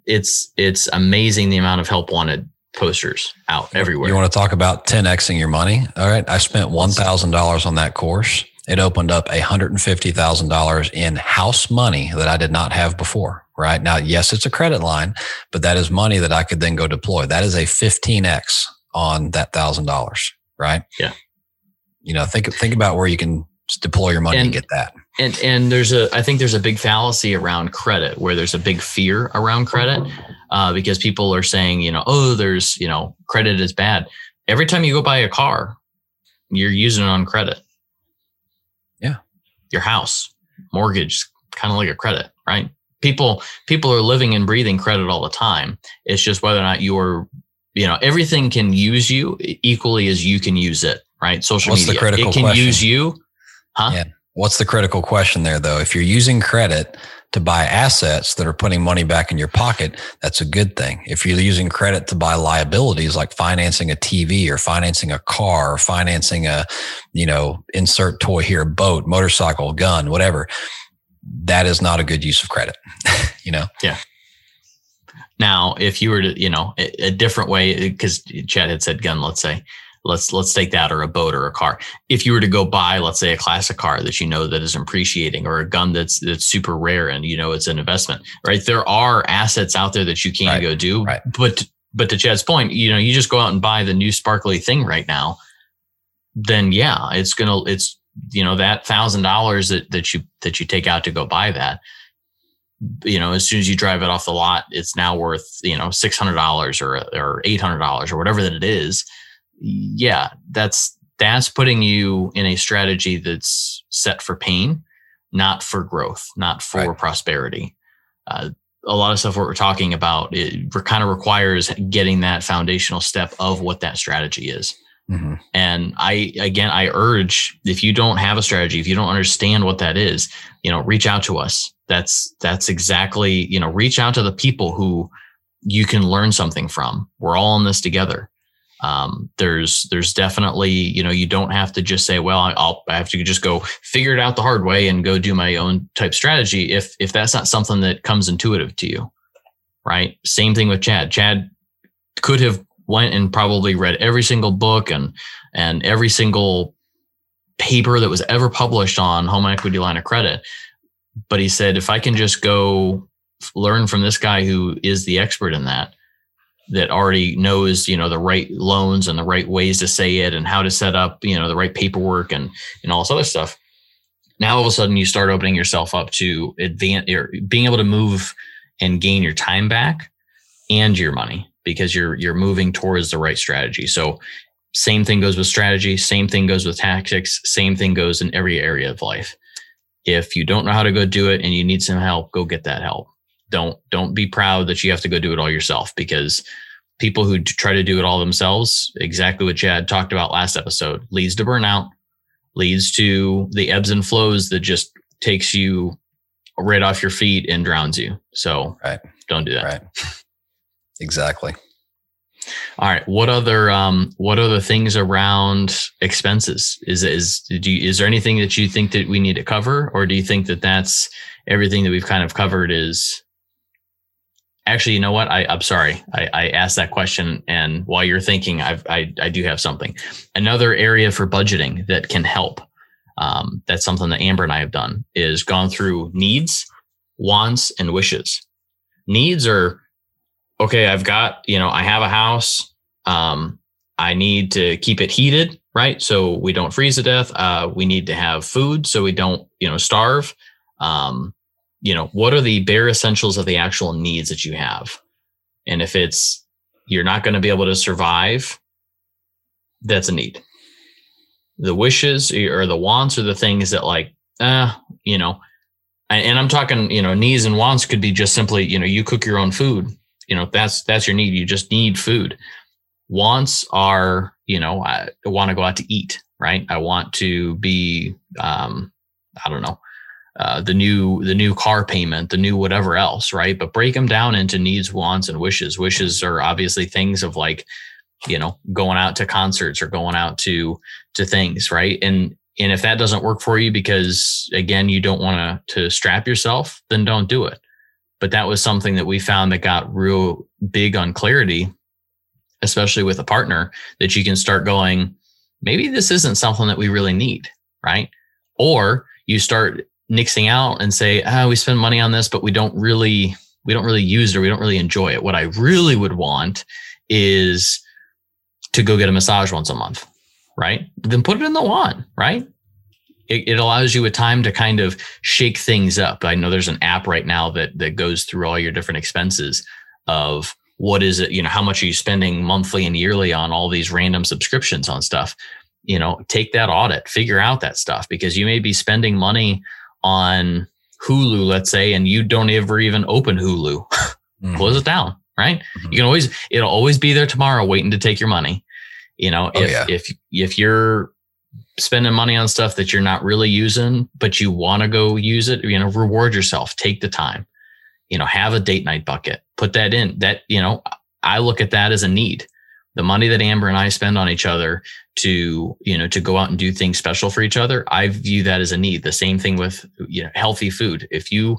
it's 0.05 0.51
it's 0.57 0.87
amazing 0.93 1.49
the 1.49 1.57
amount 1.57 1.81
of 1.81 1.87
help 1.87 2.11
wanted 2.11 2.49
posters 2.75 3.33
out 3.49 3.73
everywhere 3.75 4.07
you 4.07 4.15
want 4.15 4.31
to 4.31 4.37
talk 4.37 4.51
about 4.51 4.87
10xing 4.87 5.37
your 5.37 5.47
money 5.47 5.85
all 5.95 6.07
right 6.07 6.27
i 6.29 6.37
spent 6.37 6.71
$1000 6.71 7.65
on 7.65 7.75
that 7.75 7.93
course 7.93 8.45
it 8.67 8.79
opened 8.79 9.11
up 9.11 9.27
$150,000 9.27 10.93
in 10.93 11.15
house 11.15 11.71
money 11.71 12.11
that 12.13 12.27
I 12.27 12.37
did 12.37 12.51
not 12.51 12.73
have 12.73 12.97
before. 12.97 13.45
Right 13.57 13.81
now, 13.81 13.97
yes, 13.97 14.33
it's 14.33 14.45
a 14.45 14.51
credit 14.51 14.81
line, 14.81 15.15
but 15.51 15.63
that 15.63 15.77
is 15.77 15.89
money 15.89 16.19
that 16.19 16.31
I 16.31 16.43
could 16.43 16.59
then 16.59 16.75
go 16.75 16.87
deploy. 16.87 17.25
That 17.25 17.43
is 17.43 17.55
a 17.55 17.63
15x 17.63 18.65
on 18.93 19.31
that 19.31 19.51
thousand 19.51 19.85
dollars. 19.85 20.31
Right. 20.59 20.83
Yeah. 20.99 21.13
You 22.01 22.13
know, 22.13 22.25
think 22.25 22.53
think 22.53 22.75
about 22.75 22.97
where 22.97 23.07
you 23.07 23.17
can 23.17 23.45
deploy 23.81 24.11
your 24.11 24.21
money 24.21 24.37
and, 24.37 24.51
get 24.51 24.65
that. 24.69 24.93
And 25.19 25.37
and 25.43 25.71
there's 25.71 25.91
a 25.91 26.07
I 26.15 26.21
think 26.21 26.39
there's 26.39 26.53
a 26.53 26.59
big 26.59 26.77
fallacy 26.77 27.35
around 27.35 27.73
credit 27.73 28.17
where 28.17 28.35
there's 28.35 28.53
a 28.53 28.59
big 28.59 28.81
fear 28.81 29.31
around 29.33 29.65
credit 29.65 30.09
uh, 30.51 30.73
because 30.73 30.97
people 30.97 31.33
are 31.33 31.43
saying 31.43 31.81
you 31.81 31.91
know 31.91 32.03
oh 32.07 32.33
there's 32.33 32.77
you 32.77 32.87
know 32.87 33.15
credit 33.27 33.59
is 33.59 33.73
bad. 33.73 34.07
Every 34.47 34.65
time 34.65 34.83
you 34.83 34.93
go 34.93 35.01
buy 35.01 35.17
a 35.17 35.29
car, 35.29 35.75
you're 36.49 36.71
using 36.71 37.03
it 37.03 37.07
on 37.07 37.25
credit. 37.25 37.59
Your 39.71 39.81
house 39.81 40.33
mortgage 40.73 41.27
kind 41.51 41.71
of 41.71 41.77
like 41.77 41.89
a 41.89 41.95
credit, 41.95 42.31
right? 42.47 42.69
People 43.01 43.43
people 43.67 43.93
are 43.93 44.01
living 44.01 44.33
and 44.33 44.45
breathing 44.45 44.77
credit 44.77 45.07
all 45.07 45.21
the 45.21 45.29
time. 45.29 45.77
It's 46.05 46.21
just 46.21 46.41
whether 46.41 46.59
or 46.59 46.63
not 46.63 46.81
you're 46.81 47.27
you 47.73 47.85
know 47.85 47.97
everything 48.01 48.49
can 48.49 48.73
use 48.73 49.09
you 49.09 49.37
equally 49.39 50.07
as 50.07 50.25
you 50.25 50.39
can 50.39 50.55
use 50.55 50.83
it 50.83 51.01
right? 51.21 51.43
Social 51.43 51.71
What's 51.71 51.83
media. 51.83 51.93
the 51.93 51.99
critical 51.99 52.29
it 52.29 52.33
can 52.33 52.43
question? 52.43 52.65
use 52.65 52.83
you. 52.83 53.15
Huh? 53.75 53.91
Yeah. 53.93 54.03
What's 54.33 54.57
the 54.57 54.65
critical 54.65 55.01
question 55.01 55.43
there 55.43 55.59
though? 55.59 55.79
If 55.79 55.95
you're 55.95 56.03
using 56.03 56.39
credit 56.39 56.97
to 57.37 57.43
buy 57.43 57.65
assets 57.65 58.33
that 58.35 58.47
are 58.47 58.53
putting 58.53 58.81
money 58.81 59.03
back 59.03 59.31
in 59.31 59.37
your 59.37 59.47
pocket, 59.47 59.99
that's 60.21 60.41
a 60.41 60.45
good 60.45 60.75
thing. 60.75 61.03
If 61.05 61.23
you're 61.23 61.39
using 61.39 61.69
credit 61.69 62.07
to 62.07 62.15
buy 62.15 62.33
liabilities 62.33 63.15
like 63.15 63.31
financing 63.31 63.91
a 63.91 63.95
TV 63.95 64.49
or 64.49 64.57
financing 64.57 65.11
a 65.11 65.19
car 65.19 65.73
or 65.73 65.77
financing 65.77 66.47
a, 66.47 66.65
you 67.13 67.27
know, 67.27 67.63
insert 67.75 68.19
toy 68.19 68.41
here, 68.41 68.65
boat, 68.65 69.05
motorcycle, 69.05 69.71
gun, 69.71 70.09
whatever, 70.09 70.47
that 71.43 71.67
is 71.67 71.79
not 71.79 71.99
a 71.99 72.03
good 72.03 72.23
use 72.23 72.41
of 72.41 72.49
credit, 72.49 72.75
you 73.43 73.51
know? 73.51 73.67
Yeah. 73.83 73.97
Now, 75.39 75.75
if 75.79 76.01
you 76.01 76.09
were 76.09 76.23
to, 76.23 76.39
you 76.39 76.49
know, 76.49 76.73
a, 76.79 77.07
a 77.07 77.11
different 77.11 77.51
way, 77.51 77.89
because 77.89 78.23
Chad 78.47 78.71
had 78.71 78.81
said 78.81 79.03
gun, 79.03 79.21
let's 79.21 79.41
say, 79.41 79.63
let's 80.03 80.33
let's 80.33 80.53
take 80.53 80.71
that 80.71 80.91
or 80.91 81.01
a 81.01 81.07
boat 81.07 81.33
or 81.33 81.45
a 81.45 81.51
car 81.51 81.79
if 82.09 82.25
you 82.25 82.31
were 82.31 82.39
to 82.39 82.47
go 82.47 82.65
buy 82.65 82.97
let's 82.97 83.19
say 83.19 83.33
a 83.33 83.37
classic 83.37 83.77
car 83.77 84.01
that 84.01 84.19
you 84.19 84.27
know 84.27 84.47
that 84.47 84.61
is 84.61 84.75
appreciating 84.75 85.45
or 85.45 85.59
a 85.59 85.69
gun 85.69 85.93
that's 85.93 86.19
that's 86.19 86.45
super 86.45 86.77
rare 86.77 87.09
and 87.09 87.25
you 87.25 87.37
know 87.37 87.51
it's 87.51 87.67
an 87.67 87.79
investment 87.79 88.21
right 88.45 88.65
there 88.65 88.87
are 88.87 89.25
assets 89.27 89.75
out 89.75 89.93
there 89.93 90.05
that 90.05 90.23
you 90.23 90.31
can 90.31 90.47
right. 90.47 90.61
go 90.61 90.75
do 90.75 91.03
right. 91.03 91.21
but 91.37 91.67
but 91.93 92.09
to 92.09 92.17
chad's 92.17 92.43
point 92.43 92.71
you 92.71 92.89
know 92.89 92.97
you 92.97 93.13
just 93.13 93.29
go 93.29 93.39
out 93.39 93.51
and 93.51 93.61
buy 93.61 93.83
the 93.83 93.93
new 93.93 94.11
sparkly 94.11 94.57
thing 94.57 94.83
right 94.85 95.07
now 95.07 95.37
then 96.35 96.71
yeah 96.71 97.09
it's 97.13 97.33
gonna 97.33 97.63
it's 97.65 97.99
you 98.31 98.43
know 98.43 98.55
that 98.55 98.85
thousand 98.85 99.21
dollars 99.21 99.69
that 99.69 99.89
that 99.91 100.13
you 100.13 100.21
that 100.41 100.59
you 100.59 100.65
take 100.65 100.87
out 100.87 101.03
to 101.03 101.11
go 101.11 101.25
buy 101.25 101.51
that 101.51 101.79
you 103.03 103.19
know, 103.19 103.33
as 103.33 103.47
soon 103.47 103.59
as 103.59 103.69
you 103.69 103.75
drive 103.75 104.03
it 104.03 104.09
off 104.09 104.25
the 104.25 104.31
lot, 104.31 104.65
it's 104.71 104.95
now 104.95 105.15
worth, 105.15 105.59
you 105.63 105.77
know, 105.77 105.87
$600 105.87 106.81
or, 106.81 106.97
or 107.17 107.41
$800 107.43 108.11
or 108.11 108.17
whatever 108.17 108.43
that 108.43 108.53
it 108.53 108.63
is 108.63 109.03
yeah, 109.59 110.29
that's 110.51 110.97
that's 111.19 111.49
putting 111.49 111.81
you 111.81 112.31
in 112.35 112.45
a 112.45 112.55
strategy 112.55 113.17
that's 113.17 113.83
set 113.89 114.21
for 114.21 114.35
pain, 114.35 114.83
not 115.31 115.63
for 115.63 115.83
growth, 115.83 116.27
not 116.37 116.61
for 116.61 116.89
right. 116.89 116.97
prosperity. 116.97 117.75
Uh, 118.27 118.49
a 118.85 118.95
lot 118.95 119.11
of 119.11 119.19
stuff 119.19 119.35
what 119.35 119.45
we're 119.45 119.53
talking 119.53 119.93
about 119.93 120.29
it 120.31 120.71
kind 120.85 121.03
of 121.03 121.09
requires 121.09 121.69
getting 121.89 122.21
that 122.21 122.43
foundational 122.43 123.01
step 123.01 123.33
of 123.39 123.61
what 123.61 123.79
that 123.81 123.97
strategy 123.97 124.49
is. 124.49 124.75
Mm-hmm. 125.09 125.35
And 125.53 125.93
I, 125.97 126.33
again, 126.39 126.69
I 126.69 126.89
urge 126.89 127.59
if 127.65 127.83
you 127.83 127.93
don't 127.93 128.17
have 128.17 128.37
a 128.37 128.41
strategy, 128.41 128.79
if 128.79 128.87
you 128.87 128.95
don't 128.95 129.09
understand 129.09 129.63
what 129.63 129.77
that 129.79 129.97
is, 129.97 130.29
you 130.63 130.71
know, 130.71 130.81
reach 130.81 131.07
out 131.07 131.23
to 131.23 131.37
us. 131.37 131.73
That's, 131.87 132.33
that's 132.41 132.67
exactly, 132.67 133.47
you 133.47 133.59
know, 133.59 133.69
reach 133.69 133.99
out 133.99 134.13
to 134.15 134.21
the 134.21 134.33
people 134.33 134.73
who 134.73 135.09
you 135.61 135.85
can 135.85 136.03
learn 136.03 136.33
something 136.33 136.67
from. 136.67 137.09
We're 137.19 137.37
all 137.37 137.57
in 137.57 137.63
this 137.63 137.79
together 137.79 138.29
um, 138.81 139.29
there's 139.37 139.87
there's 139.89 140.13
definitely 140.13 140.69
you 140.69 141.03
know 141.03 141.09
you 141.09 141.25
don't 141.25 141.51
have 141.51 141.71
to 141.73 141.81
just 141.81 142.05
say 142.05 142.19
well 142.19 142.39
I'll 142.39 142.83
I 142.87 142.97
have 142.97 143.09
to 143.09 143.23
just 143.23 143.41
go 143.41 143.59
figure 143.81 144.13
it 144.13 144.19
out 144.19 144.35
the 144.35 144.41
hard 144.43 144.65
way 144.65 144.87
and 144.87 145.03
go 145.03 145.17
do 145.17 145.33
my 145.33 145.55
own 145.55 145.89
type 145.95 146.13
strategy 146.13 146.71
if 146.71 146.95
if 146.99 147.11
that's 147.11 147.33
not 147.33 147.47
something 147.47 147.81
that 147.81 148.03
comes 148.03 148.29
intuitive 148.29 148.75
to 148.77 148.87
you 148.87 149.11
right? 149.87 150.19
Same 150.25 150.53
thing 150.53 150.67
with 150.67 150.81
Chad. 150.81 151.09
Chad 151.11 151.49
could 152.21 152.41
have 152.41 152.63
went 152.87 153.15
and 153.15 153.31
probably 153.31 153.73
read 153.73 153.95
every 153.95 154.21
single 154.21 154.51
book 154.51 154.91
and 154.91 155.13
and 155.53 155.83
every 155.83 156.09
single 156.09 156.75
paper 157.57 157.99
that 157.99 158.09
was 158.09 158.21
ever 158.29 158.49
published 158.49 158.99
on 158.99 159.25
home 159.25 159.45
equity 159.45 159.79
line 159.79 159.97
of 159.97 160.03
credit 160.03 160.45
but 161.27 161.39
he 161.39 161.49
said 161.49 161.75
if 161.75 161.89
I 161.89 161.99
can 161.99 162.15
just 162.15 162.41
go 162.41 163.07
learn 163.55 163.87
from 163.87 164.01
this 164.01 164.17
guy 164.17 164.45
who 164.45 164.77
is 164.83 165.05
the 165.05 165.19
expert 165.19 165.53
in 165.53 165.65
that 165.65 165.95
that 166.69 166.89
already 166.89 167.35
knows 167.35 167.87
you 167.87 167.97
know 167.97 168.09
the 168.09 168.19
right 168.19 168.49
loans 168.51 169.07
and 169.07 169.17
the 169.17 169.23
right 169.23 169.47
ways 169.47 169.79
to 169.79 169.87
say 169.87 170.17
it 170.17 170.33
and 170.33 170.47
how 170.47 170.61
to 170.61 170.71
set 170.71 170.95
up 170.95 171.23
you 171.23 171.37
know 171.37 171.47
the 171.47 171.55
right 171.55 171.73
paperwork 171.73 172.31
and 172.31 172.49
and 172.83 172.91
all 172.91 173.01
this 173.01 173.11
other 173.11 173.23
stuff. 173.23 173.57
Now 174.39 174.55
all 174.55 174.61
of 174.61 174.67
a 174.67 174.71
sudden 174.71 174.97
you 174.97 175.05
start 175.05 175.29
opening 175.29 175.55
yourself 175.55 175.95
up 175.95 176.11
to 176.11 176.53
advance 176.59 177.09
or 177.09 177.31
being 177.47 177.65
able 177.65 177.77
to 177.77 177.83
move 177.83 178.33
and 178.79 179.01
gain 179.01 179.23
your 179.23 179.33
time 179.33 179.67
back 179.67 180.11
and 180.69 180.97
your 180.97 181.11
money 181.11 181.49
because 181.63 181.95
you're 181.95 182.15
you're 182.15 182.33
moving 182.33 182.71
towards 182.71 183.11
the 183.11 183.17
right 183.17 183.37
strategy. 183.37 183.87
So 183.87 184.19
same 184.73 185.03
thing 185.05 185.21
goes 185.21 185.37
with 185.37 185.47
strategy 185.47 185.97
same 185.97 186.27
thing 186.27 186.45
goes 186.45 186.65
with 186.65 186.77
tactics 186.77 187.39
same 187.45 187.75
thing 187.75 187.93
goes 187.93 188.21
in 188.21 188.33
every 188.35 188.59
area 188.59 188.91
of 188.91 189.01
life. 189.01 189.35
If 190.05 190.35
you 190.35 190.45
don't 190.45 190.65
know 190.65 190.71
how 190.71 190.83
to 190.83 190.91
go 190.91 191.05
do 191.05 191.29
it 191.29 191.41
and 191.41 191.53
you 191.53 191.63
need 191.63 191.81
some 191.81 191.97
help 191.97 192.31
go 192.31 192.45
get 192.45 192.63
that 192.65 192.81
help 192.81 193.07
don't 193.49 193.77
don't 193.89 194.13
be 194.13 194.27
proud 194.27 194.67
that 194.67 194.83
you 194.83 194.91
have 194.91 195.01
to 195.01 195.09
go 195.09 195.19
do 195.19 195.33
it 195.33 195.39
all 195.39 195.49
yourself 195.49 195.93
because 195.95 196.43
people 196.99 197.25
who 197.25 197.39
try 197.39 197.73
to 197.73 197.83
do 197.83 197.99
it 197.99 198.05
all 198.05 198.19
themselves, 198.19 198.91
exactly 198.97 199.45
what 199.45 199.57
Chad 199.57 199.87
talked 199.87 200.11
about 200.11 200.31
last 200.31 200.57
episode, 200.57 201.05
leads 201.11 201.35
to 201.35 201.45
burnout, 201.45 201.89
leads 202.55 202.91
to 202.93 203.47
the 203.51 203.71
ebbs 203.71 203.89
and 203.89 204.05
flows 204.05 204.49
that 204.49 204.61
just 204.61 204.91
takes 205.21 205.53
you 205.53 205.97
right 206.57 206.81
off 206.81 207.01
your 207.01 207.11
feet 207.11 207.47
and 207.49 207.63
drowns 207.63 207.97
you. 207.97 208.19
So 208.33 208.77
right. 208.83 208.99
don't 209.27 209.45
do 209.45 209.53
that. 209.53 209.63
Right. 209.63 209.81
Exactly. 210.99 211.53
All 212.79 212.89
right. 212.89 213.07
What 213.07 213.29
other 213.29 213.69
um 213.69 214.13
what 214.17 214.39
other 214.39 214.59
things 214.59 214.95
around 214.95 215.89
expenses? 216.01 216.79
Is 216.87 217.03
is 217.03 217.41
do 217.41 217.71
you, 217.71 217.87
is 217.87 217.97
there 217.97 218.07
anything 218.07 218.39
that 218.39 218.57
you 218.57 218.67
think 218.67 218.91
that 218.91 219.07
we 219.07 219.19
need 219.19 219.35
to 219.35 219.43
cover, 219.43 219.91
or 219.93 220.05
do 220.05 220.15
you 220.15 220.23
think 220.23 220.47
that 220.47 220.61
that's 220.61 221.09
everything 221.47 221.83
that 221.83 221.89
we've 221.89 222.05
kind 222.05 222.23
of 222.23 222.33
covered? 222.33 222.71
Is 222.71 223.21
actually, 224.67 224.93
you 224.93 224.99
know 224.99 225.11
what? 225.11 225.29
I 225.29 225.45
I'm 225.45 225.61
sorry. 225.61 226.03
I, 226.13 226.29
I 226.33 226.49
asked 226.49 226.75
that 226.75 226.91
question, 226.91 227.43
and 227.47 227.85
while 227.85 228.03
you're 228.03 228.21
thinking, 228.21 228.61
I've, 228.61 228.85
I 228.89 229.13
I 229.21 229.29
do 229.29 229.43
have 229.43 229.59
something. 229.59 229.95
Another 230.35 230.75
area 230.75 231.11
for 231.11 231.27
budgeting 231.27 231.87
that 231.87 232.09
can 232.09 232.23
help. 232.23 232.61
Um, 233.17 233.63
that's 233.65 233.83
something 233.83 234.09
that 234.09 234.21
Amber 234.21 234.43
and 234.43 234.53
I 234.53 234.59
have 234.59 234.71
done 234.71 235.03
is 235.15 235.43
gone 235.43 235.69
through 235.69 236.11
needs, 236.13 236.65
wants, 237.17 237.71
and 237.79 237.91
wishes. 237.93 238.45
Needs 239.07 239.47
are 239.47 239.81
okay, 240.59 240.87
I've 240.87 241.03
got, 241.03 241.43
you 241.47 241.59
know, 241.59 241.69
I 241.69 241.83
have 241.83 242.01
a 242.01 242.09
house. 242.09 242.73
Um, 243.05 243.59
I 243.97 244.13
need 244.13 244.51
to 244.53 244.77
keep 244.77 245.01
it 245.01 245.11
heated, 245.11 245.59
right? 245.73 246.01
So 246.01 246.33
we 246.33 246.53
don't 246.53 246.73
freeze 246.73 246.95
to 246.95 247.03
death. 247.03 247.31
Uh, 247.35 247.71
we 247.73 247.85
need 247.85 248.07
to 248.07 248.13
have 248.13 248.45
food 248.45 248.85
so 248.85 249.03
we 249.03 249.11
don't, 249.11 249.47
you 249.59 249.67
know, 249.67 249.77
starve. 249.77 250.35
Um, 250.79 251.33
you 251.87 251.93
know, 251.93 252.07
what 252.07 252.33
are 252.33 252.41
the 252.41 252.63
bare 252.63 252.87
essentials 252.87 253.37
of 253.37 253.45
the 253.45 253.57
actual 253.57 253.93
needs 253.93 254.29
that 254.29 254.45
you 254.45 254.53
have? 254.53 254.99
And 255.67 255.81
if 255.81 255.95
it's 255.95 256.45
you're 256.87 257.03
not 257.03 257.23
going 257.23 257.33
to 257.33 257.39
be 257.39 257.49
able 257.49 257.65
to 257.65 257.75
survive, 257.75 258.59
that's 259.81 260.09
a 260.09 260.13
need. 260.13 260.41
The 261.57 261.75
wishes 261.75 262.31
or 262.31 262.65
the 262.65 262.77
wants 262.77 263.17
are 263.17 263.23
the 263.23 263.35
things 263.35 263.71
that 263.71 263.83
like, 263.83 264.13
uh, 264.39 264.73
you 265.03 265.17
know, 265.17 265.39
and 266.09 266.39
I'm 266.39 266.47
talking, 266.47 266.89
you 266.89 267.01
know, 267.01 267.13
needs 267.13 267.45
and 267.45 267.57
wants 267.57 267.85
could 267.85 267.99
be 267.99 268.11
just 268.11 268.33
simply, 268.33 268.63
you 268.63 268.79
know, 268.79 268.85
you 268.85 269.03
cook 269.03 269.25
your 269.25 269.37
own 269.37 269.51
food 269.51 269.97
you 270.27 270.35
know 270.35 270.47
that's 270.51 270.83
that's 270.83 271.07
your 271.07 271.15
need 271.15 271.33
you 271.33 271.45
just 271.45 271.71
need 271.71 271.97
food 271.97 272.37
wants 273.09 273.65
are 273.71 274.33
you 274.45 274.59
know 274.59 274.83
i 274.83 275.09
want 275.25 275.49
to 275.49 275.55
go 275.55 275.63
out 275.63 275.77
to 275.77 275.93
eat 275.93 276.21
right 276.39 276.65
i 276.69 276.77
want 276.77 277.11
to 277.13 277.55
be 277.55 278.13
um 278.39 278.91
i 279.43 279.49
don't 279.49 279.61
know 279.61 279.79
uh, 280.39 280.61
the 280.61 280.73
new 280.73 281.23
the 281.23 281.33
new 281.33 281.55
car 281.55 281.83
payment 281.83 282.29
the 282.29 282.37
new 282.37 282.55
whatever 282.55 282.95
else 282.95 283.33
right? 283.33 283.57
But 283.57 283.73
break 283.73 283.93
them 283.93 284.05
down 284.05 284.35
into 284.35 284.59
needs 284.59 284.93
wants 284.93 285.29
and 285.29 285.39
wishes. 285.39 285.79
Wishes 285.79 286.21
are 286.21 286.41
obviously 286.41 286.85
things 286.85 287.23
of 287.23 287.35
like 287.35 287.65
you 288.27 288.37
know 288.37 288.59
going 288.73 288.97
out 288.97 289.15
to 289.17 289.25
concerts 289.25 289.81
or 289.81 289.87
going 289.87 290.15
out 290.15 290.37
to 290.39 290.79
to 291.15 291.25
things 291.25 291.71
right? 291.71 291.97
And 292.01 292.35
and 292.59 292.71
if 292.71 292.81
that 292.83 292.97
doesn't 292.97 293.23
work 293.23 293.41
for 293.41 293.57
you 293.57 293.71
because 293.71 294.49
again 294.53 294.89
you 294.89 295.01
don't 295.01 295.21
want 295.21 295.37
to 295.67 295.73
to 295.73 295.89
strap 295.89 296.27
yourself 296.27 296.81
then 296.89 297.03
don't 297.03 297.29
do 297.29 297.45
it. 297.45 297.59
But 298.19 298.31
that 298.31 298.47
was 298.47 298.61
something 298.61 298.95
that 298.95 299.05
we 299.05 299.19
found 299.19 299.51
that 299.51 299.59
got 299.59 299.93
real 299.93 300.47
big 300.71 300.95
on 300.95 301.13
clarity, 301.13 301.71
especially 302.61 303.03
with 303.03 303.19
a 303.19 303.23
partner, 303.23 303.71
that 303.99 304.15
you 304.15 304.23
can 304.23 304.35
start 304.35 304.65
going, 304.65 305.15
maybe 305.61 305.87
this 305.87 306.09
isn't 306.09 306.35
something 306.35 306.67
that 306.67 306.79
we 306.79 306.89
really 306.89 307.13
need, 307.13 307.47
right? 307.83 308.09
Or 308.57 309.05
you 309.27 309.37
start 309.37 309.87
nixing 310.11 310.49
out 310.49 310.81
and 310.81 310.93
say, 310.93 311.21
ah, 311.23 311.43
oh, 311.43 311.49
we 311.49 311.55
spend 311.55 311.79
money 311.79 311.99
on 311.99 312.11
this, 312.11 312.29
but 312.29 312.43
we 312.43 312.51
don't 312.51 312.75
really, 312.75 313.35
we 313.65 313.73
don't 313.73 313.85
really 313.85 314.03
use 314.03 314.33
it 314.33 314.37
or 314.37 314.41
we 314.41 314.47
don't 314.47 314.59
really 314.59 314.77
enjoy 314.77 315.11
it. 315.11 315.23
What 315.23 315.35
I 315.35 315.41
really 315.41 315.95
would 315.95 316.13
want 316.13 316.65
is 317.09 317.81
to 318.73 318.83
go 318.83 318.97
get 318.97 319.09
a 319.09 319.11
massage 319.11 319.51
once 319.51 319.69
a 319.69 319.75
month, 319.75 320.05
right? 320.57 320.81
Then 320.97 321.23
put 321.23 321.41
it 321.41 321.45
in 321.45 321.53
the 321.53 321.61
want, 321.61 322.05
right? 322.17 322.47
it, 323.27 323.47
it, 323.47 323.59
allows 323.59 323.93
you 323.93 324.05
a 324.05 324.11
time 324.11 324.43
to 324.43 324.51
kind 324.51 324.79
of 324.79 324.97
shake 325.21 325.57
things 325.57 325.99
up. 325.99 326.23
I 326.23 326.35
know 326.35 326.49
there's 326.49 326.67
an 326.67 326.81
app 326.81 327.07
right 327.07 327.25
now 327.25 327.49
that 327.51 327.77
that 327.77 327.95
goes 327.95 328.23
through 328.23 328.47
all 328.47 328.59
your 328.59 328.71
different 328.71 328.97
expenses 328.97 329.65
of 330.07 330.55
what 330.77 331.03
is 331.03 331.19
it, 331.19 331.31
you 331.31 331.41
know, 331.41 331.49
how 331.49 331.61
much 331.61 331.81
are 331.81 331.87
you 331.87 331.93
spending 331.93 332.43
monthly 332.43 332.85
and 332.85 332.95
yearly 332.95 333.33
on 333.33 333.51
all 333.51 333.69
these 333.69 333.91
random 333.91 334.23
subscriptions 334.23 334.87
on 334.87 335.01
stuff. 335.01 335.35
You 335.83 335.99
know, 335.99 336.21
take 336.27 336.51
that 336.53 336.69
audit, 336.69 337.07
figure 337.07 337.39
out 337.39 337.61
that 337.61 337.77
stuff 337.77 338.07
because 338.09 338.37
you 338.37 338.45
may 338.45 338.59
be 338.59 338.73
spending 338.73 339.15
money 339.15 339.63
on 340.03 340.67
Hulu, 341.05 341.45
let's 341.45 341.69
say, 341.69 341.93
and 341.93 342.07
you 342.07 342.23
don't 342.23 342.49
ever 342.49 342.79
even 342.79 343.05
open 343.07 343.37
Hulu. 343.37 343.85
mm-hmm. 343.91 344.55
Close 344.55 344.77
it 344.77 344.85
down, 344.85 345.15
right? 345.37 345.59
Mm-hmm. 345.59 345.91
You 345.91 345.97
can 345.97 346.05
always 346.05 346.35
it'll 346.51 346.69
always 346.69 346.97
be 346.97 347.13
there 347.13 347.27
tomorrow 347.27 347.65
waiting 347.65 347.91
to 347.91 347.97
take 347.97 348.19
your 348.19 348.29
money. 348.29 348.63
You 349.17 349.31
know, 349.31 349.51
oh, 349.53 349.61
if 349.61 349.71
yeah. 349.71 349.85
if 349.87 350.13
if 350.31 350.57
you're 350.57 351.11
spending 351.79 352.13
money 352.13 352.35
on 352.35 352.47
stuff 352.47 352.75
that 352.75 352.91
you're 352.91 353.01
not 353.01 353.23
really 353.23 353.49
using, 353.49 354.09
but 354.17 354.39
you 354.39 354.51
want 354.51 354.81
to 354.81 354.87
go 354.87 355.15
use 355.15 355.49
it, 355.49 355.63
you 355.63 355.77
know, 355.77 355.89
reward 355.89 356.33
yourself, 356.33 356.75
take 356.75 357.01
the 357.01 357.09
time, 357.09 357.45
you 358.09 358.17
know, 358.17 358.25
have 358.25 358.53
a 358.53 358.59
date 358.59 358.83
night 358.83 359.05
bucket, 359.05 359.41
put 359.57 359.73
that 359.73 359.93
in 359.93 360.17
that, 360.19 360.41
you 360.47 360.59
know, 360.59 360.81
I 361.23 361.39
look 361.39 361.61
at 361.61 361.71
that 361.71 361.91
as 361.91 362.03
a 362.03 362.07
need. 362.07 362.47
The 362.97 363.03
money 363.03 363.27
that 363.27 363.41
Amber 363.41 363.67
and 363.67 363.77
I 363.77 363.89
spend 363.89 364.17
on 364.17 364.27
each 364.27 364.45
other 364.45 364.81
to, 365.17 365.77
you 365.81 365.97
know, 365.97 366.07
to 366.07 366.19
go 366.19 366.35
out 366.37 366.49
and 366.49 366.57
do 366.57 366.71
things 366.71 366.97
special 366.97 367.29
for 367.29 367.41
each 367.41 367.55
other, 367.55 367.85
I 367.87 368.07
view 368.07 368.43
that 368.43 368.59
as 368.59 368.71
a 368.71 368.77
need. 368.77 369.03
The 369.03 369.11
same 369.11 369.39
thing 369.39 369.55
with, 369.55 369.85
you 370.07 370.23
know, 370.23 370.29
healthy 370.35 370.69
food. 370.69 371.07
If 371.11 371.31
you, 371.31 371.57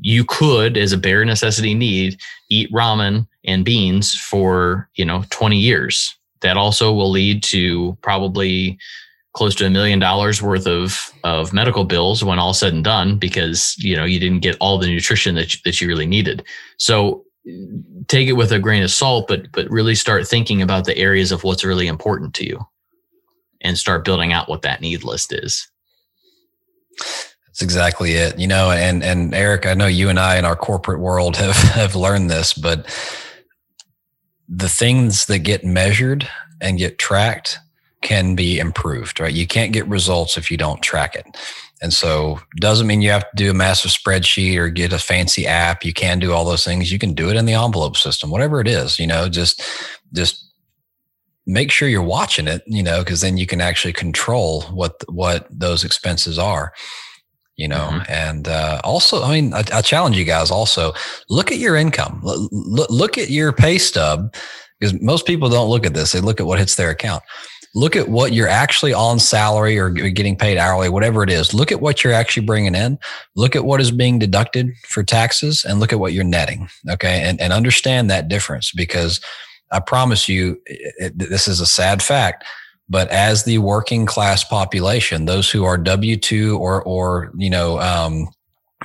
you 0.00 0.24
could, 0.24 0.76
as 0.76 0.92
a 0.92 0.98
bare 0.98 1.24
necessity 1.24 1.72
need, 1.72 2.20
eat 2.50 2.70
ramen 2.72 3.26
and 3.44 3.64
beans 3.64 4.14
for, 4.14 4.88
you 4.94 5.04
know, 5.04 5.24
20 5.30 5.56
years. 5.56 6.14
That 6.40 6.56
also 6.56 6.92
will 6.92 7.10
lead 7.10 7.44
to 7.44 7.96
probably 8.02 8.76
close 9.34 9.54
to 9.54 9.66
a 9.66 9.70
million 9.70 9.98
dollars 9.98 10.42
worth 10.42 10.66
of 10.66 11.12
of 11.24 11.52
medical 11.52 11.84
bills 11.84 12.22
when 12.22 12.38
all 12.38 12.52
said 12.52 12.74
and 12.74 12.84
done 12.84 13.16
because 13.16 13.74
you 13.78 13.96
know 13.96 14.04
you 14.04 14.18
didn't 14.18 14.40
get 14.40 14.56
all 14.60 14.78
the 14.78 14.86
nutrition 14.86 15.34
that 15.34 15.54
you, 15.54 15.60
that 15.64 15.80
you 15.80 15.88
really 15.88 16.06
needed 16.06 16.44
so 16.76 17.24
take 18.08 18.28
it 18.28 18.32
with 18.32 18.52
a 18.52 18.58
grain 18.58 18.82
of 18.82 18.90
salt 18.90 19.26
but 19.26 19.50
but 19.52 19.68
really 19.70 19.94
start 19.94 20.26
thinking 20.26 20.62
about 20.62 20.84
the 20.84 20.96
areas 20.96 21.32
of 21.32 21.42
what's 21.42 21.64
really 21.64 21.86
important 21.86 22.34
to 22.34 22.46
you 22.46 22.60
and 23.60 23.76
start 23.76 24.04
building 24.04 24.32
out 24.32 24.48
what 24.48 24.62
that 24.62 24.80
need 24.80 25.02
list 25.02 25.32
is 25.32 25.68
that's 27.46 27.60
exactly 27.60 28.12
it 28.12 28.38
you 28.38 28.46
know 28.46 28.70
and 28.70 29.02
and 29.02 29.34
eric 29.34 29.66
i 29.66 29.74
know 29.74 29.86
you 29.86 30.08
and 30.08 30.20
i 30.20 30.36
in 30.36 30.44
our 30.44 30.54
corporate 30.54 31.00
world 31.00 31.36
have 31.36 31.56
have 31.56 31.96
learned 31.96 32.30
this 32.30 32.52
but 32.52 32.86
the 34.48 34.68
things 34.68 35.26
that 35.26 35.38
get 35.40 35.64
measured 35.64 36.28
and 36.60 36.78
get 36.78 36.98
tracked 36.98 37.58
can 38.02 38.34
be 38.34 38.58
improved, 38.58 39.20
right? 39.20 39.32
You 39.32 39.46
can't 39.46 39.72
get 39.72 39.86
results 39.88 40.36
if 40.36 40.50
you 40.50 40.56
don't 40.56 40.82
track 40.82 41.14
it. 41.14 41.26
And 41.82 41.92
so 41.92 42.40
doesn't 42.60 42.86
mean 42.86 43.02
you 43.02 43.10
have 43.10 43.28
to 43.28 43.36
do 43.36 43.50
a 43.50 43.54
massive 43.54 43.90
spreadsheet 43.90 44.56
or 44.56 44.68
get 44.68 44.92
a 44.92 44.98
fancy 44.98 45.48
app. 45.48 45.84
You 45.84 45.92
can 45.92 46.20
do 46.20 46.32
all 46.32 46.44
those 46.44 46.64
things. 46.64 46.92
You 46.92 46.98
can 46.98 47.12
do 47.12 47.28
it 47.28 47.36
in 47.36 47.44
the 47.44 47.54
envelope 47.54 47.96
system, 47.96 48.30
whatever 48.30 48.60
it 48.60 48.68
is, 48.68 49.00
you 49.00 49.06
know, 49.06 49.28
just 49.28 49.60
just 50.12 50.48
make 51.44 51.72
sure 51.72 51.88
you're 51.88 52.00
watching 52.00 52.46
it, 52.46 52.62
you 52.66 52.84
know, 52.84 53.00
because 53.00 53.20
then 53.20 53.36
you 53.36 53.46
can 53.46 53.60
actually 53.60 53.92
control 53.92 54.62
what 54.62 55.02
what 55.08 55.48
those 55.50 55.82
expenses 55.84 56.38
are. 56.38 56.72
You 57.56 57.68
know, 57.68 57.90
mm-hmm. 57.92 58.10
and 58.10 58.48
uh, 58.48 58.80
also, 58.82 59.22
I 59.22 59.40
mean, 59.40 59.52
I, 59.52 59.62
I, 59.74 59.82
challenge 59.82 60.16
you 60.16 60.24
guys. 60.24 60.50
Also, 60.50 60.94
look 61.28 61.52
at 61.52 61.58
your 61.58 61.76
income. 61.76 62.22
L- 62.24 62.48
look 62.88 63.18
at 63.18 63.28
your 63.28 63.52
pay 63.52 63.76
stub, 63.76 64.34
because 64.80 64.98
most 65.02 65.26
people 65.26 65.50
don't 65.50 65.68
look 65.68 65.84
at 65.84 65.92
this. 65.92 66.12
They 66.12 66.20
look 66.20 66.40
at 66.40 66.46
what 66.46 66.58
hits 66.58 66.76
their 66.76 66.90
account 66.90 67.22
look 67.74 67.96
at 67.96 68.08
what 68.08 68.32
you're 68.32 68.48
actually 68.48 68.92
on 68.92 69.18
salary 69.18 69.78
or 69.78 69.88
getting 69.90 70.36
paid 70.36 70.58
hourly, 70.58 70.88
whatever 70.88 71.22
it 71.22 71.30
is. 71.30 71.54
Look 71.54 71.72
at 71.72 71.80
what 71.80 72.04
you're 72.04 72.12
actually 72.12 72.46
bringing 72.46 72.74
in. 72.74 72.98
Look 73.34 73.56
at 73.56 73.64
what 73.64 73.80
is 73.80 73.90
being 73.90 74.18
deducted 74.18 74.72
for 74.86 75.02
taxes 75.02 75.64
and 75.64 75.80
look 75.80 75.92
at 75.92 75.98
what 75.98 76.12
you're 76.12 76.24
netting. 76.24 76.68
Okay. 76.90 77.22
And, 77.22 77.40
and 77.40 77.52
understand 77.52 78.10
that 78.10 78.28
difference 78.28 78.72
because 78.72 79.20
I 79.70 79.80
promise 79.80 80.28
you, 80.28 80.60
it, 80.66 81.18
this 81.18 81.48
is 81.48 81.60
a 81.60 81.66
sad 81.66 82.02
fact. 82.02 82.44
But 82.88 83.08
as 83.08 83.44
the 83.44 83.58
working 83.58 84.04
class 84.04 84.44
population, 84.44 85.24
those 85.24 85.50
who 85.50 85.64
are 85.64 85.78
W 85.78 86.16
two 86.18 86.58
or 86.58 86.82
or 86.82 87.32
you 87.38 87.48
know 87.48 87.80
um, 87.80 88.28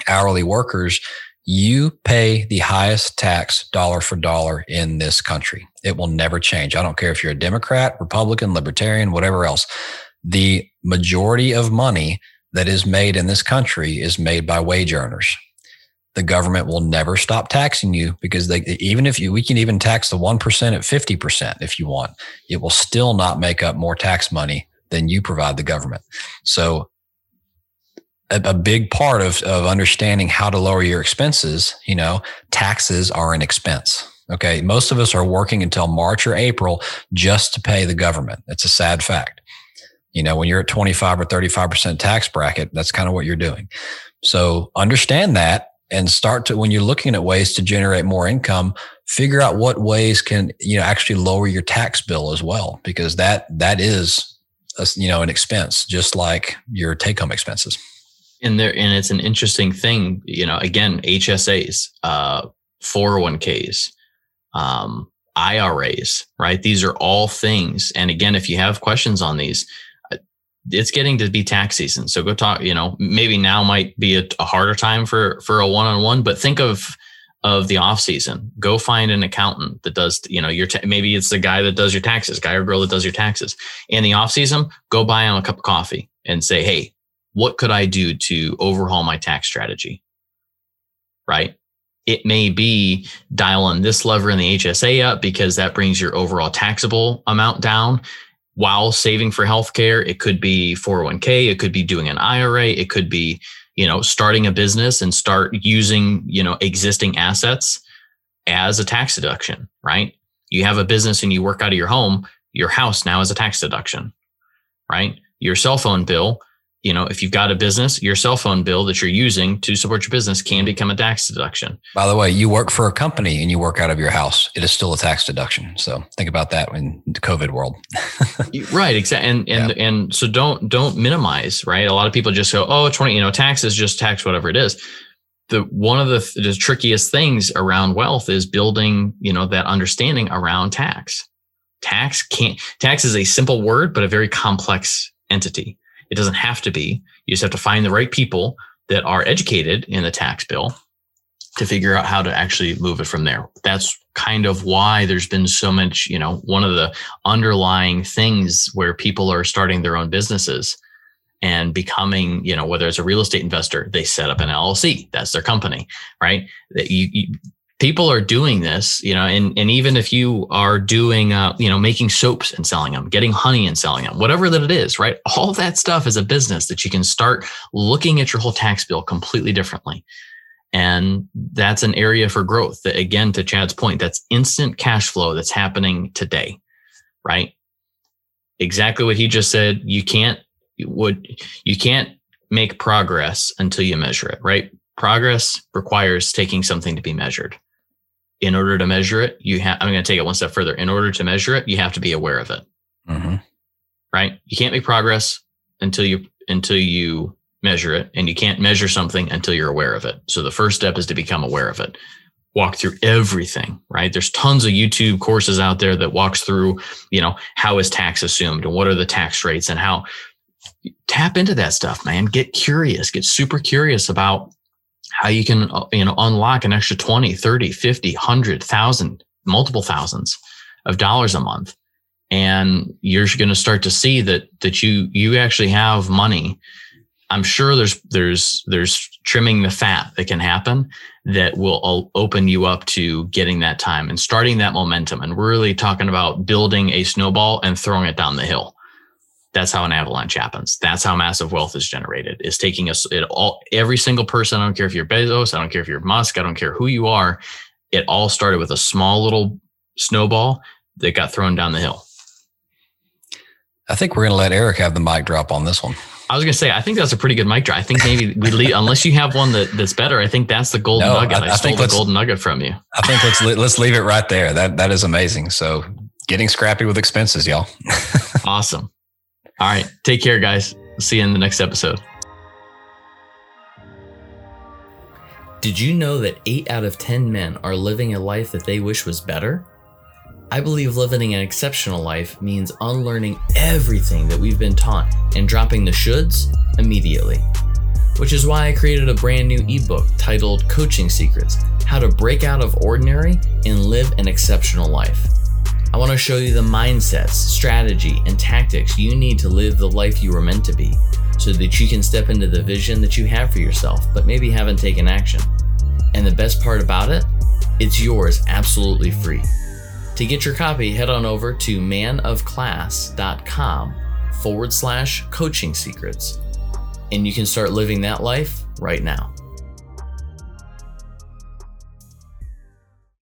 hourly 0.08 0.44
workers, 0.44 1.02
you 1.44 1.92
pay 2.06 2.46
the 2.46 2.60
highest 2.60 3.18
tax 3.18 3.68
dollar 3.70 4.00
for 4.00 4.16
dollar 4.16 4.64
in 4.70 5.00
this 5.00 5.20
country. 5.20 5.68
It 5.88 5.96
will 5.96 6.08
never 6.08 6.40
change. 6.40 6.76
I 6.76 6.84
don't 6.84 6.98
care 6.98 7.12
if 7.12 7.24
you're 7.24 7.32
a 7.32 7.40
Democrat, 7.40 7.96
Republican, 8.00 8.54
Libertarian, 8.54 9.12
whatever 9.12 9.46
else. 9.46 9.66
The 10.24 10.68
majority 10.84 11.54
of 11.54 11.72
money 11.72 12.20
that 12.52 12.68
is 12.68 12.86
made 12.86 13.16
in 13.16 13.28
this 13.28 13.42
country 13.42 14.02
is 14.02 14.20
made 14.20 14.46
by 14.46 14.60
wage 14.60 14.94
earners. 14.94 15.36
The 16.16 16.24
government 16.24 16.68
will 16.68 16.82
never 16.82 17.16
stop 17.16 17.48
taxing 17.48 17.94
you 17.94 18.18
because 18.22 18.48
they, 18.50 18.62
even 18.80 19.06
if 19.06 19.18
you, 19.20 19.32
we 19.32 19.44
can 19.44 19.58
even 19.58 19.80
tax 19.80 20.10
the 20.10 20.18
1% 20.18 20.74
at 20.74 20.82
50% 20.82 21.56
if 21.62 21.80
you 21.80 21.88
want, 21.88 22.12
it 22.50 22.60
will 22.62 22.70
still 22.70 23.14
not 23.14 23.40
make 23.40 23.64
up 23.64 23.76
more 23.76 23.96
tax 23.96 24.32
money 24.32 24.68
than 24.90 25.08
you 25.08 25.22
provide 25.22 25.56
the 25.56 25.64
government. 25.64 26.02
So 26.44 26.90
a, 28.30 28.54
big 28.54 28.90
part 28.90 29.22
of, 29.22 29.42
of 29.44 29.66
understanding 29.66 30.28
how 30.28 30.50
to 30.50 30.58
lower 30.58 30.84
your 30.84 31.00
expenses, 31.00 31.76
you 31.86 31.96
know, 31.96 32.22
taxes 32.52 33.10
are 33.10 33.34
an 33.34 33.42
expense. 33.42 34.12
Okay. 34.32 34.62
Most 34.62 34.92
of 34.92 35.00
us 35.00 35.16
are 35.16 35.26
working 35.26 35.64
until 35.64 35.88
March 35.88 36.28
or 36.28 36.36
April 36.36 36.82
just 37.14 37.54
to 37.54 37.62
pay 37.62 37.86
the 37.86 37.96
government. 37.96 38.44
It's 38.48 38.66
a 38.66 38.70
sad 38.70 39.02
fact. 39.04 39.42
You 40.12 40.24
know, 40.24 40.36
when 40.36 40.48
you're 40.48 40.62
at 40.62 40.68
25 40.68 41.20
or 41.20 41.26
35% 41.26 42.00
tax 42.00 42.28
bracket, 42.28 42.74
that's 42.74 42.92
kind 42.92 43.08
of 43.08 43.14
what 43.14 43.26
you're 43.26 43.36
doing. 43.36 43.70
So 44.24 44.72
understand 44.76 45.36
that 45.36 45.70
and 45.90 46.10
start 46.10 46.46
to, 46.48 46.58
when 46.58 46.72
you're 46.72 46.82
looking 46.82 47.16
at 47.16 47.24
ways 47.24 47.54
to 47.54 47.62
generate 47.62 48.06
more 48.06 48.28
income, 48.28 48.74
figure 49.08 49.42
out 49.42 49.58
what 49.58 49.80
ways 49.80 50.22
can, 50.22 50.52
you 50.60 50.78
know, 50.78 50.84
actually 50.84 51.16
lower 51.16 51.48
your 51.48 51.62
tax 51.62 52.02
bill 52.02 52.34
as 52.34 52.44
well, 52.44 52.82
because 52.84 53.16
that, 53.16 53.46
that 53.58 53.80
is, 53.80 54.38
a, 54.78 54.88
you 54.96 55.08
know, 55.08 55.22
an 55.22 55.30
expense, 55.30 55.86
just 55.86 56.16
like 56.16 56.58
your 56.72 56.94
take 56.96 57.20
home 57.20 57.32
expenses. 57.32 57.78
And 58.42 58.60
there, 58.60 58.76
and 58.76 58.94
it's 58.94 59.12
an 59.12 59.20
interesting 59.20 59.72
thing, 59.72 60.22
you 60.26 60.46
know, 60.46 60.58
again, 60.58 61.02
HSAs, 61.02 61.90
uh, 62.04 62.48
401ks, 62.84 63.92
um, 64.54 65.12
IRAs, 65.38 66.26
right? 66.40 66.62
These 66.62 66.84
are 66.84 66.96
all 66.98 67.28
things. 67.28 67.92
And 67.96 68.10
again, 68.10 68.36
if 68.36 68.50
you 68.50 68.58
have 68.58 68.82
questions 68.82 69.22
on 69.22 69.38
these, 69.38 69.68
uh, 70.12 70.18
it's 70.72 70.92
getting 70.92 71.18
to 71.20 71.30
be 71.30 71.44
tax 71.44 71.76
season. 71.76 72.08
So 72.08 72.24
go 72.24 72.34
talk, 72.34 72.62
you 72.62 72.74
know, 72.74 72.96
maybe 73.00 73.38
now 73.38 73.64
might 73.64 73.98
be 74.00 74.16
a, 74.18 74.28
a 74.40 74.46
harder 74.46 74.74
time 74.74 75.06
for, 75.06 75.40
for 75.42 75.60
a 75.60 75.68
one-on-one, 75.68 76.24
but 76.24 76.40
think 76.40 76.60
of, 76.60 76.98
of 77.44 77.68
the 77.68 77.78
off 77.78 78.00
season, 78.00 78.52
go 78.60 78.80
find 78.80 79.12
an 79.12 79.22
accountant 79.22 79.84
that 79.84 79.94
does, 79.94 80.20
you 80.28 80.42
know, 80.42 80.50
your, 80.50 80.66
ta- 80.66 80.80
maybe 80.84 81.16
it's 81.16 81.30
the 81.30 81.40
guy 81.40 81.62
that 81.62 81.74
does 81.74 81.94
your 81.94 82.02
taxes, 82.02 82.40
guy 82.40 82.54
or 82.54 82.64
girl 82.64 82.82
that 82.82 82.90
does 82.90 83.06
your 83.06 83.14
taxes. 83.14 83.56
In 83.90 84.04
the 84.04 84.14
off 84.14 84.32
season, 84.32 84.70
go 84.90 85.06
buy 85.06 85.24
him 85.24 85.36
a 85.36 85.42
cup 85.44 85.58
of 85.58 85.64
coffee 85.64 86.10
and 86.26 86.44
say, 86.44 86.64
Hey, 86.64 86.94
what 87.34 87.60
could 87.60 87.70
I 87.70 87.86
do 87.86 88.16
to 88.16 88.58
overhaul 88.60 89.04
my 89.04 89.18
tax 89.18 89.48
strategy? 89.48 90.02
Right 91.28 91.57
it 92.08 92.26
may 92.26 92.50
be 92.50 93.06
dialing 93.36 93.82
this 93.82 94.06
lever 94.06 94.32
in 94.32 94.40
the 94.40 94.58
HSA 94.58 95.06
up 95.06 95.22
because 95.22 95.56
that 95.58 95.76
brings 95.76 96.02
your 96.02 96.16
overall 96.16 96.50
taxable 96.50 97.22
amount 97.28 97.62
down 97.62 98.02
while 98.56 98.92
saving 98.92 99.30
for 99.30 99.46
healthcare. 99.46 100.08
It 100.08 100.20
could 100.20 100.42
be 100.42 100.74
401k, 100.76 101.52
it 101.52 101.60
could 101.60 101.74
be 101.74 101.84
doing 101.84 102.08
an 102.08 102.18
IRA, 102.18 102.68
it 102.68 102.90
could 102.90 103.10
be, 103.10 103.40
you 103.76 103.86
know, 103.86 104.02
starting 104.02 104.48
a 104.48 104.52
business 104.52 105.02
and 105.02 105.14
start 105.14 105.54
using, 105.54 106.24
you 106.26 106.42
know, 106.42 106.58
existing 106.62 107.18
assets 107.18 107.80
as 108.48 108.80
a 108.80 108.86
tax 108.86 109.16
deduction, 109.16 109.68
right? 109.84 110.16
You 110.50 110.64
have 110.64 110.78
a 110.78 110.86
business 110.86 111.22
and 111.22 111.34
you 111.34 111.44
work 111.44 111.62
out 111.62 111.74
of 111.74 111.78
your 111.78 111.88
home, 111.88 112.26
your 112.54 112.70
house 112.70 113.06
now 113.06 113.20
is 113.20 113.30
a 113.30 113.36
tax 113.36 113.60
deduction, 113.60 114.14
right? 114.90 115.20
Your 115.40 115.56
cell 115.56 115.78
phone 115.78 116.06
bill 116.06 116.42
you 116.84 116.94
know, 116.94 117.06
if 117.06 117.22
you've 117.22 117.32
got 117.32 117.52
a 117.52 117.56
business, 117.56 118.02
your 118.02 118.16
cell 118.16 118.38
phone 118.38 118.64
bill 118.64 118.86
that 118.86 119.02
you're 119.02 119.10
using 119.10 119.60
to 119.62 119.76
support 119.76 120.04
your 120.04 120.12
business 120.12 120.42
can 120.42 120.60
mm-hmm. 120.60 120.66
become 120.66 120.92
a 120.92 120.96
tax 120.96 121.28
deduction. 121.28 121.78
By 121.96 122.08
the 122.08 122.16
way, 122.16 122.30
you 122.30 122.50
work 122.50 122.70
for 122.70 122.88
a 122.88 122.92
company 122.92 123.42
and 123.42 123.50
you 123.50 123.58
work 123.58 123.80
out 123.80 123.90
of 123.90 124.00
your 124.00 124.12
house, 124.12 124.50
it 124.56 124.64
is 124.64 124.72
still 124.72 124.94
a 124.94 124.98
tax 124.98 125.26
deduction. 125.26 125.76
So 125.78 126.04
think 126.18 126.30
about 126.30 126.52
that 126.52 126.74
in 126.74 127.02
the 127.08 127.20
COVID 127.20 127.52
world. 127.52 127.76
right. 128.72 128.96
Exactly. 128.96 129.30
And 129.30 129.50
and 129.50 129.76
yeah. 129.76 129.84
and 129.84 130.14
so 130.14 130.28
don't 130.28 130.70
don't 130.70 130.98
minimize, 130.98 131.66
right? 131.66 131.88
A 131.88 131.94
lot 131.94 132.08
of 132.08 132.14
people 132.14 132.32
just 132.32 132.54
go, 132.54 132.66
oh, 132.68 132.90
20, 132.90 133.14
you 133.14 133.22
know, 133.22 133.32
tax 133.32 133.64
is 133.64 133.76
just 133.76 134.00
tax, 134.00 134.24
whatever 134.24 134.50
it 134.50 134.56
is. 134.56 134.82
The 135.50 135.62
one 135.64 136.00
of 136.00 136.10
the, 136.10 136.42
the 136.42 136.54
trickiest 136.54 137.12
things 137.12 137.52
around 137.56 137.96
wealth 137.96 138.30
is 138.30 138.46
building, 138.46 139.14
you 139.20 139.34
know, 139.34 139.46
that 139.48 139.66
understanding 139.66 140.30
around 140.30 140.72
tax. 140.72 141.28
Tax 141.82 142.26
can't 142.26 142.60
tax 142.80 143.04
is 143.04 143.16
a 143.16 143.24
simple 143.24 143.62
word, 143.62 143.94
but 143.94 144.04
a 144.04 144.08
very 144.08 144.28
complex 144.28 145.12
entity 145.30 145.78
it 146.10 146.16
doesn't 146.16 146.36
have 146.36 146.62
to 146.62 146.72
be. 146.72 147.02
You 147.26 147.34
just 147.34 147.42
have 147.42 147.52
to 147.52 147.58
find 147.58 147.86
the 147.86 147.92
right 147.92 148.12
people 148.12 148.56
that 148.90 149.04
are 149.04 149.28
educated 149.28 149.86
in 149.86 150.04
the 150.04 150.12
tax 150.12 150.46
bill 150.46 150.76
to 151.58 151.66
figure 151.66 151.96
out 151.96 152.06
how 152.06 152.22
to 152.22 152.36
actually 152.36 152.76
move 152.76 153.00
it 153.02 153.08
from 153.08 153.24
there. 153.24 153.50
That's 153.64 153.98
kind 154.14 154.46
of 154.46 154.64
why 154.64 155.06
there's 155.06 155.28
been 155.28 155.48
so 155.48 155.72
much, 155.72 156.08
you 156.08 156.20
know, 156.20 156.38
one 156.38 156.64
of 156.64 156.76
the 156.76 156.94
underlying 157.26 158.04
things 158.04 158.70
where 158.74 158.94
people 158.94 159.32
are 159.32 159.44
starting 159.44 159.82
their 159.82 159.98
own 159.98 160.10
businesses 160.10 160.78
and 161.42 161.74
becoming, 161.74 162.44
you 162.44 162.56
know, 162.56 162.66
whether 162.66 162.88
it's 162.88 163.00
a 163.00 163.04
real 163.04 163.22
estate 163.22 163.44
investor, 163.44 163.90
they 163.92 164.04
set 164.04 164.30
up 164.30 164.40
an 164.40 164.50
LLC, 164.50 165.10
that's 165.12 165.32
their 165.32 165.42
company, 165.42 165.88
right? 166.22 166.48
That 166.72 166.90
you, 166.90 167.10
you 167.12 167.36
people 167.80 168.12
are 168.12 168.22
doing 168.22 168.62
this, 168.62 169.04
you 169.04 169.14
know, 169.14 169.26
and, 169.26 169.58
and 169.58 169.70
even 169.70 169.96
if 169.96 170.12
you 170.12 170.48
are 170.50 170.80
doing, 170.80 171.34
uh, 171.34 171.56
you 171.60 171.70
know, 171.70 171.78
making 171.78 172.10
soaps 172.10 172.52
and 172.52 172.66
selling 172.66 172.94
them, 172.94 173.08
getting 173.08 173.32
honey 173.32 173.68
and 173.68 173.78
selling 173.78 174.06
them, 174.06 174.18
whatever 174.18 174.50
that 174.50 174.64
it 174.64 174.72
is, 174.72 174.98
right? 174.98 175.18
All 175.38 175.54
that 175.54 175.78
stuff 175.78 176.08
is 176.08 176.18
a 176.18 176.24
business 176.24 176.68
that 176.68 176.84
you 176.84 176.90
can 176.90 177.04
start 177.04 177.46
looking 177.74 178.20
at 178.20 178.34
your 178.34 178.42
whole 178.42 178.54
tax 178.54 178.86
bill 178.86 179.04
completely 179.04 179.52
differently. 179.52 180.04
And 180.74 181.28
that's 181.54 181.84
an 181.84 181.94
area 181.96 182.30
for 182.30 182.44
growth 182.44 182.82
that 182.84 182.96
again, 182.96 183.32
to 183.34 183.44
Chad's 183.44 183.74
point, 183.74 184.00
that's 184.00 184.26
instant 184.30 184.78
cash 184.78 185.10
flow 185.10 185.34
that's 185.34 185.52
happening 185.52 186.12
today, 186.14 186.60
right? 187.24 187.54
Exactly 188.60 189.06
what 189.06 189.18
he 189.18 189.28
just 189.28 189.52
said. 189.52 189.82
You 189.84 190.04
can't, 190.04 190.40
would, 190.80 191.28
you 191.64 191.78
can't 191.78 192.10
make 192.50 192.80
progress 192.80 193.54
until 193.60 193.86
you 193.86 193.98
measure 193.98 194.30
it, 194.30 194.40
right? 194.42 194.72
Progress 194.98 195.62
requires 195.76 196.34
taking 196.34 196.64
something 196.64 196.96
to 196.96 197.02
be 197.04 197.14
measured 197.14 197.58
in 198.42 198.56
order 198.56 198.78
to 198.78 198.88
measure 198.88 199.22
it, 199.22 199.38
you 199.40 199.60
have, 199.60 199.78
I'm 199.82 199.92
going 199.92 200.04
to 200.04 200.08
take 200.08 200.20
it 200.20 200.26
one 200.26 200.36
step 200.36 200.52
further. 200.52 200.74
In 200.74 200.90
order 200.90 201.12
to 201.12 201.24
measure 201.24 201.56
it, 201.56 201.68
you 201.68 201.78
have 201.78 201.94
to 201.94 202.00
be 202.00 202.12
aware 202.12 202.38
of 202.38 202.50
it. 202.52 202.62
Mm-hmm. 203.10 203.36
Right. 204.14 204.40
You 204.46 204.58
can't 204.58 204.74
make 204.74 204.84
progress 204.84 205.40
until 205.82 206.06
you, 206.06 206.26
until 206.48 206.78
you 206.78 207.36
measure 207.64 207.94
it 207.94 208.12
and 208.14 208.30
you 208.30 208.36
can't 208.36 208.60
measure 208.60 208.88
something 208.88 209.32
until 209.32 209.54
you're 209.54 209.70
aware 209.70 209.94
of 209.94 210.06
it. 210.06 210.22
So 210.28 210.44
the 210.44 210.52
first 210.52 210.76
step 210.76 210.98
is 210.98 211.06
to 211.08 211.16
become 211.16 211.44
aware 211.44 211.70
of 211.70 211.80
it. 211.80 211.98
Walk 212.56 212.76
through 212.76 212.98
everything, 213.04 213.80
right? 213.90 214.12
There's 214.12 214.32
tons 214.32 214.66
of 214.66 214.72
YouTube 214.72 215.20
courses 215.20 215.60
out 215.60 215.80
there 215.80 215.96
that 215.96 216.14
walks 216.14 216.42
through, 216.42 216.80
you 217.12 217.22
know, 217.22 217.36
how 217.56 217.78
is 217.78 217.90
tax 217.90 218.24
assumed 218.24 218.66
and 218.66 218.74
what 218.74 218.88
are 218.88 218.96
the 218.96 219.06
tax 219.06 219.44
rates 219.44 219.70
and 219.70 219.80
how 219.80 220.06
tap 221.08 221.38
into 221.38 221.54
that 221.56 221.74
stuff, 221.74 222.06
man. 222.06 222.26
Get 222.26 222.54
curious, 222.54 223.12
get 223.12 223.26
super 223.26 223.60
curious 223.60 224.10
about 224.10 224.52
how 225.18 225.30
you 225.30 225.44
can 225.44 225.70
uh, 225.72 225.86
you 225.92 226.06
know 226.06 226.16
unlock 226.18 226.64
an 226.64 226.74
extra 226.74 226.96
20 226.96 227.34
30 227.34 227.72
50 227.72 228.14
100 228.14 228.62
1000 228.62 229.24
multiple 229.46 229.82
thousands 229.82 230.38
of 230.86 230.98
dollars 230.98 231.36
a 231.36 231.40
month. 231.40 231.76
And 232.30 232.94
you're 233.02 233.28
going 233.38 233.50
to 233.50 233.56
start 233.56 233.84
to 233.84 233.92
see 233.92 234.22
that 234.22 234.50
that 234.62 234.84
you 234.84 235.10
you 235.12 235.38
actually 235.38 235.70
have 235.70 236.10
money. 236.10 236.60
I'm 237.30 237.44
sure 237.44 237.76
there's 237.76 238.00
there's 238.04 238.64
there's 238.68 239.10
trimming 239.26 239.62
the 239.62 239.70
fat 239.70 240.12
that 240.16 240.28
can 240.28 240.40
happen 240.40 240.90
that 241.26 241.58
will 241.58 242.12
open 242.16 242.48
you 242.48 242.66
up 242.66 242.86
to 242.86 243.28
getting 243.30 243.60
that 243.60 243.80
time 243.80 244.10
and 244.10 244.20
starting 244.20 244.58
that 244.60 244.74
momentum 244.74 245.22
and 245.22 245.38
really 245.38 245.74
talking 245.74 246.10
about 246.10 246.46
building 246.46 246.92
a 246.92 247.04
snowball 247.04 247.60
and 247.64 247.78
throwing 247.78 248.08
it 248.08 248.16
down 248.16 248.36
the 248.36 248.46
hill 248.46 248.77
that's 249.54 249.72
how 249.72 249.84
an 249.86 249.92
avalanche 249.92 250.36
happens. 250.36 250.78
That's 250.78 251.04
how 251.04 251.16
massive 251.16 251.52
wealth 251.52 251.76
is 251.76 251.88
generated. 251.88 252.42
Is 252.44 252.58
taking 252.58 252.90
us 252.90 253.06
it 253.12 253.24
all 253.30 253.62
every 253.72 253.98
single 253.98 254.26
person. 254.26 254.62
I 254.62 254.66
don't 254.66 254.76
care 254.76 254.86
if 254.86 254.94
you're 254.94 255.06
Bezos. 255.06 255.54
I 255.54 255.60
don't 255.60 255.72
care 255.72 255.82
if 255.82 255.88
you're 255.88 256.00
Musk. 256.02 256.38
I 256.38 256.44
don't 256.44 256.56
care 256.56 256.74
who 256.74 256.88
you 256.88 257.08
are. 257.08 257.40
It 257.92 258.06
all 258.08 258.30
started 258.30 258.60
with 258.60 258.72
a 258.72 258.78
small 258.78 259.24
little 259.24 259.60
snowball 259.98 260.62
that 260.98 261.16
got 261.16 261.32
thrown 261.32 261.56
down 261.56 261.72
the 261.72 261.80
hill. 261.80 262.04
I 263.90 263.96
think 263.96 264.16
we're 264.16 264.24
going 264.24 264.32
to 264.32 264.38
let 264.38 264.52
Eric 264.52 264.78
have 264.78 264.94
the 264.94 265.00
mic 265.00 265.26
drop 265.26 265.52
on 265.52 265.64
this 265.64 265.82
one. 265.82 265.96
I 266.30 266.36
was 266.36 266.44
going 266.44 266.52
to 266.52 266.58
say, 266.58 266.72
I 266.72 266.82
think 266.82 266.98
that's 266.98 267.14
a 267.14 267.18
pretty 267.18 267.36
good 267.36 267.48
mic 267.48 267.64
drop. 267.64 267.78
I 267.78 267.84
think 267.84 268.04
maybe 268.04 268.34
we 268.38 268.52
leave, 268.52 268.76
unless 268.76 269.06
you 269.06 269.14
have 269.14 269.34
one 269.34 269.54
that, 269.54 269.72
that's 269.72 269.94
better. 269.94 270.20
I 270.20 270.28
think 270.28 270.50
that's 270.50 270.74
the 270.74 270.80
golden 270.80 271.08
no, 271.08 271.22
nugget. 271.22 271.38
I, 271.38 271.48
I, 271.48 271.52
I 271.52 271.56
stole 271.56 271.78
the 271.78 271.88
golden 271.88 272.14
nugget 272.14 272.38
from 272.38 272.60
you. 272.60 272.74
I 272.94 273.08
think 273.08 273.24
let's 273.24 273.42
let's 273.42 273.80
leave 273.80 273.96
it 273.96 274.02
right 274.02 274.28
there. 274.28 274.54
That 274.54 274.76
that 274.76 274.92
is 274.92 275.06
amazing. 275.06 275.52
So 275.52 275.86
getting 276.28 276.50
scrappy 276.50 276.84
with 276.84 276.98
expenses, 276.98 277.48
y'all. 277.48 277.68
awesome. 278.46 278.92
All 279.60 279.68
right. 279.68 279.92
Take 280.04 280.22
care, 280.22 280.40
guys. 280.40 280.76
See 281.00 281.18
you 281.18 281.24
in 281.24 281.34
the 281.34 281.40
next 281.40 281.60
episode. 281.60 282.00
Did 285.62 285.80
you 285.80 285.96
know 285.96 286.20
that 286.20 286.40
8 286.46 286.70
out 286.70 286.84
of 286.84 286.98
10 287.00 287.32
men 287.32 287.58
are 287.64 287.76
living 287.76 288.14
a 288.14 288.20
life 288.20 288.52
that 288.52 288.66
they 288.66 288.80
wish 288.80 289.06
was 289.06 289.20
better? 289.20 289.66
I 290.52 290.62
believe 290.62 290.96
living 290.96 291.34
an 291.34 291.42
exceptional 291.42 292.02
life 292.02 292.42
means 292.42 292.72
unlearning 292.80 293.40
everything 293.56 294.30
that 294.30 294.40
we've 294.40 294.60
been 294.60 294.76
taught 294.76 295.14
and 295.36 295.48
dropping 295.48 295.84
the 295.84 295.92
shoulds 295.92 296.56
immediately. 296.78 297.40
Which 298.18 298.34
is 298.34 298.46
why 298.48 298.68
I 298.68 298.74
created 298.74 299.10
a 299.10 299.16
brand 299.16 299.48
new 299.48 299.66
ebook 299.68 300.06
titled 300.18 300.70
Coaching 300.70 301.10
Secrets 301.10 301.58
How 301.86 302.00
to 302.00 302.08
Break 302.08 302.44
Out 302.44 302.64
of 302.64 302.78
Ordinary 302.78 303.40
and 303.66 303.86
Live 303.86 304.12
an 304.20 304.28
Exceptional 304.28 304.88
Life. 304.88 305.28
I 305.98 306.00
want 306.00 306.12
to 306.12 306.18
show 306.18 306.38
you 306.38 306.54
the 306.54 306.62
mindsets, 306.62 307.32
strategy, 307.32 308.22
and 308.28 308.40
tactics 308.40 309.00
you 309.00 309.16
need 309.16 309.40
to 309.40 309.50
live 309.50 309.80
the 309.80 309.90
life 309.90 310.22
you 310.22 310.32
were 310.32 310.44
meant 310.44 310.64
to 310.66 310.74
be 310.74 310.94
so 311.40 311.52
that 311.54 311.80
you 311.80 311.88
can 311.88 312.04
step 312.04 312.30
into 312.30 312.46
the 312.46 312.62
vision 312.62 313.02
that 313.02 313.18
you 313.18 313.26
have 313.26 313.52
for 313.52 313.58
yourself, 313.58 314.06
but 314.14 314.28
maybe 314.28 314.52
haven't 314.52 314.78
taken 314.78 315.08
action. 315.08 315.42
And 316.14 316.24
the 316.24 316.36
best 316.36 316.62
part 316.62 316.84
about 316.84 317.10
it, 317.10 317.26
it's 317.80 318.00
yours 318.00 318.44
absolutely 318.48 319.10
free. 319.10 319.42
To 320.18 320.26
get 320.28 320.46
your 320.46 320.54
copy, 320.54 320.94
head 320.94 321.10
on 321.10 321.26
over 321.26 321.52
to 321.52 321.80
manofclass.com 321.80 323.96
forward 324.44 324.72
slash 324.72 325.26
coaching 325.32 325.74
secrets, 325.74 326.40
and 327.12 327.26
you 327.26 327.34
can 327.34 327.48
start 327.48 327.72
living 327.72 328.02
that 328.02 328.22
life 328.22 328.66
right 328.80 329.02
now. 329.02 329.34